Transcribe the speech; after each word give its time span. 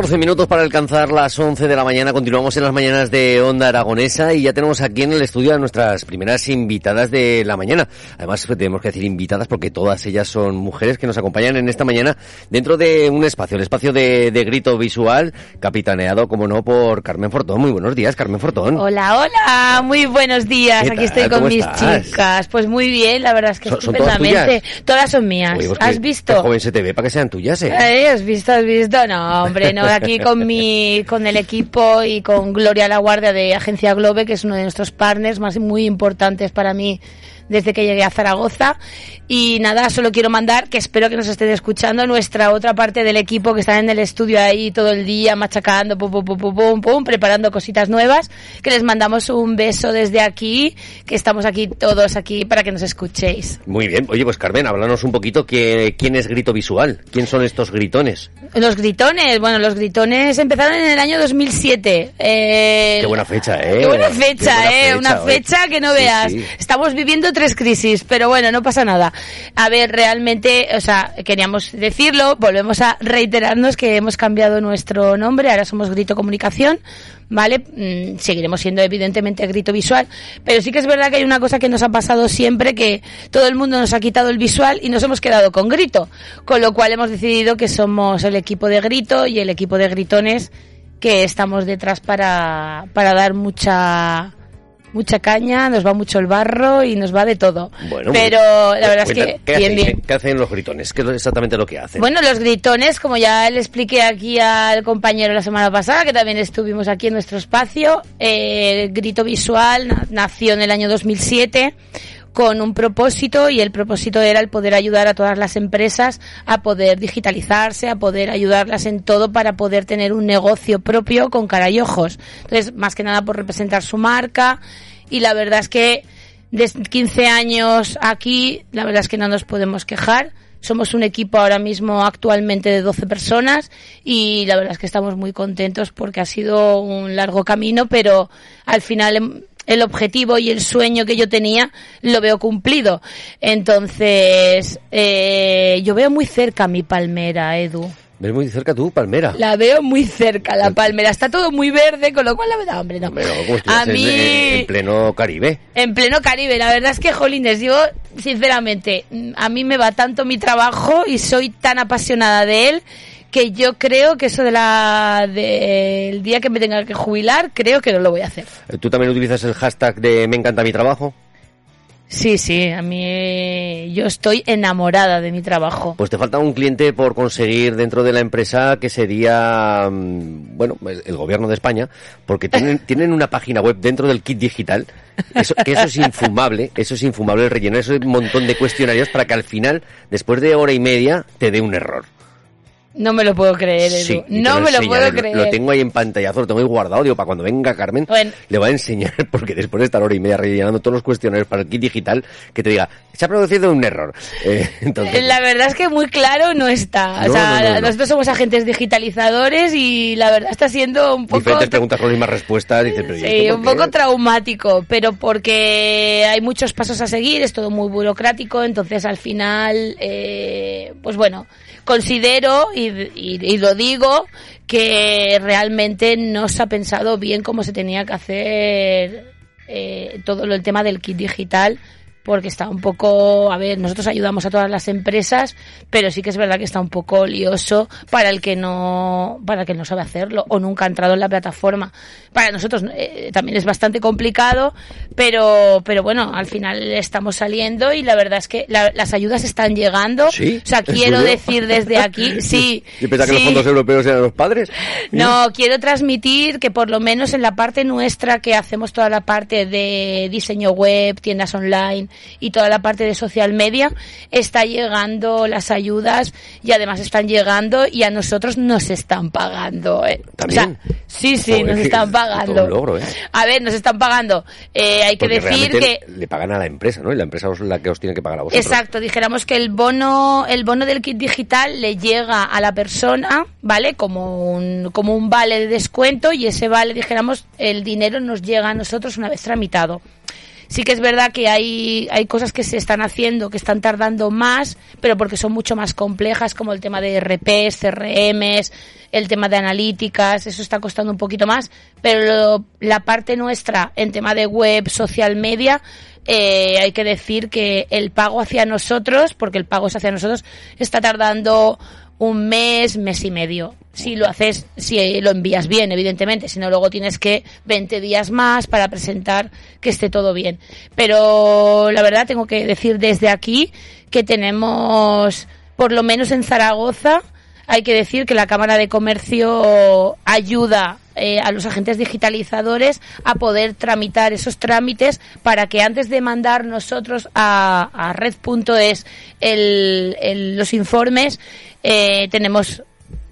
14 0.00 0.16
minutos 0.16 0.46
para 0.46 0.62
alcanzar 0.62 1.12
las 1.12 1.38
11 1.38 1.68
de 1.68 1.76
la 1.76 1.84
mañana. 1.84 2.14
Continuamos 2.14 2.56
en 2.56 2.62
las 2.62 2.72
mañanas 2.72 3.10
de 3.10 3.42
Onda 3.42 3.68
Aragonesa 3.68 4.32
y 4.32 4.40
ya 4.40 4.54
tenemos 4.54 4.80
aquí 4.80 5.02
en 5.02 5.12
el 5.12 5.20
estudio 5.20 5.54
a 5.54 5.58
nuestras 5.58 6.06
primeras 6.06 6.48
invitadas 6.48 7.10
de 7.10 7.42
la 7.44 7.58
mañana. 7.58 7.86
Además, 8.16 8.46
tenemos 8.46 8.80
que 8.80 8.88
decir 8.88 9.04
invitadas 9.04 9.46
porque 9.46 9.70
todas 9.70 10.06
ellas 10.06 10.26
son 10.26 10.56
mujeres 10.56 10.96
que 10.96 11.06
nos 11.06 11.18
acompañan 11.18 11.56
en 11.56 11.68
esta 11.68 11.84
mañana 11.84 12.16
dentro 12.48 12.78
de 12.78 13.10
un 13.10 13.24
espacio, 13.24 13.58
el 13.58 13.62
espacio 13.62 13.92
de, 13.92 14.30
grito 14.30 14.78
visual, 14.78 15.34
capitaneado, 15.58 16.28
como 16.28 16.48
no, 16.48 16.64
por 16.64 17.02
Carmen 17.02 17.30
Fortón. 17.30 17.60
Muy 17.60 17.70
buenos 17.70 17.94
días, 17.94 18.16
Carmen 18.16 18.40
Fortón. 18.40 18.78
Hola, 18.78 19.18
hola, 19.18 19.82
muy 19.82 20.06
buenos 20.06 20.48
días. 20.48 20.90
Aquí 20.90 21.04
estoy 21.04 21.28
con 21.28 21.46
mis 21.46 21.66
chicas. 21.72 22.48
Pues 22.48 22.66
muy 22.66 22.88
bien, 22.88 23.22
la 23.22 23.34
verdad 23.34 23.50
es 23.50 23.60
que 23.60 23.68
estupendamente. 23.68 24.62
Todas, 24.86 25.10
son 25.10 25.28
mías. 25.28 25.56
Pues 25.56 25.72
¿Has 25.78 26.00
visto? 26.00 26.40
joven 26.40 26.58
se 26.58 26.72
te 26.72 26.80
ve 26.80 26.94
para 26.94 27.04
que 27.04 27.10
sean 27.10 27.28
tuyas, 27.28 27.60
¿eh? 27.60 28.08
¿Has 28.08 28.22
visto? 28.22 28.50
¿Has 28.50 28.64
visto? 28.64 29.06
No, 29.06 29.44
hombre 29.44 29.74
aquí 29.90 30.18
con 30.18 30.46
mi, 30.46 31.04
con 31.08 31.26
el 31.26 31.36
equipo 31.36 32.02
y 32.02 32.22
con 32.22 32.52
Gloria 32.52 32.88
La 32.88 32.98
Guardia 32.98 33.32
de 33.32 33.54
Agencia 33.54 33.94
Globe, 33.94 34.26
que 34.26 34.34
es 34.34 34.44
uno 34.44 34.54
de 34.54 34.62
nuestros 34.62 34.90
partners 34.90 35.38
más 35.38 35.58
muy 35.58 35.86
importantes 35.86 36.52
para 36.52 36.74
mí 36.74 37.00
desde 37.50 37.74
que 37.74 37.84
llegué 37.84 38.02
a 38.02 38.10
Zaragoza. 38.10 38.78
Y 39.28 39.58
nada, 39.60 39.90
solo 39.90 40.10
quiero 40.10 40.28
mandar, 40.28 40.68
que 40.68 40.78
espero 40.78 41.08
que 41.08 41.16
nos 41.16 41.28
estén 41.28 41.50
escuchando, 41.50 42.04
nuestra 42.04 42.52
otra 42.52 42.74
parte 42.74 43.04
del 43.04 43.16
equipo 43.16 43.54
que 43.54 43.60
está 43.60 43.78
en 43.78 43.88
el 43.88 44.00
estudio 44.00 44.40
ahí 44.40 44.72
todo 44.72 44.90
el 44.90 45.04
día 45.06 45.36
machacando, 45.36 45.96
pum, 45.96 46.10
pum, 46.10 46.24
pum, 46.24 46.54
pum, 46.54 46.80
pum, 46.80 47.04
preparando 47.04 47.52
cositas 47.52 47.88
nuevas, 47.88 48.28
que 48.60 48.70
les 48.70 48.82
mandamos 48.82 49.30
un 49.30 49.54
beso 49.54 49.92
desde 49.92 50.20
aquí, 50.20 50.74
que 51.06 51.14
estamos 51.14 51.44
aquí 51.44 51.68
todos 51.68 52.16
aquí 52.16 52.44
para 52.44 52.64
que 52.64 52.72
nos 52.72 52.82
escuchéis. 52.82 53.60
Muy 53.66 53.86
bien. 53.86 54.06
Oye, 54.08 54.24
pues 54.24 54.36
Carmen, 54.36 54.66
háblanos 54.66 55.04
un 55.04 55.12
poquito 55.12 55.46
que, 55.46 55.94
quién 55.96 56.16
es 56.16 56.26
Grito 56.26 56.52
Visual, 56.52 57.00
quién 57.12 57.28
son 57.28 57.44
estos 57.44 57.70
gritones. 57.70 58.32
Los 58.54 58.74
gritones, 58.74 59.38
bueno, 59.38 59.60
los 59.60 59.76
gritones 59.76 60.38
empezaron 60.38 60.74
en 60.74 60.90
el 60.90 60.98
año 60.98 61.20
2007. 61.20 62.14
Eh, 62.18 62.98
qué 63.00 63.06
buena 63.06 63.24
fecha, 63.24 63.60
¿eh? 63.60 63.78
Qué 63.78 63.86
buena 63.86 64.10
fecha, 64.10 64.88
¿eh? 64.88 64.96
Una 64.96 65.18
fecha 65.18 65.68
que 65.68 65.80
no 65.80 65.92
veas. 65.92 66.32
Estamos 66.58 66.94
viviendo 66.94 67.32
tres 67.40 67.56
crisis, 67.56 68.04
pero 68.04 68.28
bueno, 68.28 68.52
no 68.52 68.62
pasa 68.62 68.84
nada. 68.84 69.14
A 69.56 69.70
ver, 69.70 69.90
realmente, 69.90 70.68
o 70.76 70.80
sea, 70.82 71.14
queríamos 71.24 71.72
decirlo, 71.72 72.36
volvemos 72.36 72.82
a 72.82 72.98
reiterarnos 73.00 73.78
que 73.78 73.96
hemos 73.96 74.18
cambiado 74.18 74.60
nuestro 74.60 75.16
nombre, 75.16 75.50
ahora 75.50 75.64
somos 75.64 75.88
Grito 75.88 76.14
Comunicación, 76.14 76.80
¿vale? 77.30 77.60
Mm, 77.60 78.18
seguiremos 78.18 78.60
siendo 78.60 78.82
evidentemente 78.82 79.46
Grito 79.46 79.72
Visual, 79.72 80.06
pero 80.44 80.60
sí 80.60 80.70
que 80.70 80.80
es 80.80 80.86
verdad 80.86 81.08
que 81.08 81.16
hay 81.16 81.24
una 81.24 81.40
cosa 81.40 81.58
que 81.58 81.70
nos 81.70 81.82
ha 81.82 81.88
pasado 81.88 82.28
siempre, 82.28 82.74
que 82.74 83.02
todo 83.30 83.46
el 83.46 83.54
mundo 83.54 83.80
nos 83.80 83.94
ha 83.94 84.00
quitado 84.00 84.28
el 84.28 84.36
visual 84.36 84.78
y 84.82 84.90
nos 84.90 85.02
hemos 85.02 85.22
quedado 85.22 85.50
con 85.50 85.70
Grito, 85.70 86.10
con 86.44 86.60
lo 86.60 86.74
cual 86.74 86.92
hemos 86.92 87.08
decidido 87.08 87.56
que 87.56 87.68
somos 87.68 88.22
el 88.22 88.36
equipo 88.36 88.68
de 88.68 88.82
Grito 88.82 89.26
y 89.26 89.38
el 89.38 89.48
equipo 89.48 89.78
de 89.78 89.88
Gritones 89.88 90.52
que 91.00 91.24
estamos 91.24 91.64
detrás 91.64 92.00
para, 92.00 92.84
para 92.92 93.14
dar 93.14 93.32
mucha 93.32 94.34
mucha 94.92 95.18
caña, 95.18 95.68
nos 95.70 95.84
va 95.84 95.94
mucho 95.94 96.18
el 96.18 96.26
barro 96.26 96.82
y 96.84 96.96
nos 96.96 97.14
va 97.14 97.24
de 97.24 97.36
todo. 97.36 97.70
Bueno, 97.88 98.12
Pero 98.12 98.38
la 98.74 98.88
verdad 98.88 99.04
es 99.08 99.14
que 99.14 99.40
¿qué, 99.44 99.56
hacen, 99.56 100.02
¿qué 100.02 100.14
hacen 100.14 100.38
los 100.38 100.50
gritones? 100.50 100.92
¿Qué 100.92 101.02
es 101.02 101.08
exactamente 101.08 101.56
lo 101.56 101.66
que 101.66 101.78
hacen? 101.78 102.00
Bueno, 102.00 102.20
los 102.22 102.38
gritones, 102.38 103.00
como 103.00 103.16
ya 103.16 103.48
le 103.50 103.58
expliqué 103.58 104.02
aquí 104.02 104.38
al 104.38 104.82
compañero 104.82 105.34
la 105.34 105.42
semana 105.42 105.70
pasada, 105.70 106.04
que 106.04 106.12
también 106.12 106.38
estuvimos 106.38 106.88
aquí 106.88 107.08
en 107.08 107.14
nuestro 107.14 107.38
espacio, 107.38 108.02
eh, 108.18 108.88
Grito 108.92 109.24
Visual 109.24 110.06
nació 110.10 110.54
en 110.54 110.62
el 110.62 110.70
año 110.70 110.88
2007 110.88 111.74
con 112.40 112.62
un 112.62 112.72
propósito 112.72 113.50
y 113.50 113.60
el 113.60 113.70
propósito 113.70 114.22
era 114.22 114.40
el 114.40 114.48
poder 114.48 114.72
ayudar 114.72 115.08
a 115.08 115.12
todas 115.12 115.36
las 115.36 115.56
empresas 115.56 116.22
a 116.46 116.62
poder 116.62 116.98
digitalizarse, 116.98 117.90
a 117.90 117.96
poder 117.96 118.30
ayudarlas 118.30 118.86
en 118.86 119.02
todo 119.02 119.30
para 119.30 119.58
poder 119.58 119.84
tener 119.84 120.14
un 120.14 120.24
negocio 120.24 120.78
propio 120.78 121.28
con 121.28 121.46
cara 121.46 121.68
y 121.68 121.82
ojos. 121.82 122.18
Entonces, 122.44 122.72
más 122.72 122.94
que 122.94 123.02
nada 123.02 123.20
por 123.26 123.36
representar 123.36 123.82
su 123.82 123.98
marca 123.98 124.58
y 125.10 125.20
la 125.20 125.34
verdad 125.34 125.58
es 125.58 125.68
que 125.68 126.04
desde 126.50 126.82
15 126.82 127.26
años 127.26 127.98
aquí, 128.00 128.64
la 128.72 128.86
verdad 128.86 129.02
es 129.02 129.08
que 129.08 129.18
no 129.18 129.28
nos 129.28 129.44
podemos 129.44 129.84
quejar. 129.84 130.32
Somos 130.62 130.94
un 130.94 131.02
equipo 131.02 131.36
ahora 131.36 131.58
mismo 131.58 132.02
actualmente 132.06 132.70
de 132.70 132.80
12 132.80 133.06
personas 133.06 133.70
y 134.02 134.46
la 134.46 134.56
verdad 134.56 134.72
es 134.72 134.78
que 134.78 134.86
estamos 134.86 135.14
muy 135.14 135.34
contentos 135.34 135.92
porque 135.92 136.22
ha 136.22 136.26
sido 136.26 136.80
un 136.80 137.16
largo 137.16 137.44
camino, 137.44 137.84
pero 137.86 138.30
al 138.64 138.80
final 138.80 139.44
el 139.66 139.82
objetivo 139.82 140.38
y 140.38 140.50
el 140.50 140.60
sueño 140.60 141.04
que 141.06 141.16
yo 141.16 141.28
tenía 141.28 141.72
lo 142.02 142.20
veo 142.20 142.38
cumplido. 142.38 143.00
Entonces, 143.40 144.78
eh, 144.90 145.80
yo 145.84 145.94
veo 145.94 146.10
muy 146.10 146.26
cerca 146.26 146.68
mi 146.68 146.82
palmera, 146.82 147.58
Edu. 147.58 147.90
¿Ves 148.20 148.34
muy 148.34 148.48
cerca 148.50 148.74
tú, 148.74 148.90
Palmera? 148.90 149.34
La 149.38 149.56
veo 149.56 149.80
muy 149.80 150.04
cerca, 150.04 150.54
la 150.54 150.72
Palmera. 150.72 151.08
Está 151.08 151.30
todo 151.30 151.50
muy 151.50 151.70
verde, 151.70 152.12
con 152.12 152.26
lo 152.26 152.36
cual 152.36 152.50
la 152.50 152.58
verdad, 152.58 152.80
hombre, 152.80 153.00
no. 153.00 153.10
a 153.64 153.86
mí... 153.86 154.06
En, 154.10 154.66
pleno 154.66 155.14
Caribe. 155.14 155.58
En 155.74 155.94
pleno 155.94 156.20
Caribe. 156.20 156.58
La 156.58 156.70
verdad 156.70 156.90
es 156.90 157.00
que, 157.00 157.12
jolines, 157.12 157.60
yo, 157.60 157.74
sinceramente, 158.18 159.06
a 159.36 159.48
mí 159.48 159.64
me 159.64 159.78
va 159.78 159.92
tanto 159.92 160.26
mi 160.26 160.36
trabajo 160.36 161.04
y 161.06 161.16
soy 161.16 161.48
tan 161.48 161.78
apasionada 161.78 162.44
de 162.44 162.68
él 162.68 162.82
que 163.30 163.52
yo 163.52 163.74
creo 163.74 164.16
que 164.16 164.26
eso 164.26 164.42
de 164.42 164.50
la 164.50 165.28
del 165.32 166.22
día 166.22 166.40
que 166.40 166.50
me 166.50 166.60
tenga 166.60 166.84
que 166.84 166.94
jubilar, 166.94 167.50
creo 167.54 167.80
que 167.80 167.92
no 167.92 168.00
lo 168.00 168.10
voy 168.10 168.20
a 168.20 168.26
hacer. 168.26 168.44
Eh, 168.68 168.78
¿Tú 168.78 168.90
también 168.90 169.10
utilizas 169.10 169.42
el 169.44 169.54
hashtag 169.54 170.00
de 170.00 170.28
me 170.28 170.36
encanta 170.36 170.62
mi 170.62 170.72
trabajo? 170.72 171.14
Sí, 172.10 172.38
sí, 172.38 172.68
a 172.70 172.82
mí 172.82 173.94
yo 173.94 174.04
estoy 174.04 174.42
enamorada 174.44 175.20
de 175.20 175.30
mi 175.30 175.42
trabajo. 175.42 175.94
Pues 175.96 176.10
te 176.10 176.18
falta 176.18 176.40
un 176.40 176.54
cliente 176.54 176.92
por 176.92 177.14
conseguir 177.14 177.76
dentro 177.76 178.02
de 178.02 178.12
la 178.12 178.18
empresa 178.18 178.78
que 178.80 178.90
sería, 178.90 179.88
mm, 179.88 180.56
bueno, 180.56 180.76
el, 181.06 181.16
gobierno 181.16 181.46
de 181.46 181.54
España, 181.54 181.88
porque 182.26 182.48
tienen, 182.48 182.80
tienen 182.86 183.12
una 183.12 183.30
página 183.30 183.60
web 183.60 183.76
dentro 183.76 184.08
del 184.08 184.22
kit 184.22 184.38
digital, 184.38 184.88
eso, 185.36 185.54
que 185.64 185.70
eso 185.70 185.84
es 185.84 185.96
infumable, 185.98 186.72
eso 186.74 186.94
es 186.94 187.02
infumable, 187.04 187.48
rellenar 187.48 187.78
ese 187.78 188.00
montón 188.00 188.48
de 188.48 188.56
cuestionarios 188.56 189.08
para 189.08 189.24
que 189.24 189.34
al 189.34 189.44
final, 189.44 189.84
después 190.10 190.40
de 190.40 190.56
hora 190.56 190.72
y 190.72 190.80
media, 190.80 191.24
te 191.38 191.52
dé 191.52 191.60
un 191.60 191.74
error. 191.74 192.06
No 192.94 193.12
me 193.12 193.22
lo 193.22 193.36
puedo 193.36 193.54
creer, 193.54 193.92
Edu. 193.92 194.24
no 194.28 194.60
me 194.60 194.72
lo 194.72 194.80
puedo 194.80 195.10
creer. 195.12 195.36
Lo 195.36 195.48
tengo 195.48 195.70
ahí 195.70 195.80
en 195.80 195.92
pantallazo, 195.92 196.40
lo 196.40 196.46
tengo 196.48 196.58
ahí 196.58 196.66
guardado. 196.66 197.04
Digo, 197.04 197.14
para 197.14 197.26
cuando 197.26 197.44
venga 197.44 197.74
Carmen, 197.76 198.06
le 198.48 198.58
voy 198.58 198.68
a 198.68 198.72
enseñar, 198.72 199.14
porque 199.30 199.54
después 199.54 199.80
de 199.80 199.84
estar 199.84 200.02
hora 200.02 200.14
y 200.14 200.18
media 200.18 200.36
rellenando 200.36 200.80
todos 200.80 200.94
los 200.94 201.02
cuestionarios 201.02 201.46
para 201.46 201.62
el 201.62 201.68
kit 201.68 201.80
digital, 201.80 202.24
que 202.52 202.64
te 202.64 202.70
diga, 202.70 202.88
se 203.12 203.24
ha 203.26 203.28
producido 203.28 203.70
un 203.70 203.84
error. 203.84 204.12
Eh, 204.42 204.68
entonces... 204.80 205.22
La 205.24 205.38
verdad 205.40 205.68
es 205.68 205.74
que 205.74 205.88
muy 205.88 206.06
claro 206.06 206.54
no 206.54 206.66
está. 206.66 207.26
o 207.28 207.32
sea, 207.32 207.80
nosotros 207.80 208.08
somos 208.08 208.26
agentes 208.26 208.64
digitalizadores 208.64 209.74
y 209.74 210.16
la 210.16 210.30
verdad 210.30 210.50
está 210.50 210.68
siendo 210.68 211.14
un 211.14 211.26
poco... 211.26 211.40
Diferentes 211.40 211.68
preguntas 211.68 211.98
con 211.98 212.08
las 212.08 212.12
mismas 212.12 212.30
respuestas. 212.30 212.86
sí, 213.16 213.50
un 213.50 213.62
poco 213.62 213.90
traumático, 213.90 214.84
pero 214.88 215.12
porque 215.12 216.26
hay 216.26 216.40
muchos 216.40 216.72
pasos 216.72 217.00
a 217.02 217.06
seguir, 217.06 217.42
es 217.42 217.52
todo 217.52 217.70
muy 217.70 217.90
burocrático, 217.90 218.64
entonces 218.64 219.04
al 219.04 219.18
final, 219.18 219.94
eh, 220.00 220.94
pues 221.02 221.16
bueno 221.16 221.46
considero, 221.90 222.68
y, 222.72 223.58
lo 223.58 223.74
digo, 223.74 224.26
que 224.68 225.40
realmente 225.42 226.16
no 226.16 226.48
se 226.48 226.62
ha 226.62 226.66
pensado 226.66 227.18
bien 227.18 227.42
cómo 227.42 227.64
se 227.64 227.72
tenía 227.72 228.04
que 228.04 228.12
hacer 228.12 229.32
eh, 229.66 230.20
todo 230.24 230.44
el 230.44 230.62
tema 230.62 230.84
del 230.84 231.00
kit 231.00 231.16
digital 231.16 231.80
porque 232.30 232.46
está 232.46 232.68
un 232.68 232.80
poco, 232.80 233.50
a 233.50 233.58
ver, 233.58 233.76
nosotros 233.76 234.06
ayudamos 234.06 234.46
a 234.46 234.50
todas 234.50 234.70
las 234.70 234.86
empresas, 234.86 235.56
pero 235.90 236.12
sí 236.12 236.22
que 236.22 236.30
es 236.30 236.36
verdad 236.36 236.58
que 236.58 236.64
está 236.64 236.80
un 236.80 236.88
poco 236.88 237.26
lioso 237.26 237.88
para 238.08 238.28
el 238.28 238.40
que 238.40 238.54
no, 238.54 239.40
para 239.44 239.62
el 239.62 239.66
que 239.66 239.74
no 239.74 239.84
sabe 239.84 240.02
hacerlo 240.02 240.44
o 240.48 240.60
nunca 240.60 240.84
ha 240.84 240.86
entrado 240.86 241.14
en 241.14 241.18
la 241.18 241.28
plataforma. 241.28 241.92
Para 242.32 242.52
nosotros 242.52 242.84
eh, 242.94 243.30
también 243.32 243.58
es 243.58 243.64
bastante 243.64 243.98
complicado, 243.98 244.72
pero, 245.16 245.82
pero 245.84 246.04
bueno, 246.04 246.30
al 246.32 246.46
final 246.46 246.80
estamos 246.92 247.34
saliendo 247.34 247.92
y 247.92 248.04
la 248.04 248.14
verdad 248.14 248.38
es 248.38 248.46
que 248.46 248.64
las 248.68 249.12
ayudas 249.12 249.42
están 249.42 249.74
llegando. 249.74 250.30
¿Sí? 250.30 250.62
O 250.64 250.68
sea, 250.68 250.84
quiero 250.84 251.22
decir 251.22 251.66
desde 251.66 251.98
aquí, 251.98 252.40
sí. 252.42 252.84
¿Y 253.00 253.08
pensaba 253.08 253.26
que 253.26 253.32
los 253.32 253.42
fondos 253.42 253.66
europeos 253.66 254.06
eran 254.06 254.22
los 254.22 254.32
padres? 254.32 254.70
No, 255.10 255.48
quiero 255.52 255.80
transmitir 255.80 256.60
que 256.60 256.70
por 256.70 256.90
lo 256.90 257.00
menos 257.00 257.34
en 257.34 257.42
la 257.42 257.56
parte 257.56 257.82
nuestra 257.82 258.38
que 258.38 258.54
hacemos 258.54 258.92
toda 258.92 259.10
la 259.10 259.22
parte 259.22 259.66
de 259.66 260.28
diseño 260.30 260.70
web, 260.70 261.20
tiendas 261.20 261.52
online, 261.56 262.08
y 262.38 262.50
toda 262.50 262.68
la 262.68 262.80
parte 262.80 263.04
de 263.04 263.14
social 263.14 263.52
media, 263.52 263.92
está 264.30 264.64
llegando 264.64 265.46
las 265.46 265.70
ayudas 265.70 266.32
y 266.62 266.72
además 266.72 267.00
están 267.00 267.28
llegando 267.28 267.86
y 267.90 268.02
a 268.02 268.10
nosotros 268.10 268.56
nos 268.56 268.90
están 268.90 269.30
pagando. 269.30 270.06
¿eh? 270.06 270.22
¿También? 270.36 270.78
sí, 271.06 271.36
sí, 271.36 271.62
nos 271.62 271.78
están 271.78 272.10
pagando. 272.10 272.66
Logro, 272.66 272.98
¿eh? 272.98 273.02
A 273.32 273.44
ver, 273.46 273.62
nos 273.62 273.74
están 273.74 273.98
pagando. 273.98 274.44
Eh, 274.74 275.02
hay 275.02 275.16
que 275.16 275.28
decir 275.28 275.70
que... 275.70 276.00
Le 276.08 276.28
pagan 276.28 276.52
a 276.52 276.58
la 276.58 276.66
empresa, 276.66 277.02
¿no? 277.02 277.12
Y 277.12 277.16
la 277.16 277.24
empresa 277.24 277.48
es 277.52 277.60
la 277.60 277.78
que 277.78 277.90
os 277.90 278.00
tiene 278.00 278.14
que 278.14 278.22
pagar 278.22 278.40
a 278.40 278.42
vosotros. 278.42 278.64
Exacto, 278.64 279.00
dijéramos 279.00 279.46
que 279.46 279.56
el 279.56 279.70
bono, 279.70 280.46
el 280.48 280.64
bono 280.64 280.86
del 280.86 281.02
kit 281.02 281.16
digital 281.16 281.80
le 281.80 281.96
llega 281.96 282.44
a 282.44 282.60
la 282.60 282.72
persona, 282.72 283.46
¿vale? 283.62 283.94
Como 283.94 284.52
un, 284.52 284.90
como 284.92 285.14
un 285.14 285.30
vale 285.30 285.60
de 285.60 285.66
descuento 285.66 286.32
y 286.32 286.46
ese 286.46 286.68
vale, 286.68 286.94
dijéramos, 286.94 287.46
el 287.58 287.84
dinero 287.84 288.20
nos 288.20 288.42
llega 288.42 288.70
a 288.70 288.74
nosotros 288.74 289.16
una 289.16 289.28
vez 289.28 289.42
tramitado. 289.42 290.00
Sí 290.70 290.84
que 290.84 290.92
es 290.92 291.00
verdad 291.00 291.32
que 291.32 291.48
hay, 291.48 292.06
hay 292.12 292.26
cosas 292.26 292.52
que 292.52 292.62
se 292.62 292.76
están 292.76 293.02
haciendo 293.02 293.50
que 293.50 293.56
están 293.56 293.80
tardando 293.80 294.30
más, 294.30 294.78
pero 295.00 295.16
porque 295.16 295.36
son 295.36 295.50
mucho 295.50 295.74
más 295.74 295.94
complejas, 295.94 296.54
como 296.54 296.72
el 296.72 296.78
tema 296.78 297.00
de 297.00 297.18
RPs, 297.18 297.76
CRMs, 297.76 298.72
el 299.10 299.26
tema 299.26 299.48
de 299.48 299.56
analíticas, 299.56 300.46
eso 300.46 300.62
está 300.62 300.78
costando 300.78 301.10
un 301.10 301.18
poquito 301.18 301.44
más, 301.44 301.72
pero 302.02 302.64
la 302.78 303.00
parte 303.00 303.36
nuestra 303.36 303.90
en 303.96 304.12
tema 304.12 304.32
de 304.36 304.46
web, 304.46 304.88
social 304.88 305.34
media, 305.34 305.82
eh, 306.24 306.78
hay 306.78 306.92
que 306.92 307.02
decir 307.02 307.50
que 307.50 307.88
el 307.90 308.12
pago 308.12 308.40
hacia 308.40 308.64
nosotros, 308.64 309.34
porque 309.34 309.58
el 309.58 309.64
pago 309.64 309.88
es 309.88 309.96
hacia 309.96 310.12
nosotros, 310.12 310.44
está 310.78 311.00
tardando 311.00 311.80
un 312.18 312.48
mes, 312.48 312.96
mes 312.96 313.24
y 313.24 313.32
medio. 313.32 313.74
Si 313.92 314.14
lo 314.14 314.26
haces, 314.26 314.66
si 314.76 315.20
lo 315.20 315.30
envías 315.30 315.66
bien, 315.66 315.90
evidentemente, 315.90 316.48
si 316.48 316.60
no 316.60 316.70
luego 316.70 316.90
tienes 316.90 317.18
que 317.18 317.44
20 317.64 318.00
días 318.00 318.30
más 318.30 318.66
para 318.66 318.88
presentar 318.88 319.50
que 319.80 319.90
esté 319.90 320.10
todo 320.10 320.32
bien. 320.32 320.58
Pero 320.94 321.90
la 321.90 322.02
verdad 322.02 322.26
tengo 322.26 322.46
que 322.46 322.66
decir 322.66 322.98
desde 322.98 323.28
aquí 323.28 323.72
que 324.10 324.22
tenemos, 324.22 325.48
por 325.76 325.92
lo 325.92 326.02
menos 326.02 326.30
en 326.30 326.44
Zaragoza, 326.44 327.22
hay 327.66 327.82
que 327.82 327.94
decir 327.94 328.26
que 328.26 328.34
la 328.34 328.48
Cámara 328.48 328.78
de 328.78 328.88
Comercio 328.88 330.16
ayuda 330.24 330.98
eh, 331.14 331.38
a 331.38 331.52
los 331.52 331.66
agentes 331.66 331.98
digitalizadores 331.98 333.00
a 333.24 333.34
poder 333.36 333.74
tramitar 333.74 334.32
esos 334.32 334.58
trámites 334.58 335.20
para 335.42 335.68
que 335.68 335.82
antes 335.82 336.08
de 336.08 336.20
mandar 336.20 336.64
nosotros 336.64 337.28
a, 337.34 337.90
a 337.92 338.12
red.es 338.12 339.06
el, 339.40 340.56
los 340.56 340.72
informes 340.72 341.38
eh, 341.82 342.28
tenemos 342.30 342.82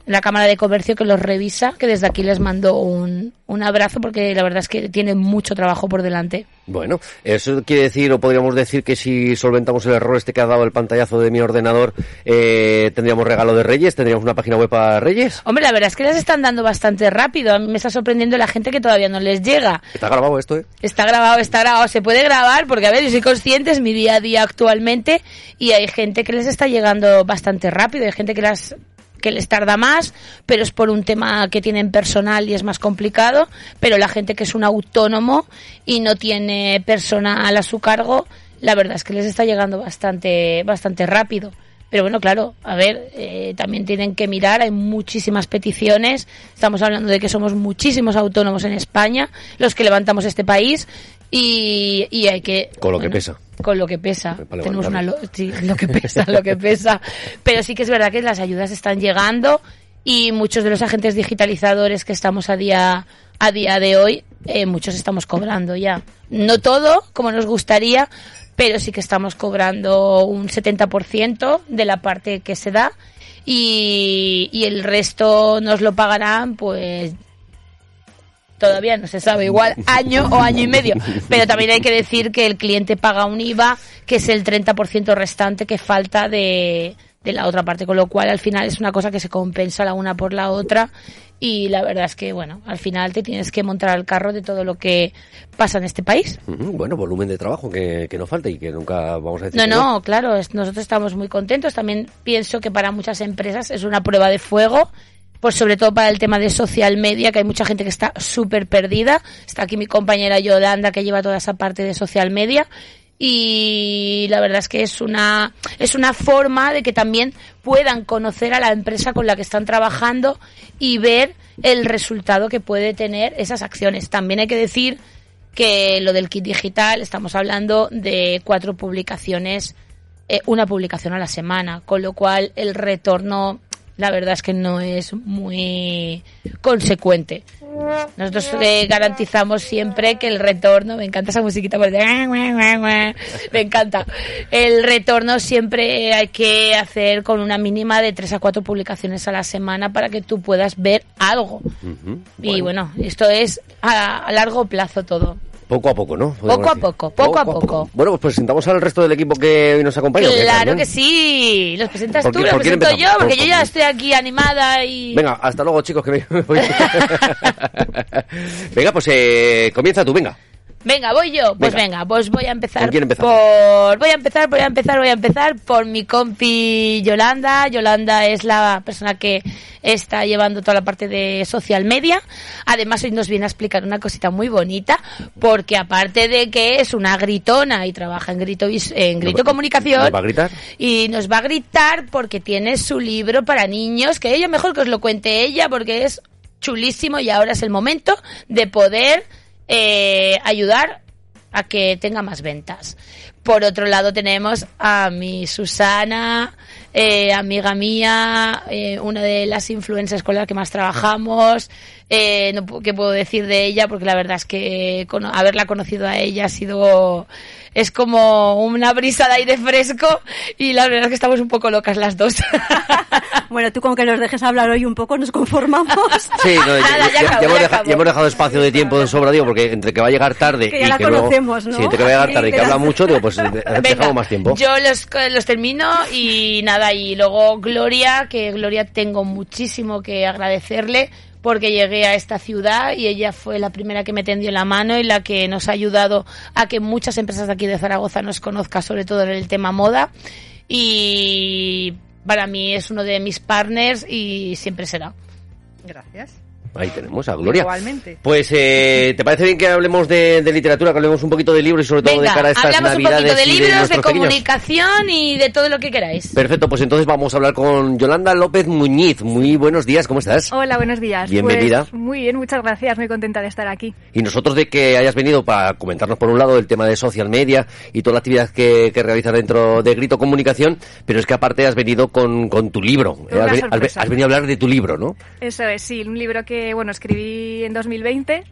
la 0.09 0.21
Cámara 0.21 0.47
de 0.47 0.57
Comercio 0.57 0.97
que 0.97 1.05
los 1.05 1.21
revisa, 1.21 1.75
que 1.79 1.87
desde 1.87 2.07
aquí 2.07 2.23
les 2.23 2.41
mando 2.41 2.79
un, 2.79 3.35
un 3.47 3.63
abrazo 3.63 4.01
porque 4.01 4.35
la 4.35 4.43
verdad 4.43 4.61
es 4.61 4.69
que 4.69 4.89
tienen 4.89 5.19
mucho 5.19 5.55
trabajo 5.55 5.89
por 5.89 6.03
delante. 6.03 6.47
Bueno, 6.67 7.01
eso 7.25 7.63
quiere 7.65 7.85
decir, 7.85 8.13
o 8.13 8.19
podríamos 8.19 8.55
decir 8.55 8.83
que 8.83 8.97
si 8.97 9.37
solventamos 9.37 9.85
el 9.87 9.93
error 9.93 10.17
este 10.17 10.33
que 10.33 10.41
ha 10.41 10.47
dado 10.47 10.65
el 10.65 10.73
pantallazo 10.73 11.21
de 11.21 11.31
mi 11.31 11.41
ordenador, 11.41 11.95
eh, 12.25 12.91
tendríamos 12.95 13.27
regalo 13.27 13.55
de 13.55 13.63
Reyes, 13.63 13.95
tendríamos 13.95 14.23
una 14.23 14.35
página 14.35 14.57
web 14.57 14.69
para 14.69 15.01
Reyes. 15.01 15.43
Hombre, 15.45 15.65
la 15.65 15.73
verdad 15.73 15.89
es 15.89 15.97
que 15.97 16.05
les 16.05 16.17
están 16.17 16.43
dando 16.43 16.63
bastante 16.63 17.09
rápido. 17.11 17.55
A 17.55 17.59
mí 17.59 17.69
me 17.69 17.77
está 17.77 17.91
sorprendiendo 17.91 18.37
la 18.39 18.47
gente 18.47 18.71
que 18.71 18.81
todavía 18.81 19.09
no 19.09 19.21
les 19.21 19.43
llega. 19.43 19.83
Está 19.95 20.09
grabado 20.09 20.39
esto, 20.39 20.57
¿eh? 20.57 20.67
Está 20.81 21.07
grabado, 21.07 21.39
está 21.39 21.61
grabado. 21.61 21.89
Se 21.89 22.03
puede 22.03 22.23
grabar 22.23 22.67
porque, 22.67 22.87
a 22.87 22.91
ver, 22.91 23.05
yo 23.05 23.11
soy 23.11 23.21
consciente, 23.21 23.71
es 23.71 23.81
mi 23.81 23.93
día 23.93 24.17
a 24.17 24.21
día 24.21 24.43
actualmente 24.43 25.23
y 25.59 25.73
hay 25.73 25.87
gente 25.89 26.25
que 26.25 26.33
les 26.33 26.47
está 26.47 26.67
llegando 26.67 27.25
bastante 27.25 27.71
rápido. 27.71 28.07
Hay 28.07 28.13
gente 28.13 28.35
que 28.35 28.43
las 28.43 28.75
que 29.19 29.31
les 29.31 29.49
tarda 29.49 29.77
más, 29.77 30.15
pero 30.47 30.63
es 30.63 30.71
por 30.71 30.91
un 30.91 31.05
tema 31.05 31.49
que 31.49 31.61
tienen 31.61 31.91
personal 31.91 32.49
y 32.49 32.55
es 32.55 32.63
más 32.63 32.79
complicado, 32.79 33.49
pero 33.81 33.99
la 33.99 34.09
gente 34.09 34.35
que 34.35 34.45
es 34.45 34.55
un 34.55 34.65
autónomo 34.65 35.47
y 35.85 36.01
no 36.01 36.17
tiene 36.17 36.83
personal 36.85 37.57
a 37.57 37.63
su 37.63 37.79
cargo, 37.79 38.27
la 38.61 38.75
verdad 38.75 38.97
es 38.97 39.05
que 39.05 39.13
les 39.13 39.27
está 39.27 39.45
llegando 39.45 39.79
bastante, 39.79 40.63
bastante 40.65 41.07
rápido. 41.07 41.53
Pero 41.91 42.03
bueno, 42.03 42.21
claro, 42.21 42.55
a 42.65 42.77
ver, 42.77 43.09
eh, 43.15 43.55
también 43.57 43.87
tienen 43.87 44.15
que 44.15 44.29
mirar, 44.29 44.61
hay 44.61 44.71
muchísimas 44.71 45.47
peticiones, 45.47 46.29
estamos 46.53 46.83
hablando 46.83 47.09
de 47.09 47.19
que 47.19 47.31
somos 47.31 47.55
muchísimos 47.55 48.15
autónomos 48.15 48.65
en 48.65 48.73
España, 48.73 49.31
los 49.57 49.75
que 49.75 49.85
levantamos 49.85 50.27
este 50.27 50.45
país, 50.45 50.87
y, 51.31 52.09
y 52.11 52.29
hay 52.29 52.41
que... 52.41 52.71
Con 52.81 52.93
lo 52.93 53.01
que 53.01 53.11
pesa 53.11 53.39
con 53.63 53.79
lo 53.79 53.87
que 53.87 53.99
pesa. 53.99 54.37
Tenemos 54.51 54.87
una 54.87 55.03
lo, 55.03 55.17
lo 55.63 55.77
que 55.77 55.89
pesa, 55.89 56.25
lo 56.29 56.43
que 56.43 56.57
pesa. 56.57 57.01
Pero 57.43 57.63
sí 57.63 57.75
que 57.75 57.83
es 57.83 57.91
verdad 57.91 58.13
que 58.13 58.23
las 58.23 58.41
ayudas 58.41 58.71
están 58.71 59.01
llegando 59.01 59.61
y 60.05 60.33
muchos 60.33 60.65
de 60.65 60.71
los 60.71 60.83
agentes 60.83 61.15
digitalizadores 61.15 62.05
que 62.05 62.13
estamos 62.13 62.51
a 62.51 62.57
día 62.57 63.07
a 63.41 63.53
día 63.53 63.79
de 63.79 63.97
hoy, 63.97 64.25
eh, 64.47 64.67
muchos 64.67 64.95
estamos 64.95 65.27
cobrando 65.27 65.77
ya. 65.77 66.03
No 66.31 66.59
todo 66.59 67.05
como 67.13 67.31
nos 67.31 67.47
gustaría, 67.47 68.09
pero 68.57 68.81
sí 68.81 68.91
que 68.91 69.01
estamos 69.01 69.35
cobrando 69.35 70.25
un 70.25 70.49
70% 70.49 71.61
de 71.69 71.85
la 71.85 72.03
parte 72.03 72.41
que 72.41 72.57
se 72.57 72.73
da 72.73 72.93
y, 73.45 74.51
y 74.53 74.65
el 74.65 74.83
resto 74.83 75.61
nos 75.61 75.81
lo 75.81 75.93
pagarán 75.93 76.57
pues 76.57 77.15
todavía 78.59 78.97
no 78.97 79.07
se 79.07 79.21
sabe, 79.21 79.47
igual 79.47 79.75
año 79.87 80.29
o 80.31 80.41
año 80.41 80.63
y 80.63 80.69
medio. 80.69 80.95
Pero 81.29 81.47
también 81.47 81.71
hay 81.71 81.81
que 81.81 81.91
decir 81.93 82.31
que 82.33 82.47
el 82.47 82.57
cliente 82.57 82.97
paga 82.97 83.27
un 83.27 83.41
IVA 83.41 83.79
que 84.07 84.17
es 84.17 84.29
el 84.29 84.45
30% 84.45 85.15
restante 85.15 85.67
que 85.67 85.79
falta 85.79 86.29
de, 86.29 86.97
de 87.23 87.33
la 87.33 87.47
otra 87.47 87.63
parte, 87.63 87.87
con 87.87 87.97
lo 87.97 88.07
cual 88.07 88.29
al 88.29 88.39
final 88.39 88.67
es 88.67 88.81
una 88.81 88.93
cosa 88.93 89.11
que 89.11 89.21
se 89.21 89.29
compensa 89.29 89.85
la 89.85 89.95
una 89.95 90.15
por 90.15 90.33
la 90.33 90.51
otra 90.51 90.91
y 91.41 91.69
la 91.69 91.83
verdad 91.83 92.05
es 92.05 92.17
que, 92.17 92.33
bueno, 92.33 92.63
al 92.67 92.79
final 92.79 93.13
te 93.13 93.23
tienes 93.23 93.53
que 93.53 93.63
montar 93.63 93.91
al 93.91 94.05
carro 94.05 94.33
de 94.33 94.43
todo 94.43 94.65
lo 94.65 94.75
que 94.75 95.13
pasa 95.57 95.79
en 95.79 95.85
este 95.85 96.03
país. 96.03 96.41
Bueno, 96.47 96.97
volumen 96.97 97.29
de 97.29 97.39
trabajo 97.39 97.71
que, 97.71 98.09
que 98.11 98.19
no 98.19 98.27
falta 98.27 98.49
y 98.49 98.59
que 98.59 98.73
nunca 98.73 99.19
vamos 99.19 99.43
a 99.43 99.45
decir. 99.47 99.61
No, 99.61 99.67
no, 99.67 100.03
claro, 100.03 100.35
nosotros 100.35 100.79
estamos 100.79 101.15
muy 101.15 101.29
contentos. 101.29 101.75
También 101.75 102.11
pienso 102.25 102.61
que 102.61 102.73
para 102.73 102.91
muchas 102.91 103.21
empresas 103.21 103.71
es 103.71 103.85
una 103.85 104.03
prueba 104.03 104.29
de 104.29 104.41
fuego 104.41 104.91
pues 105.41 105.55
sobre 105.55 105.77
todo 105.77 105.95
para 105.95 106.09
el 106.09 106.19
tema 106.19 106.39
de 106.39 106.51
social 106.51 106.97
media, 106.97 107.33
que 107.33 107.39
hay 107.39 107.45
mucha 107.45 107.65
gente 107.65 107.85
que 107.85 107.91
está 107.91 108.13
súper 108.17 108.67
perdida. 108.67 109.23
Está 109.47 109.63
aquí 109.63 109.77
mi 109.77 109.87
compañera 109.87 110.41
Yolanda, 110.41 110.93
que 110.93 111.05
lleva 111.05 111.23
toda 111.23 111.37
esa 111.37 111.55
parte 111.55 111.85
de 111.85 111.95
social 111.95 112.31
media. 112.31 112.67
Y 113.21 114.27
la 114.31 114.41
verdad 114.41 114.59
es 114.59 114.69
que 114.69 114.83
es 114.83 115.01
una, 115.01 115.53
es 115.79 115.95
una 115.95 116.13
forma 116.13 116.73
de 116.73 116.83
que 116.83 116.93
también 116.93 117.35
puedan 117.63 118.05
conocer 118.05 118.55
a 118.55 118.61
la 118.61 118.73
empresa 118.73 119.13
con 119.13 119.27
la 119.27 119.35
que 119.35 119.43
están 119.43 119.65
trabajando 119.65 120.39
y 120.79 120.99
ver 120.99 121.35
el 121.63 121.85
resultado 121.85 122.49
que 122.49 122.61
puede 122.61 122.95
tener 122.95 123.35
esas 123.37 123.63
acciones. 123.63 124.09
También 124.09 124.41
hay 124.41 124.47
que 124.47 124.57
decir 124.57 124.99
que 125.55 126.01
lo 126.01 126.13
del 126.13 126.29
kit 126.29 126.45
digital, 126.45 127.01
estamos 127.01 127.35
hablando 127.35 127.89
de 127.91 128.41
cuatro 128.45 128.75
publicaciones, 128.75 129.75
eh, 130.29 130.41
una 130.47 130.67
publicación 130.67 131.13
a 131.15 131.19
la 131.19 131.27
semana, 131.27 131.83
con 131.85 132.03
lo 132.03 132.13
cual 132.13 132.53
el 132.55 132.75
retorno 132.75 133.59
la 133.99 134.13
verdad 134.13 134.33
es 134.33 134.43
que 134.43 134.55
no 134.55 134.81
es 134.81 135.13
muy 135.13 136.23
consecuente. 136.61 137.43
Nosotros 138.17 138.55
le 138.61 138.87
garantizamos 138.87 139.63
siempre 139.63 140.17
que 140.17 140.29
el 140.29 140.39
retorno, 140.39 140.97
me 140.97 141.05
encanta 141.05 141.33
esa 141.33 141.43
musiquita, 141.43 141.79
me 141.79 143.61
encanta. 143.61 144.07
El 144.53 144.85
retorno 144.85 145.41
siempre 145.41 146.15
hay 146.15 146.29
que 146.29 146.77
hacer 146.77 147.25
con 147.25 147.41
una 147.41 147.59
mínima 147.59 148.01
de 148.01 148.13
tres 148.13 148.33
a 148.33 148.39
cuatro 148.39 148.63
publicaciones 148.63 149.27
a 149.27 149.33
la 149.33 149.43
semana 149.43 149.93
para 149.93 150.09
que 150.09 150.23
tú 150.23 150.41
puedas 150.41 150.81
ver 150.81 151.05
algo. 151.19 151.61
Y 152.41 152.61
bueno, 152.61 152.93
esto 152.99 153.29
es 153.29 153.61
a 153.83 154.31
largo 154.31 154.67
plazo 154.67 155.05
todo. 155.05 155.37
Poco 155.69 155.91
a 155.91 155.95
poco, 155.95 156.17
¿no? 156.17 156.33
Poco 156.33 156.71
a 156.71 156.75
poco, 156.75 157.11
poco, 157.11 157.39
a, 157.39 157.45
poco. 157.45 157.91
Bueno, 157.93 158.13
pues 158.13 158.23
presentamos 158.23 158.67
al 158.69 158.81
resto 158.81 159.03
del 159.03 159.13
equipo 159.13 159.35
que 159.35 159.75
hoy 159.77 159.85
nos 159.85 159.99
acompaña. 159.99 160.31
Claro 160.31 160.75
que 160.75 160.87
sí. 160.87 161.77
Los 161.79 161.91
presentas 161.91 162.25
tú, 162.33 162.41
los 162.41 162.55
presento 162.55 162.91
yo, 162.97 163.09
porque 163.19 163.37
yo 163.37 163.45
ya 163.45 163.61
estoy 163.61 163.83
aquí 163.83 164.15
animada 164.15 164.83
y... 164.83 165.15
Venga, 165.15 165.35
hasta 165.35 165.63
luego, 165.63 165.83
chicos, 165.83 166.03
que 166.03 166.11
me 166.11 166.41
voy. 166.43 166.59
venga, 168.75 168.93
pues 168.93 169.09
eh, 169.09 169.71
comienza 169.75 170.03
tú, 170.07 170.15
venga. 170.15 170.35
Venga, 170.85 171.13
voy 171.13 171.33
yo. 171.33 171.55
Pues 171.57 171.75
venga, 171.75 172.05
pues 172.07 172.31
voy 172.31 172.45
a 172.45 172.53
empezar 172.53 172.89
por 172.91 173.99
voy 173.99 174.09
a 174.11 174.15
empezar, 174.15 174.49
voy 174.49 174.61
a 174.61 174.67
empezar, 174.67 174.99
voy 174.99 175.09
a 175.09 175.13
empezar 175.13 175.57
por 175.57 175.85
mi 175.87 176.05
compi 176.05 177.03
Yolanda. 177.05 177.67
Yolanda 177.69 178.27
es 178.27 178.45
la 178.45 178.83
persona 178.85 179.19
que 179.19 179.43
está 179.83 180.25
llevando 180.25 180.61
toda 180.61 180.75
la 180.75 180.83
parte 180.83 181.09
de 181.09 181.45
social 181.45 181.85
media. 181.85 182.23
Además 182.65 183.03
hoy 183.05 183.11
nos 183.11 183.29
viene 183.29 183.45
a 183.45 183.49
explicar 183.49 183.83
una 183.85 183.99
cosita 183.99 184.31
muy 184.31 184.49
bonita, 184.49 184.99
porque 185.41 185.77
aparte 185.77 186.29
de 186.29 186.49
que 186.51 186.81
es 186.81 186.95
una 186.95 187.17
gritona 187.17 187.85
y 187.87 187.93
trabaja 187.93 188.33
en 188.33 188.39
grito 188.39 188.67
en 188.69 189.21
grito 189.21 189.39
¿Nos 189.39 189.47
va- 189.47 189.51
comunicación 189.51 190.01
nos 190.01 190.15
va 190.15 190.19
a 190.19 190.23
gritar? 190.23 190.51
y 190.79 191.09
nos 191.11 191.31
va 191.31 191.39
a 191.39 191.43
gritar 191.43 192.07
porque 192.11 192.39
tiene 192.41 192.77
su 192.77 193.01
libro 193.01 193.45
para 193.45 193.67
niños, 193.67 194.21
que 194.21 194.35
ella 194.35 194.47
mejor 194.49 194.75
que 194.75 194.83
os 194.83 194.89
lo 194.89 195.01
cuente 195.01 195.43
ella 195.43 195.69
porque 195.69 196.05
es 196.05 196.21
chulísimo 196.61 197.19
y 197.21 197.31
ahora 197.31 197.53
es 197.53 197.63
el 197.63 197.71
momento 197.71 198.17
de 198.49 198.67
poder 198.67 199.25
eh, 199.69 200.39
ayudar 200.45 201.03
a 201.53 201.63
que 201.65 201.97
tenga 201.97 202.23
más 202.23 202.43
ventas. 202.43 202.97
Por 203.43 203.65
otro 203.65 203.87
lado 203.87 204.13
tenemos 204.13 204.67
a 204.79 205.11
mi 205.11 205.47
Susana, 205.47 206.55
eh, 206.95 207.33
amiga 207.33 207.75
mía, 207.75 208.63
eh, 208.71 208.99
una 209.01 209.23
de 209.23 209.47
las 209.47 209.69
influencers 209.71 210.23
con 210.23 210.35
las 210.35 210.47
que 210.47 210.55
más 210.55 210.71
trabajamos. 210.71 211.71
Eh, 212.11 212.53
no, 212.55 212.81
¿Qué 212.81 212.95
puedo 212.95 213.11
decir 213.11 213.47
de 213.47 213.67
ella? 213.67 213.87
Porque 213.89 214.05
la 214.07 214.15
verdad 214.15 214.37
es 214.37 214.45
que 214.47 215.07
cono- 215.09 215.31
haberla 215.33 215.67
conocido 215.67 216.07
a 216.09 216.19
ella 216.19 216.47
ha 216.47 216.49
sido... 216.49 217.27
Es 217.75 217.93
como 217.93 218.65
una 218.65 218.93
brisa 218.95 219.29
de 219.29 219.35
aire 219.35 219.59
fresco 219.59 220.21
y 220.57 220.73
la 220.73 220.85
verdad 220.89 221.03
es 221.03 221.09
que 221.09 221.15
estamos 221.15 221.39
un 221.39 221.49
poco 221.49 221.71
locas 221.71 221.97
las 221.97 222.17
dos. 222.17 222.35
Bueno, 223.51 223.73
tú 223.73 223.81
con 223.81 223.97
que 223.97 224.05
nos 224.05 224.21
dejes 224.21 224.43
hablar 224.43 224.69
hoy 224.69 224.85
un 224.85 224.95
poco 224.95 225.17
nos 225.17 225.31
conformamos. 225.33 225.89
Sí, 226.43 226.55
no, 226.55 226.67
ya, 226.79 226.81
Nada, 226.83 227.11
ya 227.13 227.23
ya- 227.23 227.39
hemos 227.41 227.41
ya 227.41 227.49
deja- 227.63 227.67
acabó. 227.67 227.85
ya 227.89 227.93
hemos 227.95 228.05
dejado 228.05 228.27
espacio 228.27 228.61
de 228.61 228.71
tiempo 228.73 228.99
de 229.01 229.07
sobra, 229.07 229.31
digo, 229.31 229.47
porque 229.47 229.73
entre 229.73 229.93
que 229.95 230.01
va 230.03 230.09
a 230.09 230.11
llegar 230.11 230.35
tarde 230.35 230.69
Que 230.71 230.81
ya 230.81 230.87
y 230.87 230.89
la 230.89 230.99
que 230.99 231.05
luego- 231.05 231.23
conocemos, 231.23 231.67
¿no? 231.67 231.77
Sí, 231.79 231.83
entre 231.85 231.97
que 231.99 232.05
va 232.05 232.11
a 232.11 232.13
llegar 232.13 232.33
tarde 232.33 232.49
y 232.49 232.53
que 232.53 232.61
habla 232.63 232.77
mucho, 232.79 233.07
digo, 233.07 233.21
pues 233.23 233.37
de- 233.37 233.65
dejamos 233.83 234.15
más 234.15 234.29
tiempo. 234.29 234.55
Yo 234.55 234.69
los, 234.79 235.07
los 235.31 235.45
termino 235.47 235.91
y 236.13 236.61
nada, 236.65 236.78
y 236.93 237.15
luego 237.15 237.59
Gloria, 237.59 238.27
que 238.29 238.53
Gloria 238.53 238.85
tengo 238.85 239.25
muchísimo 239.25 240.03
que 240.03 240.27
agradecerle 240.27 241.11
porque 241.43 241.71
llegué 241.71 242.07
a 242.07 242.15
esta 242.15 242.39
ciudad 242.39 242.93
y 242.97 243.07
ella 243.07 243.33
fue 243.33 243.59
la 243.59 243.71
primera 243.71 244.05
que 244.05 244.13
me 244.13 244.25
tendió 244.25 244.51
la 244.51 244.65
mano 244.65 244.99
y 244.99 245.03
la 245.03 245.23
que 245.23 245.49
nos 245.49 245.69
ha 245.69 245.73
ayudado 245.73 246.27
a 246.55 246.67
que 246.67 246.81
muchas 246.81 247.17
empresas 247.19 247.47
de 247.47 247.53
aquí 247.53 247.67
de 247.67 247.79
Zaragoza 247.79 248.23
nos 248.23 248.41
conozcan, 248.41 248.83
sobre 248.83 249.05
todo 249.05 249.23
en 249.23 249.31
el 249.31 249.49
tema 249.49 249.73
moda. 249.73 250.11
Y 250.67 251.95
para 252.27 252.47
mí 252.47 252.75
es 252.75 252.91
uno 252.91 253.05
de 253.05 253.21
mis 253.21 253.41
partners 253.41 254.05
y 254.09 254.57
siempre 254.57 254.87
será. 254.87 255.15
Gracias. 255.87 256.48
Ahí 256.79 256.91
tenemos 256.91 257.29
a 257.29 257.35
Gloria. 257.35 257.63
Igualmente. 257.63 258.19
Pues, 258.23 258.53
eh, 258.53 259.13
¿te 259.17 259.25
parece 259.25 259.45
bien 259.45 259.59
que 259.59 259.67
hablemos 259.67 260.07
de, 260.07 260.43
de 260.43 260.53
literatura, 260.53 260.93
que 260.93 260.99
hablemos 260.99 261.21
un 261.25 261.31
poquito 261.31 261.53
de 261.53 261.61
libros 261.61 261.85
y 261.85 261.89
sobre 261.89 262.03
todo 262.03 262.17
Venga, 262.17 262.31
de 262.31 262.37
cara 262.37 262.49
a 262.49 262.53
estas 262.53 262.65
hablamos 262.67 262.97
un 262.97 263.03
navidades 263.03 263.33
poquito 263.33 263.51
de 263.51 263.59
libros, 263.59 263.89
de, 263.89 264.01
comunicación 264.01 265.11
y 265.11 265.39
de 265.39 265.51
todo 265.51 265.69
lo 265.69 265.81
que 265.81 265.91
queráis. 265.91 266.33
Perfecto, 266.33 266.69
pues 266.69 266.81
entonces 266.83 267.05
vamos 267.05 267.35
a 267.35 267.39
hablar 267.39 267.53
con 267.53 267.99
Yolanda 267.99 268.33
López 268.35 268.69
Muñiz. 268.69 269.23
Muy 269.23 269.57
buenos 269.57 269.87
días, 269.87 270.07
¿cómo 270.07 270.21
estás? 270.21 270.53
Hola, 270.53 270.77
buenos 270.77 271.01
días. 271.01 271.29
Bienvenida. 271.29 271.81
Pues, 271.81 271.95
muy 271.95 272.21
bien, 272.21 272.37
muchas 272.37 272.63
gracias. 272.63 272.97
Muy 272.97 273.09
contenta 273.09 273.41
de 273.41 273.49
estar 273.49 273.67
aquí. 273.67 273.93
Y 274.13 274.23
nosotros 274.23 274.55
de 274.55 274.69
que 274.69 274.97
hayas 274.97 275.17
venido 275.17 275.45
para 275.45 275.75
comentarnos 275.75 276.17
por 276.17 276.29
un 276.29 276.39
lado 276.39 276.59
el 276.59 276.69
tema 276.69 276.87
de 276.87 276.95
social 276.95 277.29
media 277.29 277.67
y 277.93 278.03
toda 278.03 278.15
la 278.15 278.19
actividad 278.19 278.51
que, 278.51 278.93
que 278.95 279.03
realizas 279.03 279.33
dentro 279.33 279.83
de 279.83 279.95
Grito 279.95 280.17
Comunicación, 280.17 280.79
pero 281.05 281.19
es 281.19 281.27
que 281.27 281.35
aparte 281.35 281.67
has 281.67 281.75
venido 281.75 282.09
con, 282.09 282.49
con 282.49 282.71
tu 282.71 282.81
libro. 282.81 283.15
Una 283.15 283.55
sorpresa. 283.55 284.03
has 284.03 284.09
venido 284.09 284.27
a 284.27 284.27
hablar 284.27 284.47
de 284.47 284.57
tu 284.57 284.69
libro, 284.69 284.97
¿no? 284.97 285.17
Eso 285.41 285.65
es, 285.65 285.83
sí, 285.83 286.03
un 286.03 286.19
libro 286.19 286.45
que, 286.45 286.68
bueno, 286.75 286.91
escribí 286.93 287.65
en 287.65 287.73
2020, 287.73 288.45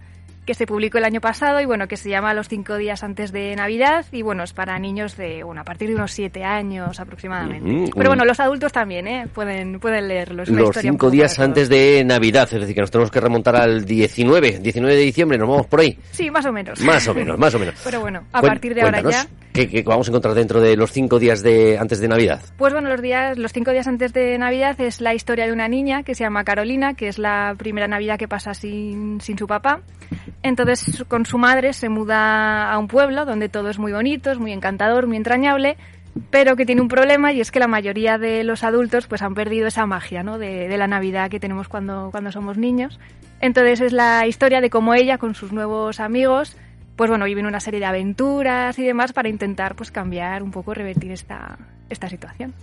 que 0.44 0.54
se 0.54 0.64
publicó 0.64 0.98
el 0.98 1.04
año 1.04 1.20
pasado 1.20 1.60
y, 1.60 1.64
bueno, 1.64 1.88
que 1.88 1.96
se 1.96 2.08
llama 2.08 2.32
Los 2.32 2.48
cinco 2.48 2.76
días 2.76 3.02
antes 3.02 3.32
de 3.32 3.56
Navidad 3.56 4.06
y, 4.12 4.22
bueno, 4.22 4.44
es 4.44 4.52
para 4.52 4.78
niños 4.78 5.16
de, 5.16 5.42
bueno, 5.42 5.62
a 5.62 5.64
partir 5.64 5.88
de 5.88 5.96
unos 5.96 6.12
siete 6.12 6.44
años 6.44 7.00
aproximadamente. 7.00 7.90
Pero, 7.96 8.10
bueno, 8.10 8.24
los 8.24 8.38
adultos 8.38 8.70
también, 8.72 9.08
¿eh? 9.08 9.26
Pueden, 9.34 9.80
pueden 9.80 10.06
leerlo. 10.06 10.44
Es 10.44 10.48
una 10.48 10.60
Los 10.60 10.76
cinco 10.76 11.10
días 11.10 11.38
antes 11.40 11.68
de 11.68 12.04
Navidad, 12.04 12.48
es 12.52 12.60
decir, 12.60 12.76
que 12.76 12.80
nos 12.80 12.92
tenemos 12.92 13.10
que 13.10 13.20
remontar 13.20 13.56
al 13.56 13.84
19, 13.84 14.60
19 14.60 14.94
de 14.96 15.02
diciembre, 15.02 15.36
nos 15.36 15.48
vamos 15.48 15.66
por 15.66 15.80
ahí. 15.80 15.98
Sí, 16.12 16.30
más 16.30 16.46
o 16.46 16.52
menos. 16.52 16.80
Más 16.80 17.08
o 17.08 17.14
menos, 17.14 17.36
más 17.36 17.52
o 17.54 17.58
menos. 17.58 17.74
Pero 17.84 18.00
bueno, 18.00 18.22
a 18.32 18.40
Cuen- 18.40 18.46
partir 18.46 18.72
de 18.74 18.82
ahora 18.82 19.02
cuéntanos, 19.02 19.28
ya... 19.28 19.45
¿qué, 19.56 19.68
qué 19.68 19.82
vamos 19.82 20.06
a 20.06 20.10
encontrar 20.10 20.34
dentro 20.34 20.60
de 20.60 20.76
los 20.76 20.92
cinco 20.92 21.18
días 21.18 21.42
de 21.42 21.78
antes 21.78 21.98
de 21.98 22.08
Navidad? 22.08 22.40
Pues 22.56 22.72
bueno, 22.72 22.88
los 22.88 23.00
días, 23.00 23.38
los 23.38 23.52
cinco 23.52 23.70
días 23.72 23.86
antes 23.86 24.12
de 24.12 24.38
Navidad 24.38 24.80
es 24.80 25.00
la 25.00 25.14
historia 25.14 25.46
de 25.46 25.52
una 25.52 25.68
niña 25.68 26.02
que 26.02 26.14
se 26.14 26.24
llama 26.24 26.44
Carolina, 26.44 26.94
que 26.94 27.08
es 27.08 27.18
la 27.18 27.54
primera 27.56 27.88
Navidad 27.88 28.18
que 28.18 28.28
pasa 28.28 28.54
sin, 28.54 29.20
sin 29.20 29.38
su 29.38 29.46
papá. 29.46 29.80
Entonces, 30.42 31.04
con 31.08 31.26
su 31.26 31.38
madre 31.38 31.72
se 31.72 31.88
muda 31.88 32.70
a 32.70 32.78
un 32.78 32.86
pueblo 32.86 33.24
donde 33.24 33.48
todo 33.48 33.70
es 33.70 33.78
muy 33.78 33.92
bonito, 33.92 34.30
es 34.30 34.38
muy 34.38 34.52
encantador, 34.52 35.06
muy 35.06 35.16
entrañable, 35.16 35.76
pero 36.30 36.56
que 36.56 36.66
tiene 36.66 36.80
un 36.82 36.88
problema 36.88 37.32
y 37.32 37.40
es 37.40 37.50
que 37.50 37.58
la 37.58 37.66
mayoría 37.66 38.18
de 38.18 38.44
los 38.44 38.62
adultos 38.62 39.06
pues 39.06 39.22
han 39.22 39.34
perdido 39.34 39.66
esa 39.66 39.86
magia. 39.86 40.22
De, 40.22 40.68
de 40.68 40.78
la 40.78 40.86
Navidad 40.86 41.30
que 41.30 41.40
tenemos 41.40 41.68
cuando, 41.68 42.10
cuando 42.10 42.30
somos 42.30 42.58
niños. 42.58 42.98
Entonces 43.40 43.80
es 43.80 43.92
la 43.92 44.26
historia 44.26 44.60
de 44.60 44.70
cómo 44.70 44.94
ella 44.94 45.18
con 45.18 45.34
sus 45.34 45.52
nuevos 45.52 46.00
amigos 46.00 46.56
pues 46.96 47.10
bueno, 47.10 47.26
viven 47.26 47.46
una 47.46 47.60
serie 47.60 47.78
de 47.78 47.86
aventuras 47.86 48.78
y 48.78 48.84
demás 48.84 49.12
para 49.12 49.28
intentar 49.28 49.76
pues 49.76 49.90
cambiar 49.90 50.42
un 50.42 50.50
poco, 50.50 50.72
revertir 50.72 51.12
esta, 51.12 51.58
esta 51.90 52.08
situación. 52.08 52.54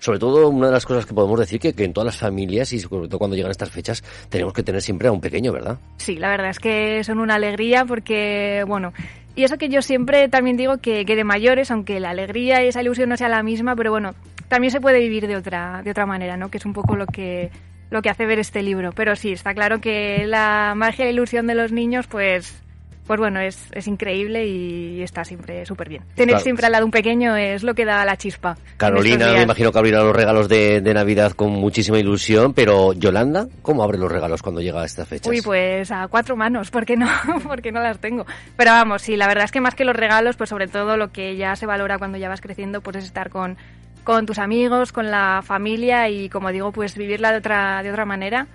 Sobre 0.00 0.18
todo, 0.18 0.48
una 0.48 0.68
de 0.68 0.72
las 0.72 0.86
cosas 0.86 1.06
que 1.06 1.14
podemos 1.14 1.38
decir 1.38 1.60
que, 1.60 1.74
que 1.74 1.84
en 1.84 1.92
todas 1.92 2.06
las 2.06 2.16
familias 2.16 2.72
y 2.72 2.78
sobre 2.78 3.08
todo 3.08 3.18
cuando 3.18 3.36
llegan 3.36 3.50
estas 3.50 3.70
fechas 3.70 4.02
tenemos 4.28 4.52
que 4.52 4.62
tener 4.62 4.80
siempre 4.80 5.08
a 5.08 5.12
un 5.12 5.20
pequeño, 5.20 5.52
¿verdad? 5.52 5.78
Sí, 5.98 6.16
la 6.16 6.30
verdad 6.30 6.50
es 6.50 6.58
que 6.58 7.04
son 7.04 7.20
una 7.20 7.34
alegría 7.34 7.84
porque, 7.84 8.64
bueno, 8.66 8.92
y 9.34 9.44
eso 9.44 9.58
que 9.58 9.68
yo 9.68 9.82
siempre 9.82 10.28
también 10.28 10.56
digo 10.56 10.78
que, 10.78 11.04
que 11.04 11.14
de 11.14 11.24
mayores, 11.24 11.70
aunque 11.70 12.00
la 12.00 12.10
alegría 12.10 12.64
y 12.64 12.68
esa 12.68 12.80
ilusión 12.80 13.10
no 13.10 13.18
sea 13.18 13.28
la 13.28 13.42
misma, 13.42 13.76
pero 13.76 13.90
bueno, 13.90 14.14
también 14.48 14.70
se 14.70 14.80
puede 14.80 15.00
vivir 15.00 15.26
de 15.26 15.36
otra, 15.36 15.82
de 15.84 15.90
otra 15.90 16.06
manera, 16.06 16.38
¿no? 16.38 16.50
Que 16.50 16.56
es 16.56 16.64
un 16.64 16.72
poco 16.72 16.96
lo 16.96 17.06
que, 17.06 17.50
lo 17.90 18.00
que 18.00 18.08
hace 18.08 18.24
ver 18.24 18.38
este 18.38 18.62
libro. 18.62 18.92
Pero 18.92 19.14
sí, 19.14 19.32
está 19.32 19.52
claro 19.52 19.80
que 19.80 20.26
la 20.26 20.72
magia 20.74 21.04
e 21.04 21.10
ilusión 21.10 21.46
de 21.46 21.54
los 21.54 21.72
niños, 21.72 22.06
pues, 22.06 22.62
pues 23.06 23.18
bueno, 23.20 23.40
es, 23.40 23.68
es 23.72 23.86
increíble 23.86 24.46
y 24.46 25.02
está 25.02 25.24
siempre 25.24 25.64
súper 25.66 25.88
bien. 25.88 26.02
Tener 26.14 26.34
Claro. 26.34 26.42
siempre 26.44 26.66
al 26.66 26.72
lado 26.72 26.84
un 26.84 26.90
pequeño 26.90 27.36
es 27.36 27.62
lo 27.62 27.74
que 27.74 27.84
da 27.84 28.04
la 28.04 28.16
chispa. 28.16 28.56
Carolina, 28.76 29.32
me 29.32 29.42
imagino 29.42 29.70
que 29.72 29.78
abrirá 29.78 30.02
los 30.02 30.14
regalos 30.14 30.48
de, 30.48 30.80
de 30.80 30.94
Navidad 30.94 31.32
con 31.32 31.50
muchísima 31.52 31.98
ilusión, 31.98 32.52
pero 32.52 32.92
Yolanda, 32.92 33.46
¿cómo 33.62 33.82
abre 33.82 33.98
los 33.98 34.10
regalos 34.10 34.42
cuando 34.42 34.60
llega 34.60 34.82
a 34.82 34.84
estas 34.84 35.08
fechas? 35.08 35.28
Uy, 35.28 35.40
pues 35.42 35.90
a 35.90 36.08
cuatro 36.08 36.36
manos, 36.36 36.70
porque 36.70 36.96
no, 36.96 37.08
porque 37.44 37.72
no 37.72 37.80
las 37.80 37.98
tengo. 38.00 38.26
Pero 38.56 38.72
vamos, 38.72 39.02
sí, 39.02 39.16
la 39.16 39.26
verdad 39.28 39.44
es 39.44 39.52
que 39.52 39.60
más 39.60 39.74
que 39.74 39.84
los 39.84 39.94
regalos, 39.96 40.36
pues 40.36 40.50
sobre 40.50 40.66
todo 40.68 40.96
lo 40.96 41.12
que 41.12 41.36
ya 41.36 41.54
se 41.56 41.66
valora 41.66 41.98
cuando 41.98 42.18
ya 42.18 42.28
vas 42.28 42.40
creciendo, 42.40 42.80
pues 42.80 42.96
es 42.96 43.04
estar 43.04 43.30
con, 43.30 43.56
con 44.04 44.26
tus 44.26 44.38
amigos, 44.38 44.92
con 44.92 45.10
la 45.10 45.42
familia 45.44 46.08
y 46.08 46.28
como 46.28 46.50
digo, 46.52 46.72
pues 46.72 46.96
vivirla 46.96 47.30
de 47.32 47.38
otra, 47.38 47.82
de 47.82 47.90
otra 47.90 48.04
manera. 48.04 48.46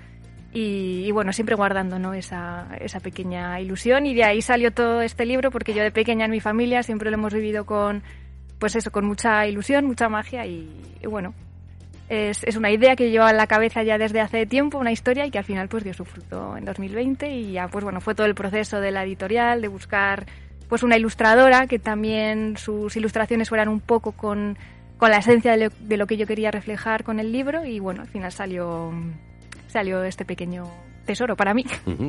Y, 0.53 1.10
bueno, 1.12 1.31
siempre 1.31 1.55
guardando 1.55 1.98
¿no? 1.98 2.13
esa, 2.13 2.67
esa 2.81 3.00
pequeña 3.00 3.62
ilusión. 3.62 4.05
Y 4.05 4.13
de 4.13 4.25
ahí 4.25 4.41
salió 4.41 4.72
todo 4.72 5.01
este 5.01 5.25
libro, 5.25 5.50
porque 5.50 5.74
yo 5.74 5.81
de 5.81 5.91
pequeña 5.91 6.25
en 6.25 6.31
mi 6.31 6.41
familia 6.41 6.84
siempre 6.84 7.10
lo 7.10 7.15
hemos 7.15 7.34
vivido 7.34 7.65
con, 7.65 8.03
pues 8.60 8.75
eso, 8.75 8.91
con 8.91 9.05
mucha 9.05 9.48
ilusión, 9.48 9.86
mucha 9.86 10.10
magia 10.10 10.46
y, 10.46 10.70
y 11.01 11.08
bueno, 11.08 11.34
es, 12.12 12.43
es 12.43 12.58
una 12.58 12.70
idea 12.70 12.98
que 12.98 13.10
llevaba 13.10 13.31
en 13.31 13.38
la 13.38 13.48
cabeza 13.48 13.84
ya 13.84 13.98
desde 13.98 14.20
hace 14.20 14.46
tiempo, 14.46 14.77
una 14.77 14.91
historia, 14.91 15.25
y 15.25 15.31
que 15.31 15.38
al 15.38 15.46
final 15.46 15.70
pues 15.70 15.86
dio 15.86 15.93
su 15.93 16.03
fruto 16.03 16.58
en 16.58 16.65
2020 16.65 17.34
y 17.34 17.53
ya 17.53 17.70
pues 17.70 17.86
bueno, 17.86 18.01
fue 18.01 18.15
todo 18.15 18.27
el 18.27 18.36
proceso 18.36 18.81
de 18.81 18.91
la 18.91 19.05
editorial, 19.05 19.62
de 19.62 19.70
buscar 19.70 20.25
pues 20.67 20.84
una 20.84 20.98
ilustradora 20.98 21.67
que 21.67 21.79
también 21.79 22.58
sus 22.58 22.98
ilustraciones 22.98 23.48
fueran 23.48 23.70
un 23.70 23.79
poco 23.79 24.12
con, 24.12 24.58
con 24.98 25.10
la 25.10 25.17
esencia 25.20 25.53
de 25.53 25.65
lo, 25.65 25.70
de 25.79 25.96
lo 25.96 26.05
que 26.05 26.17
yo 26.17 26.27
quería 26.27 26.51
reflejar 26.51 27.05
con 27.05 27.22
el 27.22 27.31
libro 27.31 27.63
y 27.63 27.79
bueno, 27.79 28.01
al 28.01 28.10
final 28.10 28.31
salió, 28.34 28.91
salió 29.72 30.04
este 30.04 30.25
pequeño 30.25 30.66
tesoro 31.06 31.36
para 31.36 31.54
mí. 31.54 31.66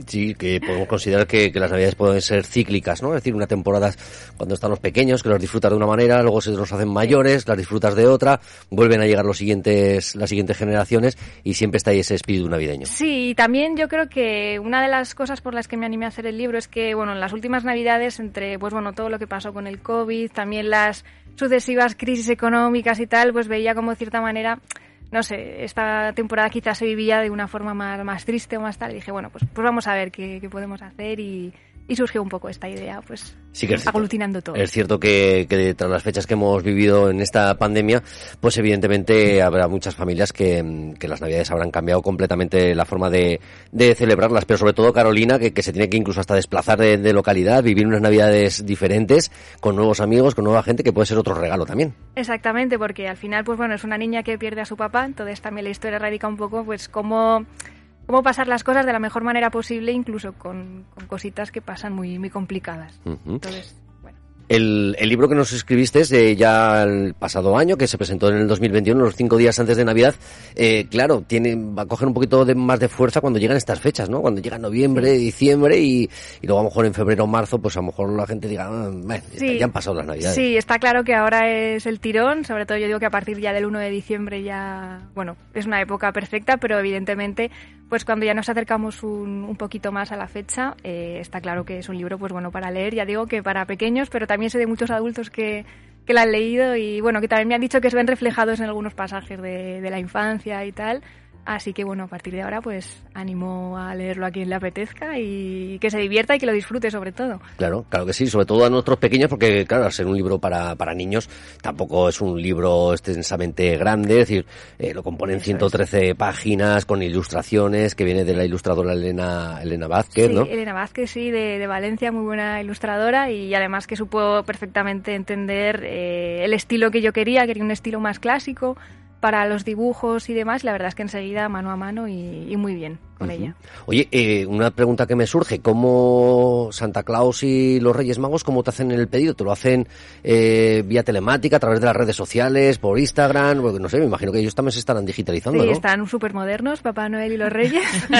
Sí, 0.07 0.35
que 0.35 0.61
podemos 0.61 0.87
considerar 0.87 1.27
que, 1.27 1.51
que 1.51 1.59
las 1.59 1.71
navidades 1.71 1.95
pueden 1.95 2.21
ser 2.21 2.45
cíclicas, 2.45 3.03
¿no? 3.03 3.09
Es 3.09 3.23
decir, 3.23 3.35
una 3.35 3.47
temporada 3.47 3.91
cuando 4.37 4.55
están 4.55 4.71
los 4.71 4.81
pequeños, 4.81 5.23
que 5.23 5.29
los 5.29 5.41
disfrutas 5.41 5.71
de 5.71 5.77
una 5.77 5.87
manera, 5.87 6.23
luego 6.23 6.41
se 6.41 6.51
los 6.51 6.73
hacen 6.73 6.89
mayores, 6.89 7.49
las 7.49 7.57
disfrutas 7.57 7.95
de 7.95 8.07
otra, 8.07 8.41
vuelven 8.71 9.01
a 9.01 9.07
llegar 9.07 9.25
los 9.25 9.39
siguientes, 9.39 10.15
las 10.15 10.29
siguientes 10.29 10.57
generaciones 10.57 11.17
y 11.43 11.55
siempre 11.55 11.79
está 11.79 11.91
ahí 11.91 12.01
ese 12.01 12.15
espíritu 12.15 12.49
navideño. 12.49 12.87
Sí, 12.87 13.31
y 13.31 13.35
también 13.35 13.77
yo 13.77 13.89
creo 13.89 14.09
que 14.09 14.59
una 14.59 14.83
de 14.83 14.89
las 14.89 15.15
cosas 15.15 15.41
por 15.41 15.55
las 15.55 15.69
que 15.69 15.77
me 15.77 15.87
animé 15.87 16.05
a 16.05 16.09
hacer 16.09 16.27
el 16.27 16.37
libro 16.37 16.59
es 16.59 16.69
que, 16.69 16.95
bueno, 16.95 17.13
en 17.13 17.21
las 17.21 17.33
últimas 17.33 17.65
navidades, 17.65 18.21
entre, 18.21 18.59
pues 18.59 18.73
bueno, 18.73 18.93
todo 18.93 19.09
lo 19.09 19.19
que 19.19 19.27
pasó 19.27 19.53
con 19.53 19.67
el 19.67 19.81
COVID, 19.81 20.31
también 20.33 20.71
las 20.71 21.05
sucesivas 21.37 21.95
crisis 21.97 22.29
económicas 22.29 23.01
y 23.01 23.07
tal, 23.07 23.33
pues 23.33 23.49
veía 23.49 23.75
como 23.75 23.91
de 23.91 23.97
cierta 23.97 24.21
manera, 24.21 24.61
no 25.13 25.23
sé, 25.23 25.63
esta 25.63 26.13
temporada 26.15 26.51
quizás 26.51 26.79
se 26.79 26.87
vivía 26.87 27.21
de 27.21 27.31
una 27.31 27.47
forma 27.47 27.75
más, 27.75 28.03
más 28.03 28.25
triste 28.25 28.57
o 28.57 28.61
más 28.61 28.79
tal, 28.79 28.93
y 28.93 28.95
dije, 28.95 29.13
bueno, 29.13 29.31
pues, 29.31 29.45
pues 29.53 29.65
vamos 29.65 29.87
a 29.87 29.95
ver 29.95 30.11
qué, 30.11 30.39
qué 30.41 30.49
podemos 30.49 30.81
hacer 30.83 31.21
y, 31.21 31.53
y 31.89 31.97
surgió 31.97 32.23
un 32.23 32.29
poco 32.29 32.49
esta 32.49 32.69
idea, 32.69 33.01
pues 33.03 33.37
Sí 33.53 33.67
que 33.67 33.75
es 33.75 33.83
cierto. 33.83 33.99
aglutinando 33.99 34.41
todo. 34.41 34.55
Es 34.57 34.71
cierto 34.71 34.99
que, 34.99 35.47
que 35.49 35.75
tras 35.75 35.91
las 35.91 36.03
fechas 36.03 36.27
que 36.27 36.35
hemos 36.35 36.63
vivido 36.63 37.11
en 37.11 37.21
esta 37.21 37.55
pandemia, 37.59 38.03
pues 38.41 38.57
evidentemente 38.57 39.43
habrá 39.43 39.69
muchas 39.69 39.95
familias 39.95 40.33
que, 40.33 40.95
que 40.99 41.07
las 41.07 41.21
navidades 41.21 41.51
habrán 41.51 41.71
cambiado 41.71 42.01
completamente 42.01 42.75
la 42.75 42.87
forma 42.87 43.11
de, 43.11 43.41
de 43.71 43.95
celebrarlas, 43.95 44.47
pero 44.47 44.57
sobre 44.59 44.73
todo 44.73 44.93
Carolina, 44.93 45.39
que, 45.39 45.53
que 45.53 45.63
se 45.63 45.73
tiene 45.73 45.91
que 45.91 45.99
incluso 45.99 46.21
hasta 46.21 46.35
desplazar 46.35 46.79
de, 46.79 46.97
de 46.97 47.13
localidad, 47.13 47.63
vivir 47.63 47.87
unas 47.87 48.01
navidades 48.01 48.65
diferentes, 48.65 49.31
con 49.61 49.77
nuevos 49.77 50.01
amigos, 50.01 50.35
con 50.35 50.45
nueva 50.45 50.63
gente, 50.63 50.83
que 50.83 50.93
puede 50.93 51.07
ser 51.07 51.19
otro 51.19 51.35
regalo 51.35 51.67
también. 51.67 51.95
Exactamente, 52.17 52.79
porque 52.79 53.07
al 53.09 53.17
final, 53.19 53.45
pues 53.45 53.59
bueno, 53.59 53.75
es 53.75 53.85
una 53.85 53.99
niña 53.99 54.23
que 54.23 54.39
pierde 54.39 54.63
a 54.63 54.65
su 54.67 54.77
papá, 54.77 55.05
entonces 55.05 55.41
también 55.43 55.65
la 55.65 55.71
historia 55.71 55.99
radica 55.99 56.27
un 56.27 56.37
poco, 56.39 56.65
pues 56.65 56.89
cómo, 56.89 57.45
cómo 58.07 58.23
pasar 58.23 58.49
las 58.49 58.65
cosas 58.65 58.85
de 58.87 58.93
la 58.93 58.99
mejor 58.99 59.23
manera 59.25 59.51
posible, 59.51 59.93
incluso 59.93 60.33
con, 60.35 60.85
con 60.95 61.07
cositas 61.07 61.51
que 61.53 61.61
pasan 61.63 61.93
muy, 61.93 62.19
muy 62.19 62.31
complicadas. 62.31 63.01
Ujú. 63.05 63.19
Entonces, 63.35 63.77
bueno. 64.03 64.19
El, 64.49 64.97
el 64.99 65.09
libro 65.09 65.29
que 65.29 65.35
nos 65.35 65.53
escribiste 65.53 66.01
es 66.01 66.11
de 66.11 66.37
ya 66.37 66.83
el 66.83 67.15
pasado 67.15 67.57
año, 67.57 67.77
que 67.79 67.87
se 67.87 67.97
presentó 67.97 68.29
en 68.29 68.37
el 68.39 68.49
2021, 68.49 69.01
los 69.03 69.15
cinco 69.17 69.37
días 69.39 69.59
antes 69.61 69.77
de 69.79 69.85
Navidad. 69.85 70.15
Eh, 70.57 70.89
claro, 70.91 71.23
tiene, 71.27 71.55
va 71.57 71.83
a 71.83 71.87
coger 71.87 72.09
un 72.09 72.13
poquito 72.13 72.45
de, 72.45 72.55
más 72.55 72.79
de 72.81 72.89
fuerza 72.89 73.21
cuando 73.23 73.39
llegan 73.39 73.57
estas 73.57 73.81
fechas, 73.81 74.11
¿no? 74.11 74.21
Cuando 74.21 74.43
llega 74.43 74.59
noviembre, 74.59 75.13
diciembre 75.13 75.79
y, 75.79 76.11
y 76.43 76.47
luego 76.47 76.61
a 76.61 76.65
lo 76.65 76.69
mejor 76.69 76.85
en 76.85 76.93
febrero 76.93 77.25
o 77.25 77.27
marzo, 77.29 77.61
pues 77.61 77.77
a 77.77 77.81
lo 77.81 77.87
mejor 77.87 78.11
la 78.15 78.27
gente 78.27 78.47
diga, 78.49 78.67
ah, 78.67 78.91
bueno, 78.93 79.25
Sí. 79.37 79.59
ya 79.59 79.65
han 79.65 79.73
pasado 79.73 79.97
las 79.97 80.07
Navidades. 80.07 80.35
Sí, 80.35 80.57
está 80.57 80.79
claro 80.79 81.03
que 81.05 81.15
ahora 81.15 81.49
es 81.49 81.87
el 81.87 82.01
tirón, 82.01 82.45
sobre 82.45 82.67
todo 82.67 82.77
yo 82.77 82.89
digo 82.89 82.99
que 82.99 83.07
a 83.07 83.11
partir 83.11 83.39
ya 83.39 83.53
del 83.55 83.65
1 83.65 83.79
de 83.79 83.91
diciembre 83.91 84.43
ya, 84.43 85.09
bueno, 85.15 85.37
es 85.55 85.65
una 85.65 85.81
época 85.81 86.13
perfecta, 86.13 86.59
pero 86.59 86.79
evidentemente, 86.79 87.51
pues 87.93 88.07
cuando 88.07 88.25
ya 88.25 88.33
nos 88.33 88.49
acercamos 88.49 89.03
un, 89.03 89.45
un 89.45 89.55
poquito 89.57 89.93
más 89.93 90.13
a 90.13 90.17
la 90.17 90.27
fecha, 90.27 90.77
eh, 90.83 91.19
está 91.21 91.43
claro 91.43 91.67
que 91.67 91.77
es 91.77 91.91
un 91.91 91.99
libro, 91.99 92.19
pues 92.19 92.33
bueno, 92.33 92.51
para 92.51 92.71
leer, 92.71 92.95
ya 92.95 93.05
digo 93.05 93.27
que 93.27 93.43
para 93.43 93.67
pequeños, 93.67 94.09
pero 94.09 94.27
también 94.27 94.49
sé 94.49 94.59
de 94.59 94.67
muchos 94.67 94.91
adultos 94.91 95.29
que, 95.29 95.67
que 96.07 96.15
lo 96.15 96.21
han 96.21 96.33
leído 96.33 96.75
y 96.75 97.03
bueno, 97.03 97.21
que 97.21 97.29
también 97.29 97.49
me 97.49 97.55
han 97.55 97.61
dicho 97.61 97.83
que 97.83 97.91
se 97.91 97.97
ven 97.97 98.07
reflejados 98.07 98.61
en 98.61 98.65
algunos 98.65 98.95
pasajes 98.95 99.43
de, 99.43 99.83
de 99.83 99.91
la 99.91 99.99
infancia 99.99 100.65
y 100.65 100.73
tal. 100.73 101.03
Así 101.45 101.73
que 101.73 101.83
bueno, 101.83 102.05
a 102.05 102.07
partir 102.07 102.33
de 102.35 102.43
ahora 102.43 102.61
pues 102.61 103.03
animo 103.15 103.77
a 103.77 103.95
leerlo 103.95 104.27
a 104.27 104.31
quien 104.31 104.49
le 104.49 104.55
apetezca 104.55 105.19
y 105.19 105.79
que 105.81 105.91
se 105.91 105.99
divierta 105.99 106.37
y 106.37 106.39
que 106.39 106.47
lo 106.47 106.53
disfrute 106.53 106.91
sobre 106.91 107.11
todo. 107.11 107.41
Claro, 107.57 107.85
claro 107.89 108.07
que 108.07 108.13
sí, 108.13 108.29
sobre 108.29 108.47
todo 108.47 108.65
a 108.65 108.71
nuestros 108.71 108.99
pequeños, 108.99 109.29
porque 109.29 109.67
claro, 109.67 109.85
al 109.87 109.93
ser 109.93 110.07
un 110.07 110.17
libro 110.17 110.39
para, 110.39 110.77
para 110.77 110.95
niños, 110.95 111.29
tampoco 111.61 112.09
es 112.09 112.21
un 112.21 112.41
libro 112.41 112.93
extensamente 112.93 113.77
grande, 113.77 114.21
es 114.21 114.29
decir, 114.29 114.47
eh, 114.79 114.95
lo 114.95 115.03
componen 115.03 115.41
113 115.41 116.15
páginas 116.15 116.85
con 116.85 117.03
ilustraciones, 117.03 117.95
que 117.95 118.05
viene 118.05 118.25
de 118.25 118.35
la 118.35 118.45
ilustradora 118.45 118.93
Elena, 118.93 119.59
Elena 119.63 119.89
Vázquez, 119.89 120.29
Sí, 120.29 120.35
¿no? 120.35 120.43
Elena 120.43 120.73
Vázquez, 120.73 121.11
sí, 121.11 121.31
de, 121.31 121.59
de 121.59 121.67
Valencia, 121.67 122.13
muy 122.13 122.25
buena 122.25 122.61
ilustradora 122.61 123.31
y 123.31 123.53
además 123.55 123.87
que 123.87 123.97
supo 123.97 124.45
perfectamente 124.45 125.15
entender 125.15 125.83
eh, 125.85 126.45
el 126.45 126.55
estilo 126.55 126.91
que 126.91 127.03
yo 127.03 127.13
quería, 127.13 127.47
quería 127.47 127.65
un 127.65 127.71
estilo 127.71 127.99
más 127.99 128.19
clásico 128.21 128.77
para 129.23 129.47
los 129.47 129.65
dibujos 129.65 130.29
y 130.29 130.35
demás. 130.35 130.65
La 130.65 130.73
verdad 130.73 130.89
es 130.89 130.97
que 130.97 131.03
enseguida 131.03 131.49
mano 131.49 131.71
a 131.71 131.77
mano 131.77 132.09
y, 132.09 132.47
y 132.51 132.57
muy 132.57 132.75
bien 132.75 132.99
con 133.19 133.29
Ujú. 133.29 133.37
ella. 133.37 133.55
Oye, 133.87 134.09
eh, 134.11 134.47
una 134.47 134.71
pregunta 134.71 135.07
que 135.07 135.15
me 135.15 135.27
surge, 135.27 135.61
¿cómo 135.61 136.69
Santa 136.73 137.03
Claus 137.03 137.43
y 137.43 137.79
los 137.81 137.95
Reyes 137.95 138.19
Magos, 138.19 138.43
cómo 138.45 138.63
te 138.63 138.71
hacen 138.71 138.91
el 138.91 139.09
pedido? 139.09 139.35
¿Te 139.35 139.45
lo 139.45 139.53
hacen 139.53 139.87
eh, 140.25 140.83
vía 140.87 141.03
telemática, 141.03 141.57
a 141.57 141.61
través 141.61 141.81
de 141.81 141.87
las 141.87 141.97
redes 141.97 142.17
sociales, 142.17 142.79
por 142.79 142.99
Instagram? 142.99 143.61
Porque, 143.63 143.79
no 143.81 143.89
sé, 143.89 143.99
me 143.99 144.07
imagino 144.07 144.33
que 144.33 144.39
ellos 144.41 144.55
también 144.55 144.73
se 144.73 144.79
estarán 144.81 145.05
digitalizando, 145.07 145.61
Sí, 145.63 145.67
¿no? 145.69 145.73
están 145.73 146.07
súper 146.09 146.35
modernos, 146.35 146.81
Papá 146.81 147.09
Noel 147.09 147.33
y 147.33 147.37
los 147.37 147.51
Reyes. 147.53 147.83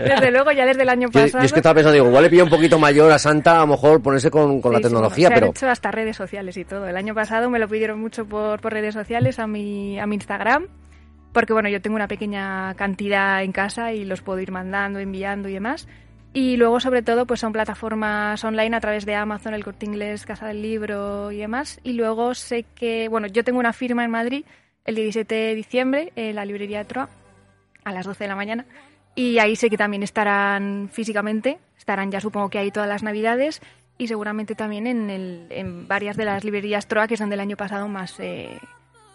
desde 0.00 0.30
luego, 0.30 0.52
ya 0.52 0.66
desde 0.66 0.82
el 0.82 0.88
año 0.88 1.08
Yo, 1.10 1.20
yo 1.20 1.26
pasado. 1.26 1.44
es 1.44 1.52
que 1.52 1.58
estaba 1.60 1.74
pensando, 1.74 1.94
digo, 1.94 2.06
igual 2.08 2.24
le 2.24 2.30
pilla 2.30 2.44
un 2.44 2.50
poquito 2.50 2.78
mayor 2.78 3.10
a 3.12 3.18
Santa, 3.18 3.56
a 3.58 3.60
lo 3.60 3.68
mejor 3.68 4.02
ponerse 4.02 4.30
con, 4.30 4.60
con 4.60 4.72
la 4.72 4.78
Sí, 4.78 4.84
sí, 4.84 4.88
tecnología, 4.88 5.28
se 5.28 5.34
pero... 5.34 5.46
han 5.46 5.50
hecho 5.52 5.68
hasta 5.68 5.90
redes 5.90 6.16
sociales 6.16 6.56
y 6.56 6.64
todo. 6.64 6.86
El 6.86 6.96
año 6.96 7.14
pasado 7.14 7.48
me 7.50 7.58
lo 7.58 7.68
pidieron 7.68 8.00
mucho 8.00 8.24
por, 8.26 8.60
por 8.60 8.72
redes 8.72 8.94
sociales 8.94 9.38
a 9.38 9.46
mi, 9.46 9.98
a 9.98 10.06
mi 10.06 10.16
Instagram, 10.16 10.66
porque 11.32 11.52
bueno, 11.52 11.68
yo 11.68 11.80
tengo 11.80 11.96
una 11.96 12.08
pequeña 12.08 12.74
cantidad 12.74 13.42
en 13.42 13.52
casa 13.52 13.92
y 13.92 14.04
los 14.04 14.22
puedo 14.22 14.40
ir 14.40 14.52
mandando, 14.52 14.98
enviando 14.98 15.48
y 15.48 15.54
demás. 15.54 15.88
Y 16.34 16.56
luego, 16.56 16.80
sobre 16.80 17.02
todo, 17.02 17.26
pues 17.26 17.40
son 17.40 17.52
plataformas 17.52 18.42
online 18.42 18.74
a 18.74 18.80
través 18.80 19.04
de 19.04 19.14
Amazon, 19.14 19.52
el 19.52 19.64
Corte 19.64 19.84
Inglés, 19.84 20.24
Casa 20.24 20.46
del 20.46 20.62
Libro 20.62 21.30
y 21.30 21.38
demás. 21.38 21.78
Y 21.82 21.92
luego 21.92 22.34
sé 22.34 22.64
que, 22.74 23.08
bueno, 23.08 23.26
yo 23.26 23.44
tengo 23.44 23.58
una 23.58 23.74
firma 23.74 24.04
en 24.04 24.10
Madrid 24.10 24.44
el 24.84 24.94
17 24.94 25.34
de 25.34 25.54
diciembre 25.54 26.12
en 26.16 26.34
la 26.36 26.44
librería 26.44 26.84
Troa 26.84 27.10
a 27.84 27.92
las 27.92 28.06
12 28.06 28.24
de 28.24 28.28
la 28.28 28.36
mañana. 28.36 28.64
Y 29.14 29.38
ahí 29.38 29.56
sé 29.56 29.68
que 29.68 29.76
también 29.76 30.02
estarán 30.02 30.88
físicamente, 30.90 31.58
estarán 31.76 32.10
ya 32.10 32.20
supongo 32.20 32.48
que 32.48 32.58
ahí 32.58 32.70
todas 32.70 32.88
las 32.88 33.02
navidades 33.02 33.60
y 33.98 34.08
seguramente 34.08 34.54
también 34.54 34.86
en, 34.86 35.10
el, 35.10 35.46
en 35.50 35.86
varias 35.86 36.16
de 36.16 36.24
las 36.24 36.44
librerías 36.44 36.88
Troa, 36.88 37.06
que 37.06 37.18
son 37.18 37.28
del 37.28 37.40
año 37.40 37.58
pasado 37.58 37.88
más, 37.88 38.18
eh, 38.20 38.58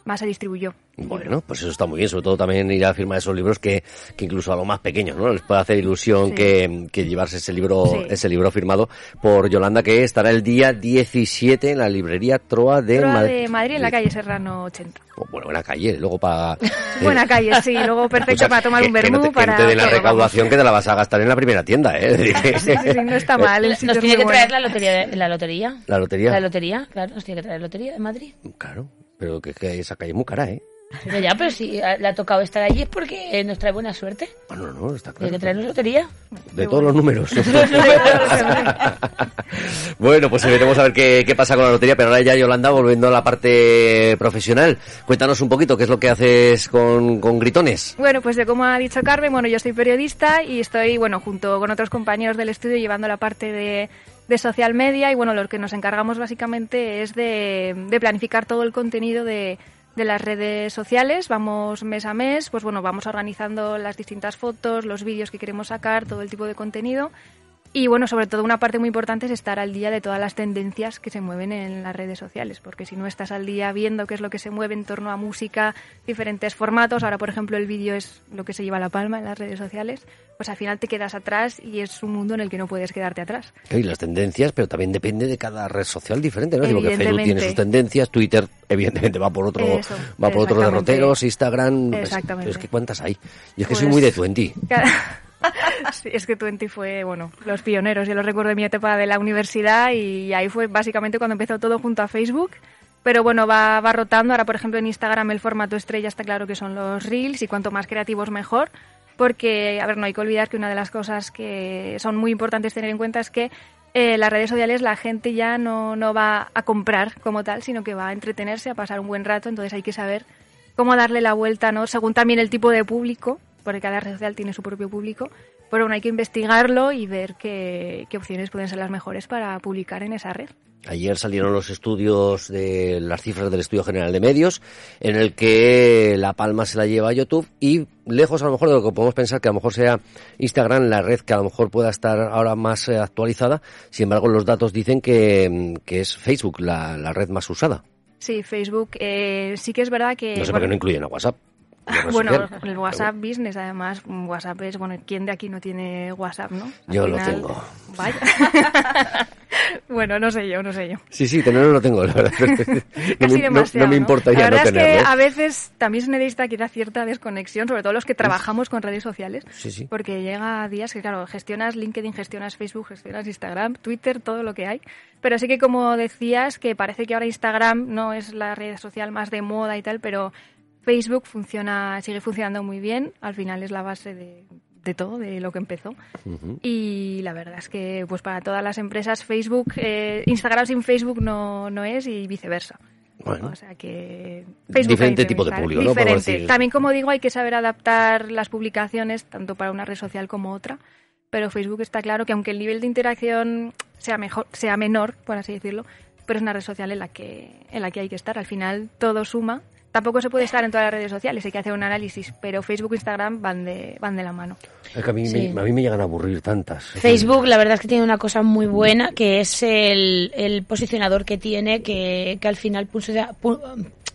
más 0.07 0.19
se 0.19 0.25
distribuyó. 0.25 0.73
Bueno, 0.95 1.43
pues 1.45 1.59
eso 1.61 1.69
está 1.69 1.85
muy 1.85 1.97
bien, 1.97 2.09
sobre 2.09 2.23
todo 2.23 2.37
también 2.37 2.71
ir 2.71 2.83
a 2.83 2.91
firmar 2.93 3.19
esos 3.19 3.35
libros 3.35 3.59
que, 3.59 3.83
que 4.15 4.25
incluso 4.25 4.51
a 4.51 4.55
los 4.55 4.65
más 4.65 4.79
pequeños, 4.79 5.15
¿no? 5.15 5.31
Les 5.31 5.41
puede 5.43 5.61
hacer 5.61 5.77
ilusión 5.77 6.29
Sí. 6.29 6.33
que, 6.35 6.87
que 6.91 7.05
llevarse 7.05 7.37
ese 7.37 7.53
libro, 7.53 7.85
Sí. 7.85 8.05
ese 8.09 8.27
libro 8.27 8.49
firmado 8.49 8.89
por 9.21 9.47
Yolanda, 9.49 9.83
que 9.83 10.03
estará 10.03 10.31
el 10.31 10.41
día 10.41 10.73
17 10.73 11.71
en 11.71 11.77
la 11.77 11.87
librería 11.89 12.39
Troa 12.39 12.81
de 12.81 12.97
Troa 12.99 13.13
Madrid. 13.13 13.41
de 13.41 13.47
Madrid 13.47 13.75
en 13.75 13.81
la 13.83 13.91
calle 13.91 14.09
Serrano 14.09 14.63
80. 14.63 15.01
Bueno, 15.31 15.45
buena 15.45 15.61
calle, 15.63 15.97
luego 15.99 16.17
para... 16.19 16.57
Buena 17.01 17.27
calle, 17.27 17.51
sí, 17.63 17.73
luego 17.73 18.07
perfecto 18.09 18.47
para 18.49 18.61
tomar 18.61 18.81
un 18.83 18.87
que, 18.93 19.01
vermú, 19.01 19.17
no 19.25 19.31
para... 19.31 19.55
te 19.57 19.63
dé 19.67 19.75
la 19.75 19.83
todo, 19.83 19.91
recaudación 19.97 20.49
que 20.49 20.57
te 20.57 20.63
la 20.63 20.71
vas 20.71 20.87
a 20.87 20.95
gastar 20.95 21.21
en 21.21 21.29
la 21.29 21.35
primera 21.35 21.63
tienda, 21.63 21.95
¿eh? 21.99 22.31
vamos. 22.33 22.61
Sí, 22.61 22.71
sí, 22.71 22.91
sí, 22.91 22.97
no 23.03 23.15
está 23.15 23.37
mal, 23.37 23.65
el 23.65 23.75
sitio 23.75 23.93
Nos 23.95 23.99
tiene 23.99 24.17
que 24.17 24.25
traer 24.25 24.47
bueno. 24.49 24.61
la 24.61 24.67
lotería, 24.67 24.91
de- 25.07 25.15
la 25.15 25.27
lotería. 25.29 25.77
La 25.87 25.97
lotería. 25.99 26.31
La 26.31 26.39
lotería, 26.39 26.87
claro, 26.91 27.13
nos 27.15 27.23
tiene 27.25 27.41
que 27.41 27.47
traer 27.47 27.61
la 27.61 27.65
lotería 27.67 27.93
de 27.93 27.99
Madrid. 27.99 28.33
Claro, 28.59 28.89
pero 29.17 29.41
que, 29.41 29.53
que 29.53 29.79
esa 29.79 29.95
calle 29.95 30.11
es 30.11 30.15
muy 30.15 30.25
cara, 30.25 30.49
¿eh? 30.49 30.61
Pero 31.03 31.19
ya, 31.19 31.35
pero 31.37 31.51
si 31.51 31.71
le 31.73 32.07
ha 32.07 32.15
tocado 32.15 32.39
estar 32.41 32.63
allí 32.63 32.83
es 32.83 32.87
porque 32.87 33.43
nos 33.43 33.59
trae 33.59 33.73
buena 33.73 33.93
suerte. 33.93 34.29
Bueno, 34.47 34.71
no, 34.71 34.95
está 34.95 35.11
Tiene 35.11 35.17
claro. 35.17 35.31
que 35.31 35.39
traernos 35.39 35.65
lotería. 35.65 36.07
De 36.53 36.65
todos 36.65 36.83
los 36.83 36.95
números. 36.95 37.29
bueno, 39.99 40.29
pues 40.29 40.45
veremos 40.45 40.77
a 40.77 40.83
ver 40.83 40.93
qué, 40.93 41.23
qué 41.27 41.35
pasa 41.35 41.55
con 41.55 41.65
la 41.65 41.71
lotería, 41.71 41.97
pero 41.97 42.07
ahora 42.09 42.21
ya 42.21 42.35
Yolanda, 42.35 42.69
volviendo 42.69 43.09
a 43.09 43.11
la 43.11 43.23
parte 43.23 44.15
profesional, 44.17 44.77
cuéntanos 45.05 45.41
un 45.41 45.49
poquito 45.49 45.75
qué 45.75 45.83
es 45.83 45.89
lo 45.89 45.99
que 45.99 46.09
haces 46.09 46.69
con, 46.69 47.19
con 47.19 47.37
Gritones. 47.37 47.95
Bueno, 47.97 48.21
pues 48.21 48.37
de 48.37 48.45
como 48.45 48.63
ha 48.63 48.77
dicho 48.79 49.01
Carmen, 49.03 49.33
bueno, 49.33 49.49
yo 49.49 49.59
soy 49.59 49.73
periodista 49.73 50.41
y 50.41 50.61
estoy, 50.61 50.97
bueno, 50.97 51.19
junto 51.19 51.59
con 51.59 51.69
otros 51.69 51.89
compañeros 51.89 52.37
del 52.37 52.47
estudio 52.47 52.77
llevando 52.77 53.09
la 53.09 53.17
parte 53.17 53.51
de, 53.51 53.89
de 54.27 54.37
social 54.37 54.73
media 54.73 55.11
y 55.11 55.15
bueno, 55.15 55.33
lo 55.33 55.47
que 55.47 55.59
nos 55.59 55.73
encargamos 55.73 56.17
básicamente 56.17 57.01
es 57.01 57.13
de, 57.13 57.97
planificar 57.99 58.45
todo 58.45 58.63
el 58.63 58.73
contenido 58.73 59.23
de, 59.23 59.57
de 59.95 60.05
las 60.05 60.21
redes 60.21 60.73
sociales. 60.73 61.27
Vamos 61.27 61.83
mes 61.83 62.05
a 62.05 62.13
mes, 62.13 62.49
pues 62.49 62.63
bueno, 62.63 62.81
vamos 62.81 63.07
organizando 63.07 63.77
las 63.77 63.97
distintas 63.97 64.37
fotos, 64.37 64.85
los 64.85 65.03
vídeos 65.03 65.31
que 65.31 65.39
queremos 65.39 65.67
sacar, 65.67 66.05
todo 66.05 66.21
el 66.21 66.29
tipo 66.29 66.45
de 66.45 66.55
contenido. 66.55 67.11
Y 67.73 67.87
bueno, 67.87 68.07
sobre 68.07 68.25
todo 68.25 68.43
una 68.43 68.57
parte 68.59 68.79
muy 68.79 68.87
importante 68.87 69.27
es 69.27 69.31
estar 69.31 69.59
al 69.59 69.71
día 69.73 69.91
de 69.91 70.01
todas 70.01 70.19
las 70.19 70.33
tendencias 70.33 70.99
que 70.99 71.09
se 71.11 71.21
mueven 71.21 71.51
en 71.51 71.83
las 71.83 71.95
redes 71.95 72.17
sociales, 72.17 72.59
porque 72.59 72.85
si 72.85 72.95
no 72.95 73.05
estás 73.05 73.31
al 73.31 73.45
día 73.45 73.71
viendo 73.71 74.07
qué 74.07 74.15
es 74.15 74.21
lo 74.21 74.29
que 74.31 74.39
se 74.39 74.49
mueve 74.49 74.73
en 74.73 74.83
torno 74.83 75.11
a 75.11 75.17
música, 75.17 75.75
diferentes 76.07 76.55
formatos, 76.55 77.03
ahora 77.03 77.17
por 77.19 77.29
ejemplo 77.29 77.55
el 77.57 77.67
vídeo 77.67 77.93
es 77.93 78.21
lo 78.33 78.45
que 78.45 78.53
se 78.53 78.63
lleva 78.63 78.79
la 78.79 78.89
palma 78.89 79.19
en 79.19 79.25
las 79.25 79.37
redes 79.37 79.59
sociales, 79.59 80.01
pues 80.37 80.49
al 80.49 80.55
final 80.55 80.79
te 80.79 80.87
quedas 80.87 81.13
atrás 81.13 81.59
y 81.59 81.81
es 81.81 82.01
un 82.01 82.13
mundo 82.13 82.33
en 82.33 82.39
el 82.41 82.49
que 82.49 82.57
no 82.57 82.67
puedes 82.67 82.91
quedarte 82.93 83.21
atrás. 83.21 83.53
Y 83.69 83.83
las 83.83 83.99
tendencias, 83.99 84.53
pero 84.53 84.67
también 84.67 84.91
depende 84.91 85.27
de 85.27 85.37
cada 85.37 85.67
red 85.67 85.83
social 85.83 86.19
diferente, 86.21 86.57
¿no? 86.57 86.65
Digo 86.65 86.81
que 86.81 86.97
Facebook 86.97 87.23
tiene 87.23 87.41
sus 87.41 87.55
tendencias, 87.55 88.09
Twitter 88.09 88.47
evidentemente 88.69 89.19
va 89.19 89.29
por 89.29 89.45
otro, 89.45 89.65
Eso, 89.65 89.93
va 90.21 90.29
por 90.29 90.43
otros 90.43 90.57
exactamente. 90.59 90.91
derroteros, 90.93 91.23
Instagram, 91.23 91.89
pues, 91.91 92.03
Exactamente. 92.03 92.51
es 92.51 92.57
que 92.57 92.67
cuántas 92.69 93.01
hay. 93.01 93.13
Yo 93.55 93.63
es 93.63 93.67
que 93.67 93.75
soy 93.75 93.83
Pues- 93.85 93.93
muy 93.93 94.01
de 94.01 94.11
Twenty. 94.11 94.53
Sí, 95.93 96.09
es 96.11 96.25
que 96.25 96.35
Twenty 96.35 96.67
fue, 96.67 97.03
bueno, 97.03 97.31
los 97.45 97.61
pioneros. 97.61 98.07
Yo 98.07 98.15
lo 98.15 98.23
recuerdo 98.23 98.49
de 98.49 98.55
mi 98.55 98.65
etapa 98.65 98.97
de 98.97 99.05
la 99.05 99.19
universidad 99.19 99.91
y 99.91 100.33
ahí 100.33 100.49
fue 100.49 100.67
básicamente 100.67 101.17
cuando 101.17 101.33
empezó 101.33 101.59
todo 101.59 101.79
junto 101.79 102.01
a 102.01 102.07
Facebook. 102.07 102.51
Pero 103.03 103.23
bueno, 103.23 103.47
va, 103.47 103.79
va 103.79 103.93
rotando. 103.93 104.33
Ahora, 104.33 104.45
por 104.45 104.55
ejemplo, 104.55 104.79
en 104.79 104.87
Instagram 104.87 105.31
el 105.31 105.39
formato 105.39 105.75
estrella 105.75 106.07
está 106.07 106.23
claro 106.23 106.47
que 106.47 106.55
son 106.55 106.75
los 106.75 107.05
reels 107.05 107.41
y 107.41 107.47
cuanto 107.47 107.71
más 107.71 107.87
creativos 107.87 108.29
mejor. 108.31 108.69
Porque, 109.15 109.79
a 109.81 109.87
ver, 109.87 109.97
no 109.97 110.05
hay 110.05 110.13
que 110.13 110.21
olvidar 110.21 110.49
que 110.49 110.57
una 110.57 110.69
de 110.69 110.75
las 110.75 110.91
cosas 110.91 111.31
que 111.31 111.97
son 111.99 112.15
muy 112.15 112.31
importantes 112.31 112.73
tener 112.73 112.89
en 112.89 112.97
cuenta 112.97 113.19
es 113.19 113.31
que 113.31 113.49
eh, 113.93 114.17
las 114.17 114.29
redes 114.29 114.49
sociales 114.49 114.81
la 114.81 114.95
gente 114.95 115.33
ya 115.33 115.57
no, 115.57 115.95
no 115.95 116.13
va 116.13 116.51
a 116.53 116.61
comprar 116.63 117.19
como 117.21 117.43
tal, 117.43 117.63
sino 117.63 117.83
que 117.83 117.95
va 117.95 118.09
a 118.09 118.13
entretenerse, 118.13 118.69
a 118.69 118.75
pasar 118.75 118.99
un 118.99 119.07
buen 119.07 119.25
rato. 119.25 119.49
Entonces 119.49 119.73
hay 119.73 119.81
que 119.81 119.93
saber 119.93 120.25
cómo 120.75 120.95
darle 120.95 121.21
la 121.21 121.33
vuelta, 121.33 121.71
¿no? 121.71 121.87
Según 121.87 122.13
también 122.13 122.39
el 122.39 122.51
tipo 122.51 122.69
de 122.69 122.85
público, 122.85 123.39
porque 123.67 123.81
cada 123.81 123.99
red 123.99 124.13
social 124.13 124.33
tiene 124.33 124.53
su 124.53 124.63
propio 124.63 124.87
público, 124.87 125.29
pero 125.69 125.83
bueno, 125.83 125.95
hay 125.95 125.99
que 125.99 126.07
investigarlo 126.07 126.93
y 126.93 127.05
ver 127.05 127.35
qué, 127.35 128.07
qué 128.09 128.15
opciones 128.15 128.49
pueden 128.49 128.69
ser 128.69 128.77
las 128.77 128.89
mejores 128.89 129.27
para 129.27 129.59
publicar 129.59 130.03
en 130.03 130.13
esa 130.13 130.31
red. 130.31 130.47
Ayer 130.87 131.17
salieron 131.17 131.51
los 131.51 131.69
estudios 131.69 132.47
de 132.47 133.01
las 133.01 133.21
cifras 133.21 133.51
del 133.51 133.59
Estudio 133.59 133.83
General 133.83 134.13
de 134.13 134.21
Medios, 134.21 134.61
en 135.01 135.17
el 135.17 135.33
que 135.33 136.15
la 136.17 136.31
palma 136.31 136.65
se 136.65 136.77
la 136.77 136.85
lleva 136.85 137.09
a 137.09 137.11
YouTube 137.11 137.45
y 137.59 137.87
lejos 138.05 138.41
a 138.41 138.45
lo 138.45 138.51
mejor 138.51 138.69
de 138.69 138.75
lo 138.75 138.83
que 138.83 138.93
podemos 138.93 139.13
pensar 139.13 139.41
que 139.41 139.49
a 139.49 139.51
lo 139.51 139.55
mejor 139.55 139.73
sea 139.73 139.99
Instagram 140.37 140.83
la 140.83 141.01
red 141.01 141.19
que 141.19 141.33
a 141.33 141.37
lo 141.37 141.43
mejor 141.43 141.69
pueda 141.69 141.89
estar 141.89 142.21
ahora 142.21 142.55
más 142.55 142.87
eh, 142.87 142.97
actualizada, 142.97 143.61
sin 143.89 144.03
embargo 144.03 144.29
los 144.29 144.45
datos 144.45 144.71
dicen 144.71 145.01
que, 145.01 145.73
que 145.83 145.99
es 145.99 146.15
Facebook 146.15 146.61
la, 146.61 146.97
la 146.97 147.11
red 147.11 147.27
más 147.27 147.49
usada. 147.49 147.83
Sí, 148.19 148.43
Facebook 148.43 148.91
eh, 148.93 149.55
sí 149.57 149.73
que 149.73 149.81
es 149.81 149.89
verdad 149.89 150.15
que... 150.15 150.37
No 150.37 150.45
sé 150.45 150.53
por 150.53 150.61
qué 150.61 150.67
no 150.69 150.73
incluyen 150.73 151.03
a 151.03 151.07
WhatsApp. 151.07 151.35
Bueno, 152.11 152.49
el 152.63 152.77
WhatsApp 152.77 153.15
Business, 153.15 153.55
además, 153.57 154.01
WhatsApp 154.05 154.61
es, 154.61 154.77
bueno, 154.77 154.95
¿quién 155.05 155.25
de 155.25 155.31
aquí 155.31 155.49
no 155.49 155.59
tiene 155.61 156.11
WhatsApp, 156.13 156.51
no? 156.51 156.65
Al 156.87 156.93
yo 156.93 157.07
lo 157.07 157.17
tengo. 157.17 157.63
Vaya. 157.95 158.19
bueno, 159.89 160.19
no 160.19 160.29
sé 160.29 160.47
yo, 160.49 160.61
no 160.61 160.73
sé 160.73 160.89
yo. 160.89 160.97
Sí, 161.09 161.27
sí, 161.27 161.41
tenerlo 161.41 161.71
lo 161.71 161.81
tengo, 161.81 162.05
la 162.05 162.13
verdad. 162.13 162.31
Casi 163.19 163.41
no, 163.41 163.63
no, 163.73 163.87
me 163.87 163.95
importa 163.95 164.31
ya 164.33 164.39
La 164.39 164.49
verdad 164.49 164.71
no 164.73 164.79
es 164.79 164.85
que 164.85 164.95
¿eh? 164.95 165.03
a 165.05 165.15
veces 165.15 165.71
también 165.77 166.05
se 166.05 166.11
necesita 166.11 166.47
quizá 166.47 166.67
cierta 166.67 167.05
desconexión, 167.05 167.67
sobre 167.67 167.83
todo 167.83 167.93
los 167.93 168.05
que 168.05 168.15
trabajamos 168.15 168.69
con 168.69 168.81
redes 168.81 169.03
sociales, 169.03 169.45
Sí, 169.51 169.71
sí. 169.71 169.85
porque 169.85 170.21
llega 170.21 170.67
días 170.69 170.93
que, 170.93 171.01
claro, 171.01 171.25
gestionas 171.27 171.75
LinkedIn, 171.75 172.13
gestionas 172.13 172.57
Facebook, 172.57 172.87
gestionas 172.87 173.27
Instagram, 173.27 173.75
Twitter, 173.75 174.19
todo 174.19 174.43
lo 174.43 174.53
que 174.53 174.67
hay. 174.67 174.81
Pero 175.21 175.39
sí 175.39 175.47
que, 175.47 175.57
como 175.57 175.97
decías, 175.97 176.59
que 176.59 176.75
parece 176.75 177.05
que 177.05 177.13
ahora 177.13 177.25
Instagram 177.25 177.87
no 177.87 178.13
es 178.13 178.33
la 178.33 178.53
red 178.55 178.77
social 178.77 179.11
más 179.11 179.31
de 179.31 179.41
moda 179.41 179.77
y 179.77 179.81
tal, 179.81 179.99
pero 179.99 180.31
Facebook 180.87 181.25
funciona, 181.25 182.01
sigue 182.01 182.21
funcionando 182.21 182.63
muy 182.63 182.79
bien. 182.79 183.11
Al 183.19 183.33
final 183.33 183.61
es 183.61 183.71
la 183.71 183.81
base 183.81 184.15
de, 184.15 184.45
de 184.85 184.93
todo, 184.93 185.17
de 185.17 185.41
lo 185.41 185.51
que 185.51 185.59
empezó. 185.59 185.93
Y 186.61 187.19
la 187.23 187.33
verdad 187.33 187.57
es 187.57 187.67
que, 187.67 188.05
pues 188.07 188.21
para 188.21 188.39
todas 188.39 188.63
las 188.63 188.77
empresas, 188.77 189.25
Facebook, 189.25 189.73
eh, 189.75 190.23
Instagram 190.27 190.65
sin 190.65 190.83
Facebook 190.83 191.21
no, 191.21 191.69
no 191.69 191.83
es 191.83 192.07
y 192.07 192.25
viceversa. 192.25 192.79
Bueno. 193.19 193.49
O 193.49 193.55
sea 193.55 193.75
que 193.75 194.45
Diferente 194.69 195.23
hay 195.23 195.25
que 195.25 195.25
tipo 195.25 195.43
de 195.43 195.51
público, 195.51 195.81
¿no? 195.81 195.89
Diferente. 195.89 196.47
También, 196.47 196.71
como 196.71 196.91
digo, 196.91 197.09
hay 197.09 197.19
que 197.19 197.31
saber 197.31 197.55
adaptar 197.55 198.31
las 198.31 198.47
publicaciones 198.47 199.25
tanto 199.25 199.55
para 199.55 199.71
una 199.71 199.83
red 199.83 199.95
social 199.95 200.29
como 200.29 200.53
otra. 200.53 200.79
Pero 201.29 201.49
Facebook 201.49 201.81
está 201.81 202.01
claro 202.01 202.25
que 202.25 202.31
aunque 202.31 202.51
el 202.51 202.59
nivel 202.59 202.79
de 202.79 202.87
interacción 202.87 203.73
sea 203.97 204.17
mejor, 204.17 204.47
sea 204.53 204.77
menor, 204.77 205.15
por 205.25 205.35
así 205.35 205.51
decirlo, 205.51 205.85
pero 206.25 206.37
es 206.37 206.43
una 206.43 206.53
red 206.53 206.61
social 206.61 206.93
en 206.93 206.99
la 206.99 207.09
que 207.09 207.51
en 207.71 207.81
la 207.81 207.91
que 207.91 207.99
hay 207.99 208.07
que 208.07 208.15
estar. 208.15 208.37
Al 208.37 208.45
final 208.45 208.89
todo 208.99 209.25
suma. 209.25 209.63
Tampoco 209.97 210.21
se 210.21 210.29
puede 210.29 210.45
estar 210.45 210.63
en 210.63 210.69
todas 210.69 210.85
las 210.85 210.93
redes 210.93 211.09
sociales, 211.09 211.43
hay 211.43 211.51
que 211.51 211.57
hacer 211.57 211.73
un 211.73 211.81
análisis, 211.81 212.31
pero 212.39 212.61
Facebook 212.61 212.93
e 212.93 212.97
Instagram 212.97 213.41
van 213.41 213.65
de 213.65 213.97
van 213.99 214.15
de 214.15 214.21
la 214.23 214.31
mano. 214.31 214.55
Es 214.95 215.03
que 215.03 215.09
a 215.09 215.13
mí, 215.13 215.25
Sí. 215.25 215.49
me, 215.49 215.61
a 215.61 215.63
mí 215.63 215.71
me 215.73 215.81
llegan 215.81 215.99
a 216.01 216.03
aburrir 216.03 216.39
tantas. 216.41 216.83
Facebook, 216.83 217.47
la 217.47 217.57
verdad 217.57 217.73
es 217.73 217.79
que 217.79 217.87
tiene 217.87 218.03
una 218.03 218.19
cosa 218.19 218.43
muy 218.43 218.67
buena, 218.67 219.11
que 219.13 219.39
es 219.39 219.63
el, 219.63 220.31
el 220.35 220.61
posicionador 220.61 221.25
que 221.25 221.39
tiene, 221.39 221.81
que, 221.81 222.37
que 222.39 222.47
al 222.47 222.57
final 222.57 222.85
pulsa- 222.87 223.33
pu- 223.41 223.59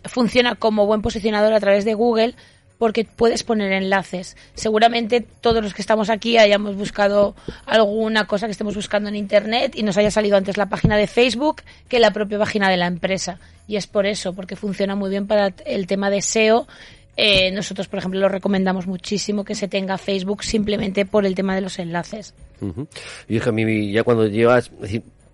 funciona 0.05 0.55
como 0.55 0.85
buen 0.85 1.01
posicionador 1.01 1.51
a 1.53 1.59
través 1.59 1.83
de 1.83 1.95
Google, 1.95 2.33
porque 2.77 3.05
puedes 3.05 3.43
poner 3.43 3.71
enlaces. 3.71 4.35
Seguramente 4.55 5.21
todos 5.21 5.63
los 5.63 5.73
que 5.73 5.81
estamos 5.81 6.09
aquí 6.09 6.37
hayamos 6.37 6.75
buscado 6.75 7.35
alguna 7.65 8.25
cosa 8.27 8.47
que 8.47 8.51
estemos 8.51 8.75
buscando 8.75 9.09
en 9.09 9.15
Internet 9.15 9.73
y 9.75 9.83
nos 9.83 9.97
haya 9.97 10.11
salido 10.11 10.37
antes 10.37 10.57
la 10.57 10.67
página 10.67 10.97
de 10.97 11.07
Facebook 11.07 11.61
que 11.87 11.99
la 11.99 12.11
propia 12.11 12.39
página 12.39 12.69
de 12.69 12.77
la 12.77 12.87
empresa. 12.87 13.39
Y 13.67 13.77
es 13.77 13.87
por 13.87 14.05
eso, 14.05 14.33
porque 14.33 14.55
funciona 14.55 14.95
muy 14.95 15.09
bien 15.09 15.27
para 15.27 15.53
el 15.65 15.87
tema 15.87 16.09
de 16.09 16.21
SEO. 16.21 16.67
Eh, 17.15 17.51
nosotros, 17.51 17.87
por 17.87 17.99
ejemplo, 17.99 18.19
lo 18.19 18.27
recomendamos 18.27 18.87
muchísimo 18.87 19.43
que 19.45 19.55
se 19.55 19.67
tenga 19.67 19.97
Facebook 19.97 20.43
simplemente 20.43 21.05
por 21.05 21.25
el 21.25 21.35
tema 21.35 21.55
de 21.55 21.61
los 21.61 21.77
enlaces. 21.79 22.33
Ujú. 22.59 22.87
Y 23.27 23.37
es 23.37 23.43
que 23.43 23.49
a 23.49 23.51
mí 23.51 23.91
ya 23.91 24.03
cuando 24.03 24.27
llevas, 24.27 24.71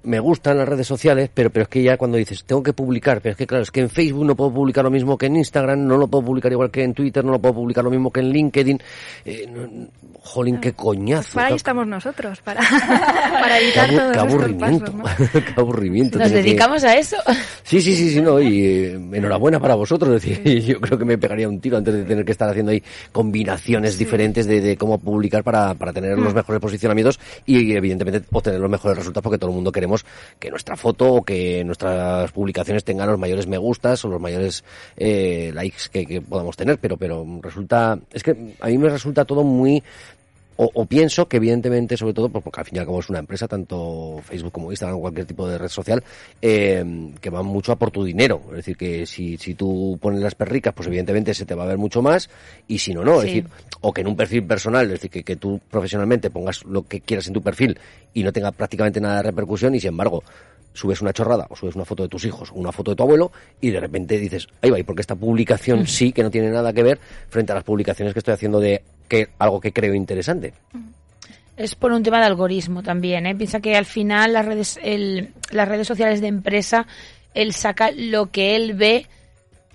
me 0.04 0.20
gustan 0.20 0.58
las 0.58 0.68
redes 0.68 0.88
sociales, 0.88 1.30
pero, 1.34 1.50
pero 1.50 1.64
es 1.64 1.70
que 1.70 1.84
ya 1.84 1.98
cuando 1.98 2.18
dices, 2.18 2.44
tengo 2.46 2.64
que 2.64 2.74
publicar, 2.74 3.20
pero 3.22 3.32
es 3.32 3.38
que 3.38 3.46
claro, 3.46 3.64
es 3.64 3.72
que 3.72 3.82
en 3.82 3.90
Facebook 3.90 4.26
no 4.26 4.36
puedo 4.36 4.54
publicar 4.54 4.84
lo 4.84 4.90
mismo 4.92 5.18
que 5.18 5.26
en 5.26 5.36
Instagram, 5.36 5.86
no 5.86 5.98
lo 5.98 6.08
puedo 6.08 6.24
publicar 6.26 6.52
igual 6.52 6.72
que 6.72 6.84
en 6.84 6.94
Twitter, 6.94 7.24
no 7.26 7.32
lo 7.34 7.40
puedo 7.40 7.56
publicar 7.56 7.84
lo 7.84 7.90
mismo 7.92 8.12
que 8.12 8.22
en 8.22 8.30
LinkedIn. 8.30 8.80
Eh, 9.26 9.48
no- 9.54 9.88
jolín, 10.22 10.60
qué 10.60 10.74
coñazo. 10.74 11.36
Para 11.36 11.48
ahí 11.48 11.54
qué- 11.54 11.58
estamos 11.58 11.88
nosotros, 11.88 12.42
para, 12.42 12.62
para 13.32 13.60
evitar 13.60 13.90
todos 13.90 14.12
qué 14.14 14.20
aburrimiento. 14.20 14.92
pasos, 15.02 15.34
¿no? 15.34 15.42
qué 15.46 15.54
aburrimiento. 15.56 16.20
Nos 16.20 16.28
que- 16.30 16.34
dedicamos 16.36 16.84
a 16.84 16.98
eso. 16.98 17.18
Sí, 17.64 17.82
sí, 17.82 17.96
sí, 17.96 18.10
sí, 18.12 18.22
no, 18.22 18.40
y 18.40 18.66
eh, 18.66 18.94
enhorabuena 19.14 19.60
para 19.60 19.76
vosotros. 19.76 20.16
Es 20.16 20.22
decir, 20.24 20.64
yo 20.66 20.80
creo 20.82 20.98
que 20.98 21.06
me 21.06 21.18
pegaría 21.18 21.48
un 21.48 21.60
tiro 21.60 21.78
antes 21.78 21.94
de 21.94 22.04
tener 22.04 22.26
que 22.26 22.32
estar 22.32 22.50
haciendo 22.50 22.72
ahí 22.72 22.84
combinaciones 23.12 23.98
diferentes 23.98 24.46
de, 24.48 24.62
de 24.62 24.78
cómo 24.78 24.98
publicar 24.98 25.44
para, 25.44 25.74
para 25.76 25.94
tener 25.94 26.16
Mm. 26.18 26.24
los 26.24 26.34
mejores 26.34 26.62
posicionamientos 26.62 27.20
y, 27.46 27.74
evidentemente, 27.74 28.24
obtener 28.32 28.60
los 28.60 28.70
mejores 28.70 28.98
resultados 28.98 29.24
porque 29.24 29.38
todo 29.38 29.50
el 29.52 29.56
mundo 29.56 29.72
queremos 29.72 29.89
que 30.40 30.50
nuestra 30.50 30.76
foto 30.76 31.14
o 31.14 31.22
que 31.24 31.64
nuestras 31.64 32.32
publicaciones 32.32 32.84
tengan 32.84 33.10
los 33.10 33.20
mayores 33.20 33.48
me 33.48 33.58
gustas 33.58 34.04
o 34.06 34.10
los 34.10 34.22
mayores 34.22 34.64
eh, 34.98 35.52
likes 35.54 35.90
que, 35.92 36.06
que 36.06 36.22
podamos 36.22 36.56
tener. 36.56 36.78
Pero, 36.80 36.98
pero 36.98 37.26
resulta, 37.42 37.98
es 38.12 38.24
que 38.24 38.56
a 38.60 38.68
mí 38.68 38.78
me 38.78 38.90
resulta 38.90 39.26
todo 39.26 39.44
muy 39.44 39.84
o, 40.62 40.70
o 40.74 40.86
pienso 40.86 41.26
que 41.30 41.38
evidentemente, 41.38 41.96
sobre 41.96 42.14
todo, 42.14 42.28
pues, 42.28 42.44
porque 42.44 42.60
al 42.60 42.66
fin 42.66 42.76
y 42.76 42.80
al 42.80 42.86
cabo 42.86 43.00
es 43.00 43.10
una 43.10 43.20
empresa, 43.20 43.48
tanto 43.48 44.20
Facebook 44.22 44.52
como 44.52 44.72
Instagram 44.72 44.98
o 44.98 45.02
cualquier 45.02 45.26
tipo 45.26 45.48
de 45.48 45.58
red 45.58 45.70
social, 45.70 46.04
eh, 46.42 47.14
que 47.22 47.30
van 47.30 47.46
mucho 47.46 47.72
a 47.72 47.78
por 47.78 47.92
tu 47.92 48.04
dinero. 48.04 48.42
Es 48.50 48.58
decir, 48.58 48.76
que 48.76 49.06
si, 49.06 49.38
si 49.38 49.56
tú 49.56 49.98
pones 50.02 50.20
las 50.20 50.36
perricas, 50.36 50.74
pues 50.74 50.88
evidentemente 50.90 51.34
se 51.34 51.46
te 51.46 51.56
va 51.56 51.64
a 51.64 51.68
ver 51.68 51.78
mucho 51.78 52.02
más, 52.02 52.30
y 52.68 52.78
si 52.78 52.94
no, 52.94 53.06
no. 53.06 53.22
Es 53.22 53.28
decir, 53.28 53.48
o 53.80 53.94
que 53.94 54.02
en 54.02 54.08
un 54.08 54.18
perfil 54.18 54.44
personal, 54.44 54.86
es 54.88 54.92
decir, 54.92 55.10
que, 55.10 55.24
que 55.24 55.38
tú 55.38 55.62
profesionalmente 55.72 56.30
pongas 56.30 56.66
lo 56.66 56.86
que 56.86 57.00
quieras 57.00 57.28
en 57.28 57.34
tu 57.36 57.42
perfil 57.42 57.80
y 58.14 58.24
no 58.24 58.34
tenga 58.34 58.52
prácticamente 58.52 59.00
nada 59.00 59.16
de 59.16 59.24
repercusión, 59.24 59.76
y 59.76 59.80
sin 59.80 59.92
embargo, 59.92 60.26
subes 60.74 61.02
una 61.02 61.14
chorrada 61.14 61.48
o 61.50 61.56
subes 61.56 61.76
una 61.76 61.86
foto 61.86 62.04
de 62.04 62.10
tus 62.10 62.26
hijos 62.26 62.52
o 62.52 62.56
una 62.56 62.74
foto 62.74 62.92
de 62.92 62.98
tu 62.98 63.04
abuelo 63.04 63.32
y 63.62 63.70
de 63.70 63.80
repente 63.80 64.18
dices, 64.18 64.50
ahí 64.62 64.70
va, 64.72 64.78
y 64.78 64.84
porque 64.84 65.02
esta 65.02 65.16
publicación 65.16 65.88
sí 65.88 66.12
que 66.12 66.22
no 66.22 66.30
tiene 66.30 66.52
nada 66.52 66.74
que 66.74 66.84
ver 66.84 67.00
frente 67.30 67.54
a 67.54 67.56
las 67.56 67.64
publicaciones 67.64 68.14
que 68.14 68.20
estoy 68.20 68.34
haciendo 68.34 68.60
de 68.60 68.84
que 69.10 69.28
algo 69.40 69.60
que 69.60 69.74
creo 69.74 69.94
interesante. 69.94 70.54
Es 71.58 71.76
por 71.76 71.92
un 71.92 72.04
tema 72.04 72.20
de 72.20 72.26
algoritmo 72.28 72.82
también, 72.84 73.26
¿eh? 73.26 73.36
Piensa 73.36 73.60
que 73.60 73.76
al 73.76 73.86
final 73.86 74.32
las 74.32 74.46
redes, 74.46 74.80
el- 74.82 75.30
las 75.52 75.68
redes 75.68 75.88
sociales 75.88 76.22
de 76.22 76.28
empresa, 76.28 76.88
él 77.34 77.54
saca 77.54 77.92
lo 77.92 78.28
que 78.32 78.56
él 78.56 78.76
ve 78.76 79.08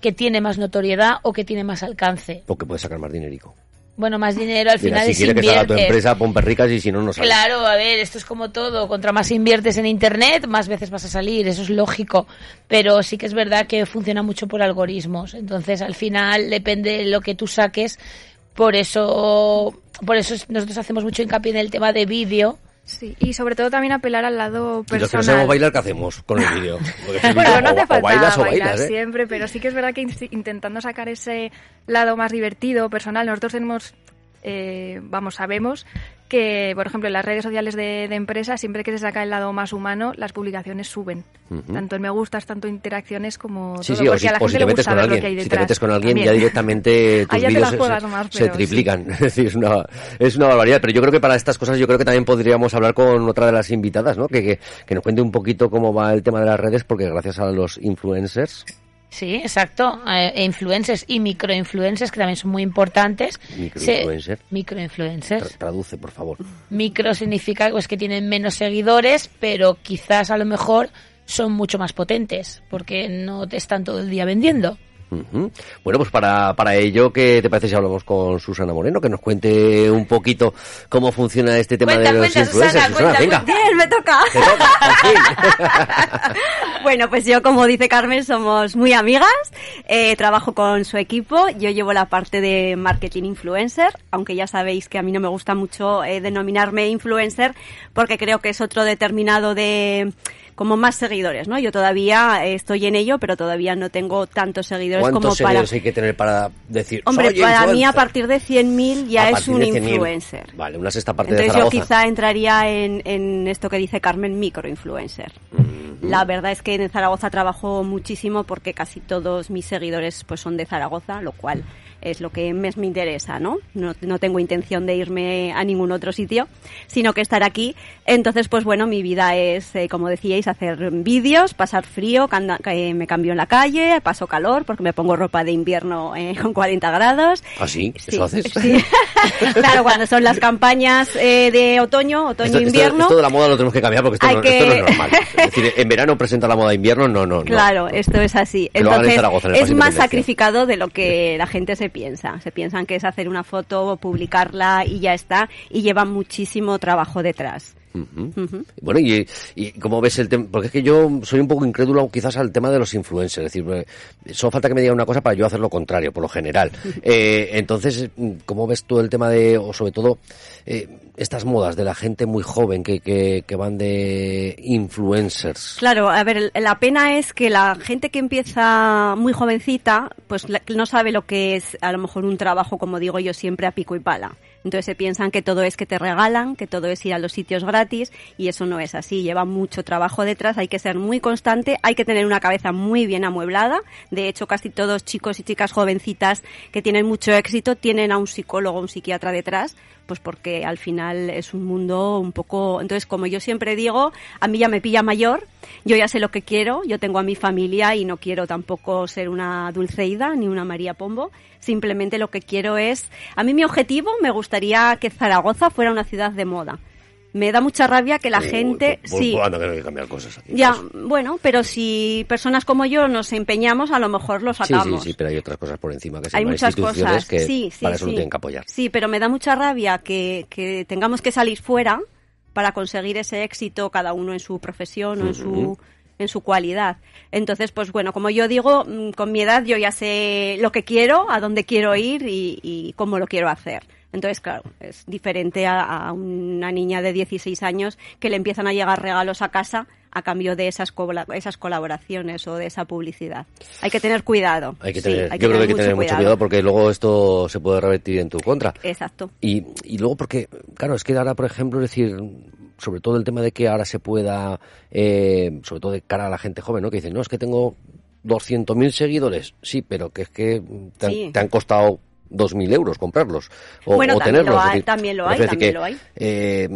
que 0.01 0.11
tiene 0.11 0.41
más 0.41 0.57
notoriedad 0.57 1.17
o 1.21 1.31
que 1.31 1.45
tiene 1.45 1.63
más 1.63 1.83
alcance. 1.83 2.41
Porque 2.47 2.65
puedes 2.65 2.81
sacar 2.81 2.97
más 2.97 3.11
dinerico. 3.11 3.53
Bueno, 3.97 4.19
más 4.19 4.35
dinero 4.35 4.71
al 4.71 4.79
Mira, 4.81 4.89
final 4.97 5.05
si 5.05 5.11
es 5.11 5.17
quiere 5.17 5.35
que 5.35 5.43
salga 5.47 5.67
tu 5.67 5.73
empresa, 5.73 6.17
pon 6.17 6.33
perricas 6.33 6.69
y 6.69 6.81
si 6.81 6.91
no, 6.91 7.01
no 7.01 7.13
sale. 7.13 7.27
Claro, 7.27 7.65
a 7.65 7.75
ver, 7.75 7.99
esto 7.99 8.17
es 8.17 8.25
como 8.25 8.51
todo. 8.51 8.89
Contra 8.89 9.13
más 9.13 9.31
inviertes 9.31 9.77
en 9.77 9.85
Internet, 9.85 10.47
más 10.47 10.67
veces 10.67 10.89
vas 10.89 11.05
a 11.05 11.07
salir. 11.07 11.47
Eso 11.47 11.61
es 11.61 11.69
lógico. 11.69 12.27
Pero 12.67 13.01
sí 13.03 13.17
que 13.17 13.25
es 13.25 13.33
verdad 13.33 13.67
que 13.67 13.85
funciona 13.85 14.21
mucho 14.21 14.47
por 14.47 14.61
algoritmos. 14.61 15.33
Entonces, 15.33 15.81
al 15.81 15.95
final, 15.95 16.49
depende 16.49 16.97
de 16.97 17.05
lo 17.05 17.21
que 17.21 17.35
tú 17.35 17.47
saques. 17.47 17.97
Por 18.55 18.75
eso, 18.75 19.73
por 20.05 20.15
eso 20.15 20.35
nosotros 20.49 20.77
hacemos 20.77 21.03
mucho 21.03 21.21
hincapié 21.21 21.51
en 21.51 21.57
el 21.57 21.69
tema 21.71 21.93
de 21.93 22.05
vídeo. 22.05 22.57
Sí, 22.85 23.15
y 23.19 23.33
sobre 23.33 23.55
todo 23.55 23.71
también 23.71 23.93
apelar 23.93 24.25
al 24.25 24.37
lado 24.37 24.57
Y 24.57 24.77
los 24.77 24.85
que 24.87 24.93
no 24.93 24.99
personal. 24.99 25.23
sabemos 25.25 25.47
bailar, 25.47 25.71
¿qué 25.71 25.77
hacemos 25.79 26.21
con 26.21 26.39
el 26.39 26.47
vídeo? 26.61 26.77
Si 26.79 27.33
Bueno, 27.33 27.61
no 27.61 27.69
o- 27.69 27.71
hace 27.73 27.81
o, 27.81 27.87
falta 27.87 27.99
bailas 28.01 28.37
o 28.37 28.41
bailar 28.41 28.67
bailas, 28.69 28.81
¿eh? 28.81 28.87
siempre, 28.87 29.25
pero 29.27 29.47
sí 29.47 29.59
que 29.59 29.69
es 29.69 29.73
verdad 29.73 29.93
que 29.93 30.01
in- 30.01 30.15
intentando 30.31 30.79
sacar 30.81 31.09
ese 31.09 31.51
lado 31.87 32.15
más 32.15 32.31
divertido, 32.31 32.89
personal, 32.91 33.25
nosotros 33.25 33.53
tenemos, 33.53 33.93
eh, 34.43 34.99
vamos, 35.01 35.35
sabemos 35.35 35.85
que, 36.27 36.71
por 36.75 36.87
ejemplo, 36.87 37.07
en 37.07 37.13
las 37.13 37.23
redes 37.25 37.43
sociales 37.43 37.75
de, 37.75 38.07
de 38.09 38.15
empresas, 38.15 38.59
siempre 38.59 38.83
que 38.83 38.91
se 38.91 38.97
saca 38.97 39.21
el 39.21 39.29
lado 39.29 39.53
más 39.53 39.73
humano, 39.73 40.13
las 40.15 40.33
publicaciones 40.33 40.87
suben. 40.87 41.23
Tanto 41.71 41.95
en 41.95 42.01
me 42.01 42.09
gustas, 42.09 42.45
tanto 42.47 42.67
interacciones 42.67 43.37
como 43.37 43.83
Sí, 43.83 43.93
todo, 43.93 43.97
sí, 44.01 44.05
porque 44.05 44.19
si, 44.19 44.27
a 44.27 44.31
la 44.31 44.37
o 44.39 44.47
si 44.49 44.53
gente 44.53 44.57
te 44.57 44.59
le 44.59 44.65
metes 44.65 44.85
gusta 44.87 44.91
con 44.91 44.97
ver 44.97 45.05
lo 45.09 45.09
que 45.09 45.19
hay 45.19 45.25
alguien, 45.27 45.43
si 45.43 45.49
te 45.49 45.55
detrás. 45.55 45.63
metes 45.63 45.79
con 45.79 45.91
alguien 45.91 46.17
ya 46.17 46.31
directamente 46.31 47.25
tus 47.29 47.45
vídeos 47.45 47.69
se, 48.31 48.43
sí. 48.45 48.49
triplican. 48.49 49.05
Es 49.45 49.55
una, 49.55 49.85
es 50.17 50.35
una 50.35 50.47
barbaridad. 50.47 50.81
Pero 50.81 50.93
yo 50.93 51.01
creo 51.01 51.11
que 51.11 51.19
para 51.19 51.35
estas 51.35 51.57
cosas 51.57 51.77
yo 51.77 51.85
creo 51.85 51.99
que 51.99 52.05
también 52.05 52.25
podríamos 52.25 52.73
hablar 52.73 52.93
con 52.95 53.27
otra 53.29 53.45
de 53.45 53.51
las 53.51 53.69
invitadas, 53.69 54.17
¿no? 54.17 54.27
Que, 54.27 54.41
que, 54.43 54.59
que 54.85 54.95
nos 54.95 55.03
cuente 55.03 55.21
un 55.21 55.31
poquito 55.31 55.69
cómo 55.69 55.93
va 55.93 56.11
el 56.13 56.23
tema 56.23 56.39
de 56.39 56.47
las 56.47 56.59
redes, 56.59 56.83
porque 56.83 57.07
gracias 57.07 57.37
a 57.39 57.45
los 57.51 57.77
influencers, 57.81 58.65
Sí, 59.15 59.35
exacto. 59.35 60.01
Eh, 60.09 60.43
influencers 60.43 61.05
y 61.07 61.21
microinfluencers, 61.21 62.11
que 62.11 62.19
también 62.19 62.35
son 62.35 62.51
muy 62.51 62.63
importantes. 62.63 63.39
Microinfluencer. 63.57 64.37
Se- 64.39 64.43
Microinfluencers. 64.49 65.53
tra- 65.55 65.57
traduce, 65.57 65.97
por 65.97 66.11
favor. 66.11 66.37
Micro 66.69 67.13
significa 67.13 67.69
pues, 67.69 67.87
que 67.87 67.95
tienen 67.95 68.27
menos 68.27 68.55
seguidores, 68.55 69.29
pero 69.39 69.77
quizás 69.81 70.31
a 70.31 70.37
lo 70.37 70.43
mejor 70.43 70.89
son 71.25 71.53
mucho 71.53 71.79
más 71.79 71.93
potentes, 71.93 72.61
porque 72.69 73.07
no 73.07 73.47
te 73.47 73.55
están 73.55 73.85
todo 73.85 73.99
el 74.01 74.09
día 74.09 74.25
vendiendo. 74.25 74.77
Bueno, 75.83 75.99
pues 75.99 76.11
para, 76.11 76.53
para 76.53 76.75
ello, 76.75 77.11
¿qué 77.11 77.41
te 77.41 77.49
parece 77.49 77.69
si 77.69 77.75
hablamos 77.75 78.03
con 78.03 78.39
Susana 78.39 78.73
Moreno? 78.73 79.01
Que 79.01 79.09
nos 79.09 79.19
cuente 79.19 79.89
un 79.89 80.05
poquito 80.05 80.53
cómo 80.89 81.11
funciona 81.11 81.57
este 81.57 81.77
tema 81.77 81.93
Cuenta, 81.93 82.13
de 82.13 82.19
los 82.19 82.33
cuenta, 82.33 82.39
influencers. 82.39 82.85
Susana, 82.85 82.95
cuenta, 82.95 83.19
venga. 83.19 83.39
Bien, 83.39 83.77
me 83.77 83.87
toca. 83.87 84.19
Te. 84.31 84.39
Bueno, 86.83 87.09
pues 87.09 87.25
yo, 87.25 87.41
como 87.41 87.65
dice 87.65 87.89
Carmen, 87.89 88.23
somos 88.23 88.75
muy 88.75 88.93
amigas. 88.93 89.25
Eh, 89.87 90.15
trabajo 90.17 90.53
con 90.53 90.85
su 90.85 90.97
equipo. 90.97 91.49
Yo 91.57 91.71
llevo 91.71 91.93
la 91.93 92.05
parte 92.05 92.41
de 92.41 92.75
marketing 92.75 93.23
influencer, 93.23 93.91
aunque 94.11 94.35
ya 94.35 94.45
sabéis 94.45 94.87
que 94.87 94.99
a 94.99 95.01
mí 95.01 95.11
no 95.11 95.19
me 95.19 95.27
gusta 95.27 95.55
mucho 95.55 96.03
eh, 96.03 96.21
denominarme 96.21 96.87
influencer 96.89 97.55
porque 97.93 98.19
creo 98.19 98.37
que 98.39 98.49
es 98.49 98.61
otro 98.61 98.83
determinado 98.83 99.55
de 99.55 100.13
como 100.55 100.77
más 100.77 100.95
seguidores, 100.95 101.47
¿no? 101.49 101.59
Yo 101.59 101.71
todavía 101.71 102.45
eh, 102.45 102.53
estoy 102.55 102.85
en 102.85 102.95
ello, 102.95 103.17
pero 103.19 103.35
todavía 103.35 103.75
no 103.75 103.89
tengo 103.89 104.25
tantos 104.25 104.67
seguidores 104.67 105.03
como 105.05 105.19
¿Cuántos 105.19 105.37
para... 105.39 105.49
seguidores 105.49 105.73
hay 105.73 105.81
que 105.81 105.91
tener 105.91 106.15
para 106.15 106.49
decir 106.69 107.01
Hombre, 107.05 107.31
"Soy 107.31 107.41
para 107.41 107.59
mí 107.67 107.83
a 107.83 107.89
influencer"? 107.89 107.93
partir 107.95 108.27
de 108.27 108.37
100.000 108.39 109.07
ya 109.09 109.29
es 109.31 109.47
un 109.49 109.59
de 109.59 109.65
100.000. 109.71 109.89
influencer. 109.89 110.53
Vale, 110.55 110.77
una 110.77 110.91
sexta 110.91 111.13
parte 111.13 111.31
Entonces 111.33 111.53
de 111.53 111.59
yo 111.59 111.65
Zaragoza. 111.65 111.81
quizá 111.81 112.07
entraría 112.07 112.69
en, 112.69 113.01
en 113.05 113.47
esto 113.47 113.69
que 113.69 113.77
dice 113.77 113.99
Carmen, 113.99 114.39
microinfluencer. 114.39 115.33
La 116.01 116.23
verdad 116.23 116.51
es 116.51 116.61
que 116.61 116.75
en 116.75 116.89
Zaragoza 116.89 117.29
trabajo 117.29 117.83
muchísimo 117.83 118.43
porque 118.43 118.73
casi 118.73 118.99
todos 118.99 119.49
mis 119.49 119.65
seguidores 119.65 120.23
pues 120.23 120.39
son 120.39 120.55
de 120.55 120.65
Zaragoza, 120.65 121.21
lo 121.21 121.31
cual 121.31 121.63
es 122.05 122.21
lo 122.21 122.29
que 122.29 122.53
más 122.53 122.77
me 122.77 122.87
interesa, 122.87 123.39
¿no? 123.39 123.57
¿no? 123.73 123.93
no 124.01 124.19
tengo 124.19 124.39
intención 124.39 124.85
de 124.85 124.95
irme 124.95 125.51
a 125.53 125.63
ningún 125.63 125.91
otro 125.91 126.11
sitio, 126.11 126.47
sino 126.87 127.13
que 127.13 127.21
estar 127.21 127.43
aquí. 127.43 127.75
Entonces, 128.05 128.47
pues 128.47 128.63
bueno, 128.63 128.87
mi 128.87 129.01
vida 129.01 129.35
es, 129.35 129.75
eh, 129.75 129.87
como 129.89 130.07
decíais, 130.07 130.47
hacer 130.47 130.91
vídeos, 130.91 131.53
pasar 131.53 131.85
frío, 131.85 132.27
que 132.63 132.93
me 132.93 133.07
cambio 133.07 133.31
en 133.31 133.37
la 133.37 133.47
calle, 133.47 133.99
paso 134.01 134.27
calor 134.27 134.65
porque 134.65 134.83
me 134.83 134.93
pongo 134.93 135.15
ropa 135.15 135.43
de 135.43 135.51
invierno 135.51 136.15
eh, 136.15 136.35
con 136.41 136.53
40 136.53 136.91
grados. 136.91 137.43
¿Ah, 137.59 137.67
sí? 137.67 137.93
Sí, 137.97 138.11
¿Eso 138.15 138.23
haces? 138.23 138.45
sí. 138.61 138.77
claro, 139.53 139.83
cuando 139.83 140.05
son 140.07 140.23
las 140.23 140.39
campañas 140.39 141.09
eh, 141.15 141.49
de 141.51 141.79
otoño, 141.79 142.27
otoño-invierno. 142.29 142.91
esto- 142.93 143.01
esto 143.03 143.15
de 143.17 143.21
la 143.21 143.29
moda 143.29 143.47
lo 143.47 143.55
tenemos 143.57 143.73
que 143.73 143.81
cambiar 143.81 144.03
porque 144.03 144.15
esto, 144.15 144.35
no, 144.35 144.41
que- 144.41 144.57
esto 144.57 144.65
no 144.67 144.73
es 144.73 144.81
normal. 144.97 145.09
Es 145.37 145.45
decir, 145.51 145.73
en 145.75 145.89
verano 145.89 146.17
presenta 146.17 146.47
la 146.47 146.55
moda 146.55 146.69
de 146.69 146.75
invierno, 146.75 147.07
no, 147.07 147.25
no. 147.25 147.37
no. 147.37 147.43
Claro, 147.43 147.87
esto 147.87 148.21
es 148.21 148.35
así. 148.35 148.69
En 148.73 148.85
Entonces, 148.85 149.15
Zaragoza, 149.15 149.47
en 149.49 149.55
el 149.55 149.61
es 149.61 149.73
más 149.73 149.95
sacrificado 149.95 150.65
de 150.65 150.77
lo 150.77 150.87
que 150.89 151.35
la 151.37 151.47
gente 151.47 151.75
se 151.75 151.89
piensa. 151.95 152.41
Se 152.41 152.51
piensan 152.51 152.85
que 152.85 152.95
es 152.97 153.05
hacer 153.05 153.29
una 153.29 153.45
foto, 153.45 153.95
publicarla 153.95 154.83
y 154.85 154.99
ya 154.99 155.13
está, 155.13 155.49
y 155.69 155.81
lleva 155.81 156.03
muchísimo 156.03 156.77
trabajo 156.77 157.23
detrás. 157.23 157.73
Bueno, 158.81 158.99
y, 158.99 159.25
y 159.55 159.71
cómo 159.79 160.01
ves 160.01 160.19
el 160.19 160.27
tema, 160.27 160.45
porque 160.51 160.65
es 160.67 160.73
que 160.73 160.83
yo 160.83 161.21
soy 161.23 161.39
un 161.39 161.47
poco 161.47 161.65
incrédulo 161.65 162.09
quizás 162.09 162.35
al 162.35 162.51
tema 162.51 162.69
de 162.69 162.79
los 162.79 162.93
influencers, 162.93 163.45
es 163.45 163.53
decir, 163.53 163.65
eh, 163.73 164.33
solo 164.33 164.51
falta 164.51 164.67
que 164.67 164.75
me 164.75 164.81
digan 164.81 164.95
una 164.95 165.05
cosa 165.05 165.21
para 165.21 165.37
yo 165.37 165.45
hacer 165.45 165.61
lo 165.61 165.69
contrario, 165.69 166.11
por 166.11 166.21
lo 166.21 166.27
general. 166.27 166.71
Eh, 167.07 167.51
entonces, 167.53 168.09
mm, 168.15 168.31
¿cómo 168.45 168.65
ves 168.65 168.83
tú 168.83 168.99
el 168.99 169.09
tema 169.09 169.29
de, 169.29 169.57
o 169.57 169.71
sobre 169.71 169.91
todo, 169.91 170.17
eh, 170.65 170.87
estas 171.17 171.45
modas 171.45 171.75
de 171.75 171.83
la 171.83 171.95
gente 171.95 172.25
muy 172.25 172.43
joven 172.43 172.83
que, 172.83 172.99
que, 172.99 173.43
que 173.45 173.55
van 173.55 173.77
de 173.77 174.55
influencers? 174.59 175.77
Claro, 175.79 176.09
a 176.09 176.23
ver, 176.23 176.51
la 176.53 176.79
pena 176.79 177.17
es 177.17 177.33
que 177.33 177.49
la 177.49 177.75
gente 177.75 178.09
que 178.09 178.19
empieza 178.19 179.15
muy 179.17 179.33
jovencita, 179.33 180.09
pues 180.27 180.45
no 180.73 180.85
sabe 180.85 181.11
lo 181.11 181.25
que 181.25 181.55
es 181.55 181.77
a 181.81 181.91
lo 181.91 181.97
mejor 181.99 182.25
un 182.25 182.37
trabajo, 182.37 182.77
como 182.77 182.99
digo 182.99 183.19
yo 183.19 183.33
siempre, 183.33 183.67
a 183.67 183.71
pico 183.71 183.95
y 183.95 183.99
pala. 183.99 184.35
Entonces 184.65 184.85
se 184.85 184.95
piensan 184.95 185.29
que 185.29 185.43
todo 185.43 185.61
es 185.61 185.77
que 185.77 185.85
te 185.85 185.99
regalan, 185.99 186.55
que 186.55 186.65
todo 186.65 186.87
es 186.87 187.05
ir 187.05 187.13
a 187.13 187.19
los 187.19 187.33
sitios 187.33 187.63
gratis 187.63 188.11
y 188.35 188.47
eso 188.47 188.65
no 188.65 188.79
es 188.79 188.95
así. 188.95 189.21
Lleva 189.21 189.45
mucho 189.45 189.83
trabajo 189.83 190.25
detrás, 190.25 190.57
hay 190.57 190.67
que 190.67 190.79
ser 190.79 190.97
muy 190.97 191.19
constante, 191.19 191.77
hay 191.83 191.93
que 191.93 192.03
tener 192.03 192.25
una 192.25 192.39
cabeza 192.39 192.71
muy 192.71 193.05
bien 193.05 193.25
amueblada. 193.25 193.81
De 194.09 194.27
hecho, 194.27 194.47
casi 194.47 194.71
todos 194.71 195.05
chicos 195.05 195.39
y 195.39 195.43
chicas 195.43 195.71
jovencitas 195.71 196.41
que 196.71 196.81
tienen 196.81 197.05
mucho 197.05 197.31
éxito 197.31 197.75
tienen 197.75 198.11
a 198.11 198.17
un 198.17 198.25
psicólogo, 198.25 198.79
un 198.79 198.89
psiquiatra 198.89 199.31
detrás, 199.31 199.75
pues 200.05 200.19
porque 200.19 200.65
al 200.65 200.77
final 200.77 201.29
es 201.29 201.53
un 201.53 201.65
mundo 201.65 202.19
un 202.19 202.31
poco... 202.31 202.81
Entonces, 202.81 203.05
como 203.05 203.25
yo 203.25 203.39
siempre 203.39 203.75
digo, 203.75 204.11
a 204.39 204.47
mí 204.47 204.57
ya 204.57 204.67
me 204.67 204.81
pilla 204.81 205.03
mayor, 205.03 205.47
yo 205.83 205.95
ya 205.95 206.07
sé 206.07 206.19
lo 206.19 206.29
que 206.29 206.41
quiero, 206.41 206.83
yo 206.85 206.99
tengo 206.99 207.19
a 207.19 207.23
mi 207.23 207.35
familia 207.35 207.95
y 207.95 208.05
no 208.05 208.17
quiero 208.17 208.47
tampoco 208.47 209.07
ser 209.07 209.29
una 209.29 209.71
Dulceida 209.71 210.35
ni 210.35 210.47
una 210.47 210.65
María 210.65 210.93
Pombo, 210.93 211.31
simplemente 211.59 212.17
lo 212.17 212.29
que 212.29 212.41
quiero 212.41 212.77
es... 212.77 213.09
A 213.35 213.43
mí 213.43 213.53
mi 213.53 213.63
objetivo 213.63 214.11
me 214.21 214.31
gustaría 214.31 214.97
que 214.99 215.09
Zaragoza 215.09 215.69
fuera 215.69 215.91
una 215.91 216.03
ciudad 216.03 216.31
de 216.31 216.45
moda. 216.45 216.79
Me 217.35 217.51
da 217.51 217.59
mucha 217.59 217.85
rabia 217.85 218.17
que 218.17 218.29
la 218.29 218.39
Uy, 218.39 218.47
gente... 218.49 218.99
pues, 219.01 219.21
sí, 219.21 219.31
pues, 219.33 219.45
anda, 219.45 219.59
que 219.59 219.65
no 219.65 219.71
hay 219.73 219.77
que 219.79 219.83
cambiar 219.83 220.07
cosas 220.07 220.37
aquí. 220.37 220.53
ya, 220.55 220.73
Pues, 220.73 221.03
bueno, 221.03 221.37
pero 221.41 221.63
si 221.63 222.25
personas 222.29 222.63
como 222.63 222.85
yo 222.85 223.09
nos 223.09 223.33
empeñamos, 223.33 223.91
a 223.91 223.99
lo 223.99 224.07
mejor 224.07 224.41
lo 224.41 224.53
Sí, 224.53 224.63
sacamos. 224.63 225.03
sí, 225.03 225.09
sí, 225.09 225.15
pero 225.17 225.29
hay 225.31 225.37
otras 225.37 225.57
cosas 225.57 225.77
por 225.77 225.91
encima 225.91 226.21
que 226.21 226.29
se 226.29 226.37
Hay 226.37 226.45
muchas 226.45 226.73
cosas. 226.77 227.25
que 227.27 227.39
sí, 227.41 227.69
sí, 227.71 227.83
para 227.83 227.95
eso 227.95 228.05
sí. 228.05 228.11
no 228.11 228.15
tienen 228.15 228.29
que 228.29 228.37
apoyar. 228.37 228.63
Sí, 228.67 228.89
pero 228.89 229.09
me 229.09 229.19
da 229.19 229.27
mucha 229.27 229.53
rabia 229.53 229.97
que, 229.97 230.45
que 230.49 230.85
tengamos 230.85 231.21
que 231.21 231.33
salir 231.33 231.59
fuera 231.61 231.99
para 232.53 232.71
conseguir 232.71 233.17
ese 233.17 233.43
éxito 233.43 233.89
cada 233.89 234.13
uno 234.13 234.31
en 234.31 234.39
su 234.39 234.59
profesión 234.59 235.21
o 235.21 235.27
en 235.27 235.33
su 235.35 235.77
en 236.17 236.29
su 236.29 236.39
cualidad. 236.39 236.99
Entonces, 237.31 237.73
pues 237.73 237.91
bueno, 237.91 238.13
como 238.13 238.29
yo 238.29 238.47
digo, 238.47 238.85
mm, 238.85 239.09
con 239.11 239.33
mi 239.33 239.41
edad 239.41 239.65
yo 239.65 239.75
ya 239.75 239.91
sé 239.91 240.57
lo 240.61 240.71
que 240.71 240.85
quiero, 240.85 241.29
a 241.29 241.41
dónde 241.41 241.65
quiero 241.65 241.93
ir 241.97 242.21
y, 242.25 242.59
y 242.63 242.93
cómo 242.93 243.19
lo 243.19 243.27
quiero 243.27 243.49
hacer. 243.49 243.83
Entonces, 244.15 244.39
claro, 244.39 244.63
es 244.79 245.03
diferente 245.05 245.67
a, 245.67 245.81
a 245.81 246.11
una 246.13 246.71
niña 246.71 247.01
de 247.03 247.13
16 247.13 247.61
años 247.63 247.97
que 248.19 248.29
le 248.29 248.35
empiezan 248.37 248.65
a 248.67 248.73
llegar 248.73 249.01
regalos 249.01 249.41
a 249.43 249.49
casa 249.49 249.87
a 250.11 250.21
cambio 250.21 250.55
de 250.55 250.69
esas, 250.69 250.93
esas 251.33 251.57
colaboraciones 251.57 252.47
o 252.47 252.55
de 252.55 252.67
esa 252.67 252.85
publicidad. 252.85 253.45
Hay 253.81 253.91
que 253.91 253.99
tener 253.99 254.23
cuidado. 254.23 254.77
Hay 254.79 254.93
que 254.93 255.01
Sí, 255.01 255.09
tener, 255.09 255.29
yo 255.33 255.49
creo 255.49 255.51
que 255.51 255.57
hay 255.63 255.67
que 255.67 255.73
tener 255.75 255.95
mucho 255.95 256.15
cuidado 256.15 256.37
porque 256.37 256.61
luego 256.63 256.89
esto 256.89 257.49
se 257.49 257.59
puede 257.59 257.81
revertir 257.81 258.19
en 258.19 258.29
tu 258.29 258.37
contra. 258.39 258.73
Exacto. 258.81 259.29
Y, 259.41 259.65
y 259.83 259.97
luego 259.97 260.15
porque, 260.15 260.47
claro, 260.75 260.95
es 260.95 261.03
que 261.03 261.17
ahora, 261.17 261.35
por 261.35 261.45
ejemplo, 261.45 261.81
es 261.83 261.89
decir, 261.89 262.15
sobre 262.77 263.01
todo 263.01 263.17
el 263.17 263.25
tema 263.25 263.41
de 263.41 263.51
que 263.51 263.67
ahora 263.67 263.83
se 263.83 263.99
pueda, 263.99 264.57
eh, 264.89 265.59
sobre 265.63 265.81
todo 265.81 265.91
de 265.91 265.99
cara 266.01 266.27
a 266.27 266.29
la 266.29 266.37
gente 266.37 266.61
joven, 266.61 266.83
¿no? 266.83 266.89
Que 266.89 266.97
dicen, 266.97 267.13
no, 267.13 267.19
es 267.19 267.27
que 267.27 267.37
tengo 267.37 267.75
200.000 268.23 268.91
seguidores. 268.91 269.53
Sí, 269.61 269.81
pero 269.81 270.11
que 270.11 270.21
es 270.21 270.29
que 270.29 270.61
te 270.97 271.05
han, 271.07 271.11
Sí. 271.11 271.29
te 271.33 271.39
han 271.39 271.47
costado 271.49 271.99
2.000 272.29 272.73
euros 272.73 272.97
comprarlos 272.97 273.49
o, 273.85 273.95
Bueno, 273.95 274.15
o 274.15 274.17
también 274.19 274.45
tenerlos. 274.45 274.55
lo 274.55 274.61
hay, 274.61 274.67
decir, 274.69 274.85
también 274.85 275.17
lo 275.17 275.27
hay, 275.27 275.39
también 275.39 275.59
que, 275.59 275.71
lo 275.73 275.83
hay. 275.83 275.99
eh, 276.15 276.69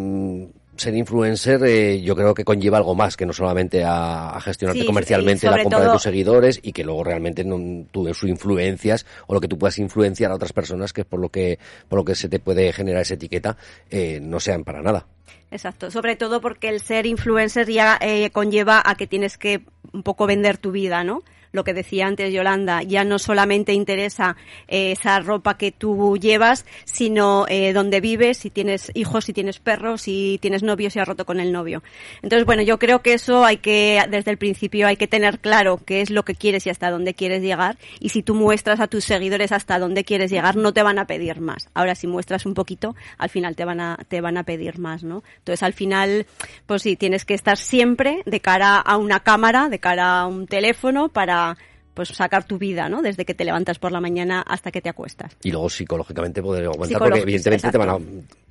ser 0.80 0.96
influencer 0.96 1.62
eh, 1.66 2.02
yo 2.02 2.16
creo 2.16 2.34
que 2.34 2.46
conlleva 2.46 2.78
algo 2.78 2.96
más 2.96 3.18
que 3.18 3.26
no 3.26 3.34
solamente 3.34 3.84
a, 3.84 4.30
a 4.30 4.42
gestionarte 4.42 4.80
Sí, 4.82 4.86
comercialmente 4.86 5.50
la 5.50 5.62
compra 5.62 5.82
de 5.82 5.90
tus 5.90 6.04
seguidores 6.04 6.60
y 6.64 6.72
que 6.72 6.84
luego 6.86 7.04
realmente 7.04 7.44
no, 7.44 7.86
tú 7.92 8.08
sus 8.14 8.30
influencias 8.30 9.06
o 9.28 9.34
lo 9.34 9.42
que 9.42 9.48
tú 9.50 9.58
puedas 9.58 9.78
influenciar 9.78 10.32
a 10.32 10.36
otras 10.36 10.54
personas 10.54 10.94
que 10.94 11.02
es 11.02 11.08
por 11.08 11.20
lo 11.20 11.30
que 11.30 11.60
por 11.90 12.00
lo 12.00 12.06
que 12.06 12.16
se 12.16 12.30
te 12.30 12.40
puede 12.40 12.72
generar 12.72 13.02
esa 13.02 13.16
etiqueta 13.16 13.58
eh, 13.90 14.20
no 14.22 14.40
sean 14.40 14.64
para 14.64 14.82
nada 14.82 15.06
Exacto, 15.52 15.90
sobre 15.90 16.16
todo 16.16 16.42
porque 16.42 16.70
el 16.70 16.80
ser 16.80 17.08
influencer 17.08 17.68
ya 17.70 17.98
eh, 18.00 18.30
conlleva 18.30 18.82
a 18.86 18.96
que 18.96 19.08
tienes 19.08 19.38
que 19.38 19.62
un 19.94 20.04
poco 20.04 20.28
vender 20.28 20.60
tu 20.60 20.72
vida, 20.72 21.04
¿no? 21.04 21.24
Lo 21.52 21.64
que 21.64 21.74
decía 21.74 22.06
antes 22.06 22.32
Yolanda, 22.32 22.84
ya 22.84 23.04
no 23.04 23.18
solamente 23.18 23.74
interesa 23.74 24.36
eh, 24.68 24.92
esa 24.92 25.20
ropa 25.20 25.58
que 25.58 25.72
tú 25.72 26.18
llevas, 26.18 26.66
sino 26.86 27.46
eh, 27.50 27.74
dónde 27.74 28.02
vives, 28.02 28.38
si 28.38 28.50
tienes 28.50 28.92
hijos, 28.94 29.26
si 29.26 29.34
tienes 29.34 29.60
perros, 29.60 30.02
si 30.02 30.38
tienes 30.42 30.62
novio, 30.62 30.90
si 30.90 31.00
has 31.00 31.08
roto 31.08 31.26
con 31.26 31.40
el 31.40 31.52
novio. 31.52 31.82
Entonces, 32.22 32.46
bueno, 32.46 32.62
yo 32.62 32.78
creo 32.78 33.02
que 33.02 33.14
eso 33.14 33.44
hay 33.46 33.58
que, 33.58 34.02
desde 34.10 34.32
el 34.32 34.38
principio, 34.38 34.88
hay 34.88 34.96
que 34.96 35.08
tener 35.08 35.40
claro 35.40 35.80
qué 35.84 36.02
es 36.02 36.12
lo 36.12 36.24
que 36.24 36.36
quieres 36.36 36.68
y 36.68 36.70
hasta 36.70 36.92
dónde 36.92 37.14
quieres 37.16 37.42
llegar. 37.42 37.78
Y 38.00 38.10
si 38.10 38.22
tú 38.22 38.36
muestras 38.36 38.80
a 38.80 38.88
tus 38.88 39.06
seguidores 39.06 39.52
hasta 39.52 39.80
dónde 39.80 40.04
quieres 40.04 40.30
llegar, 40.30 40.56
no 40.56 40.74
te 40.74 40.84
van 40.84 41.00
a 41.00 41.06
pedir 41.06 41.42
más. 41.42 41.70
Ahora, 41.74 41.96
si 41.96 42.06
muestras 42.06 42.46
un 42.46 42.54
poquito, 42.54 42.96
al 43.18 43.30
final 43.30 43.56
te 43.56 43.66
van 43.66 43.80
a, 43.80 43.98
te 44.08 44.22
van 44.22 44.38
a 44.38 44.44
pedir 44.44 44.78
más, 44.78 45.04
¿no? 45.04 45.24
Entonces, 45.40 45.64
al 45.64 45.74
final, 45.74 46.28
pues 46.68 46.84
sí, 46.84 46.96
tienes 46.96 47.26
que 47.26 47.34
estar 47.34 47.58
siempre 47.58 48.22
de 48.26 48.40
cara 48.40 48.78
a 48.78 48.98
una 48.98 49.22
cámara, 49.22 49.70
de 49.70 49.80
cara 49.80 50.22
a 50.22 50.28
un 50.28 50.46
teléfono 50.46 51.10
para 51.10 51.39
para 51.40 51.58
pues 52.00 52.10
sacar 52.10 52.46
tu 52.46 52.58
vida, 52.58 52.88
¿no? 52.88 53.02
Desde 53.02 53.26
que 53.26 53.34
te 53.34 53.44
levantas 53.44 53.78
por 53.78 53.92
la 53.92 54.00
mañana 54.00 54.42
hasta 54.42 54.72
que 54.72 54.80
te 54.80 54.88
acuestas. 54.88 55.36
y 55.44 55.52
luego 55.52 55.70
psicológicamente 55.70 56.42
poder 56.42 56.64
aguantar 56.68 56.98
porque 57.00 57.20
evidentemente 57.20 57.70
te 57.70 57.78
van 57.78 57.90
a, 57.90 57.98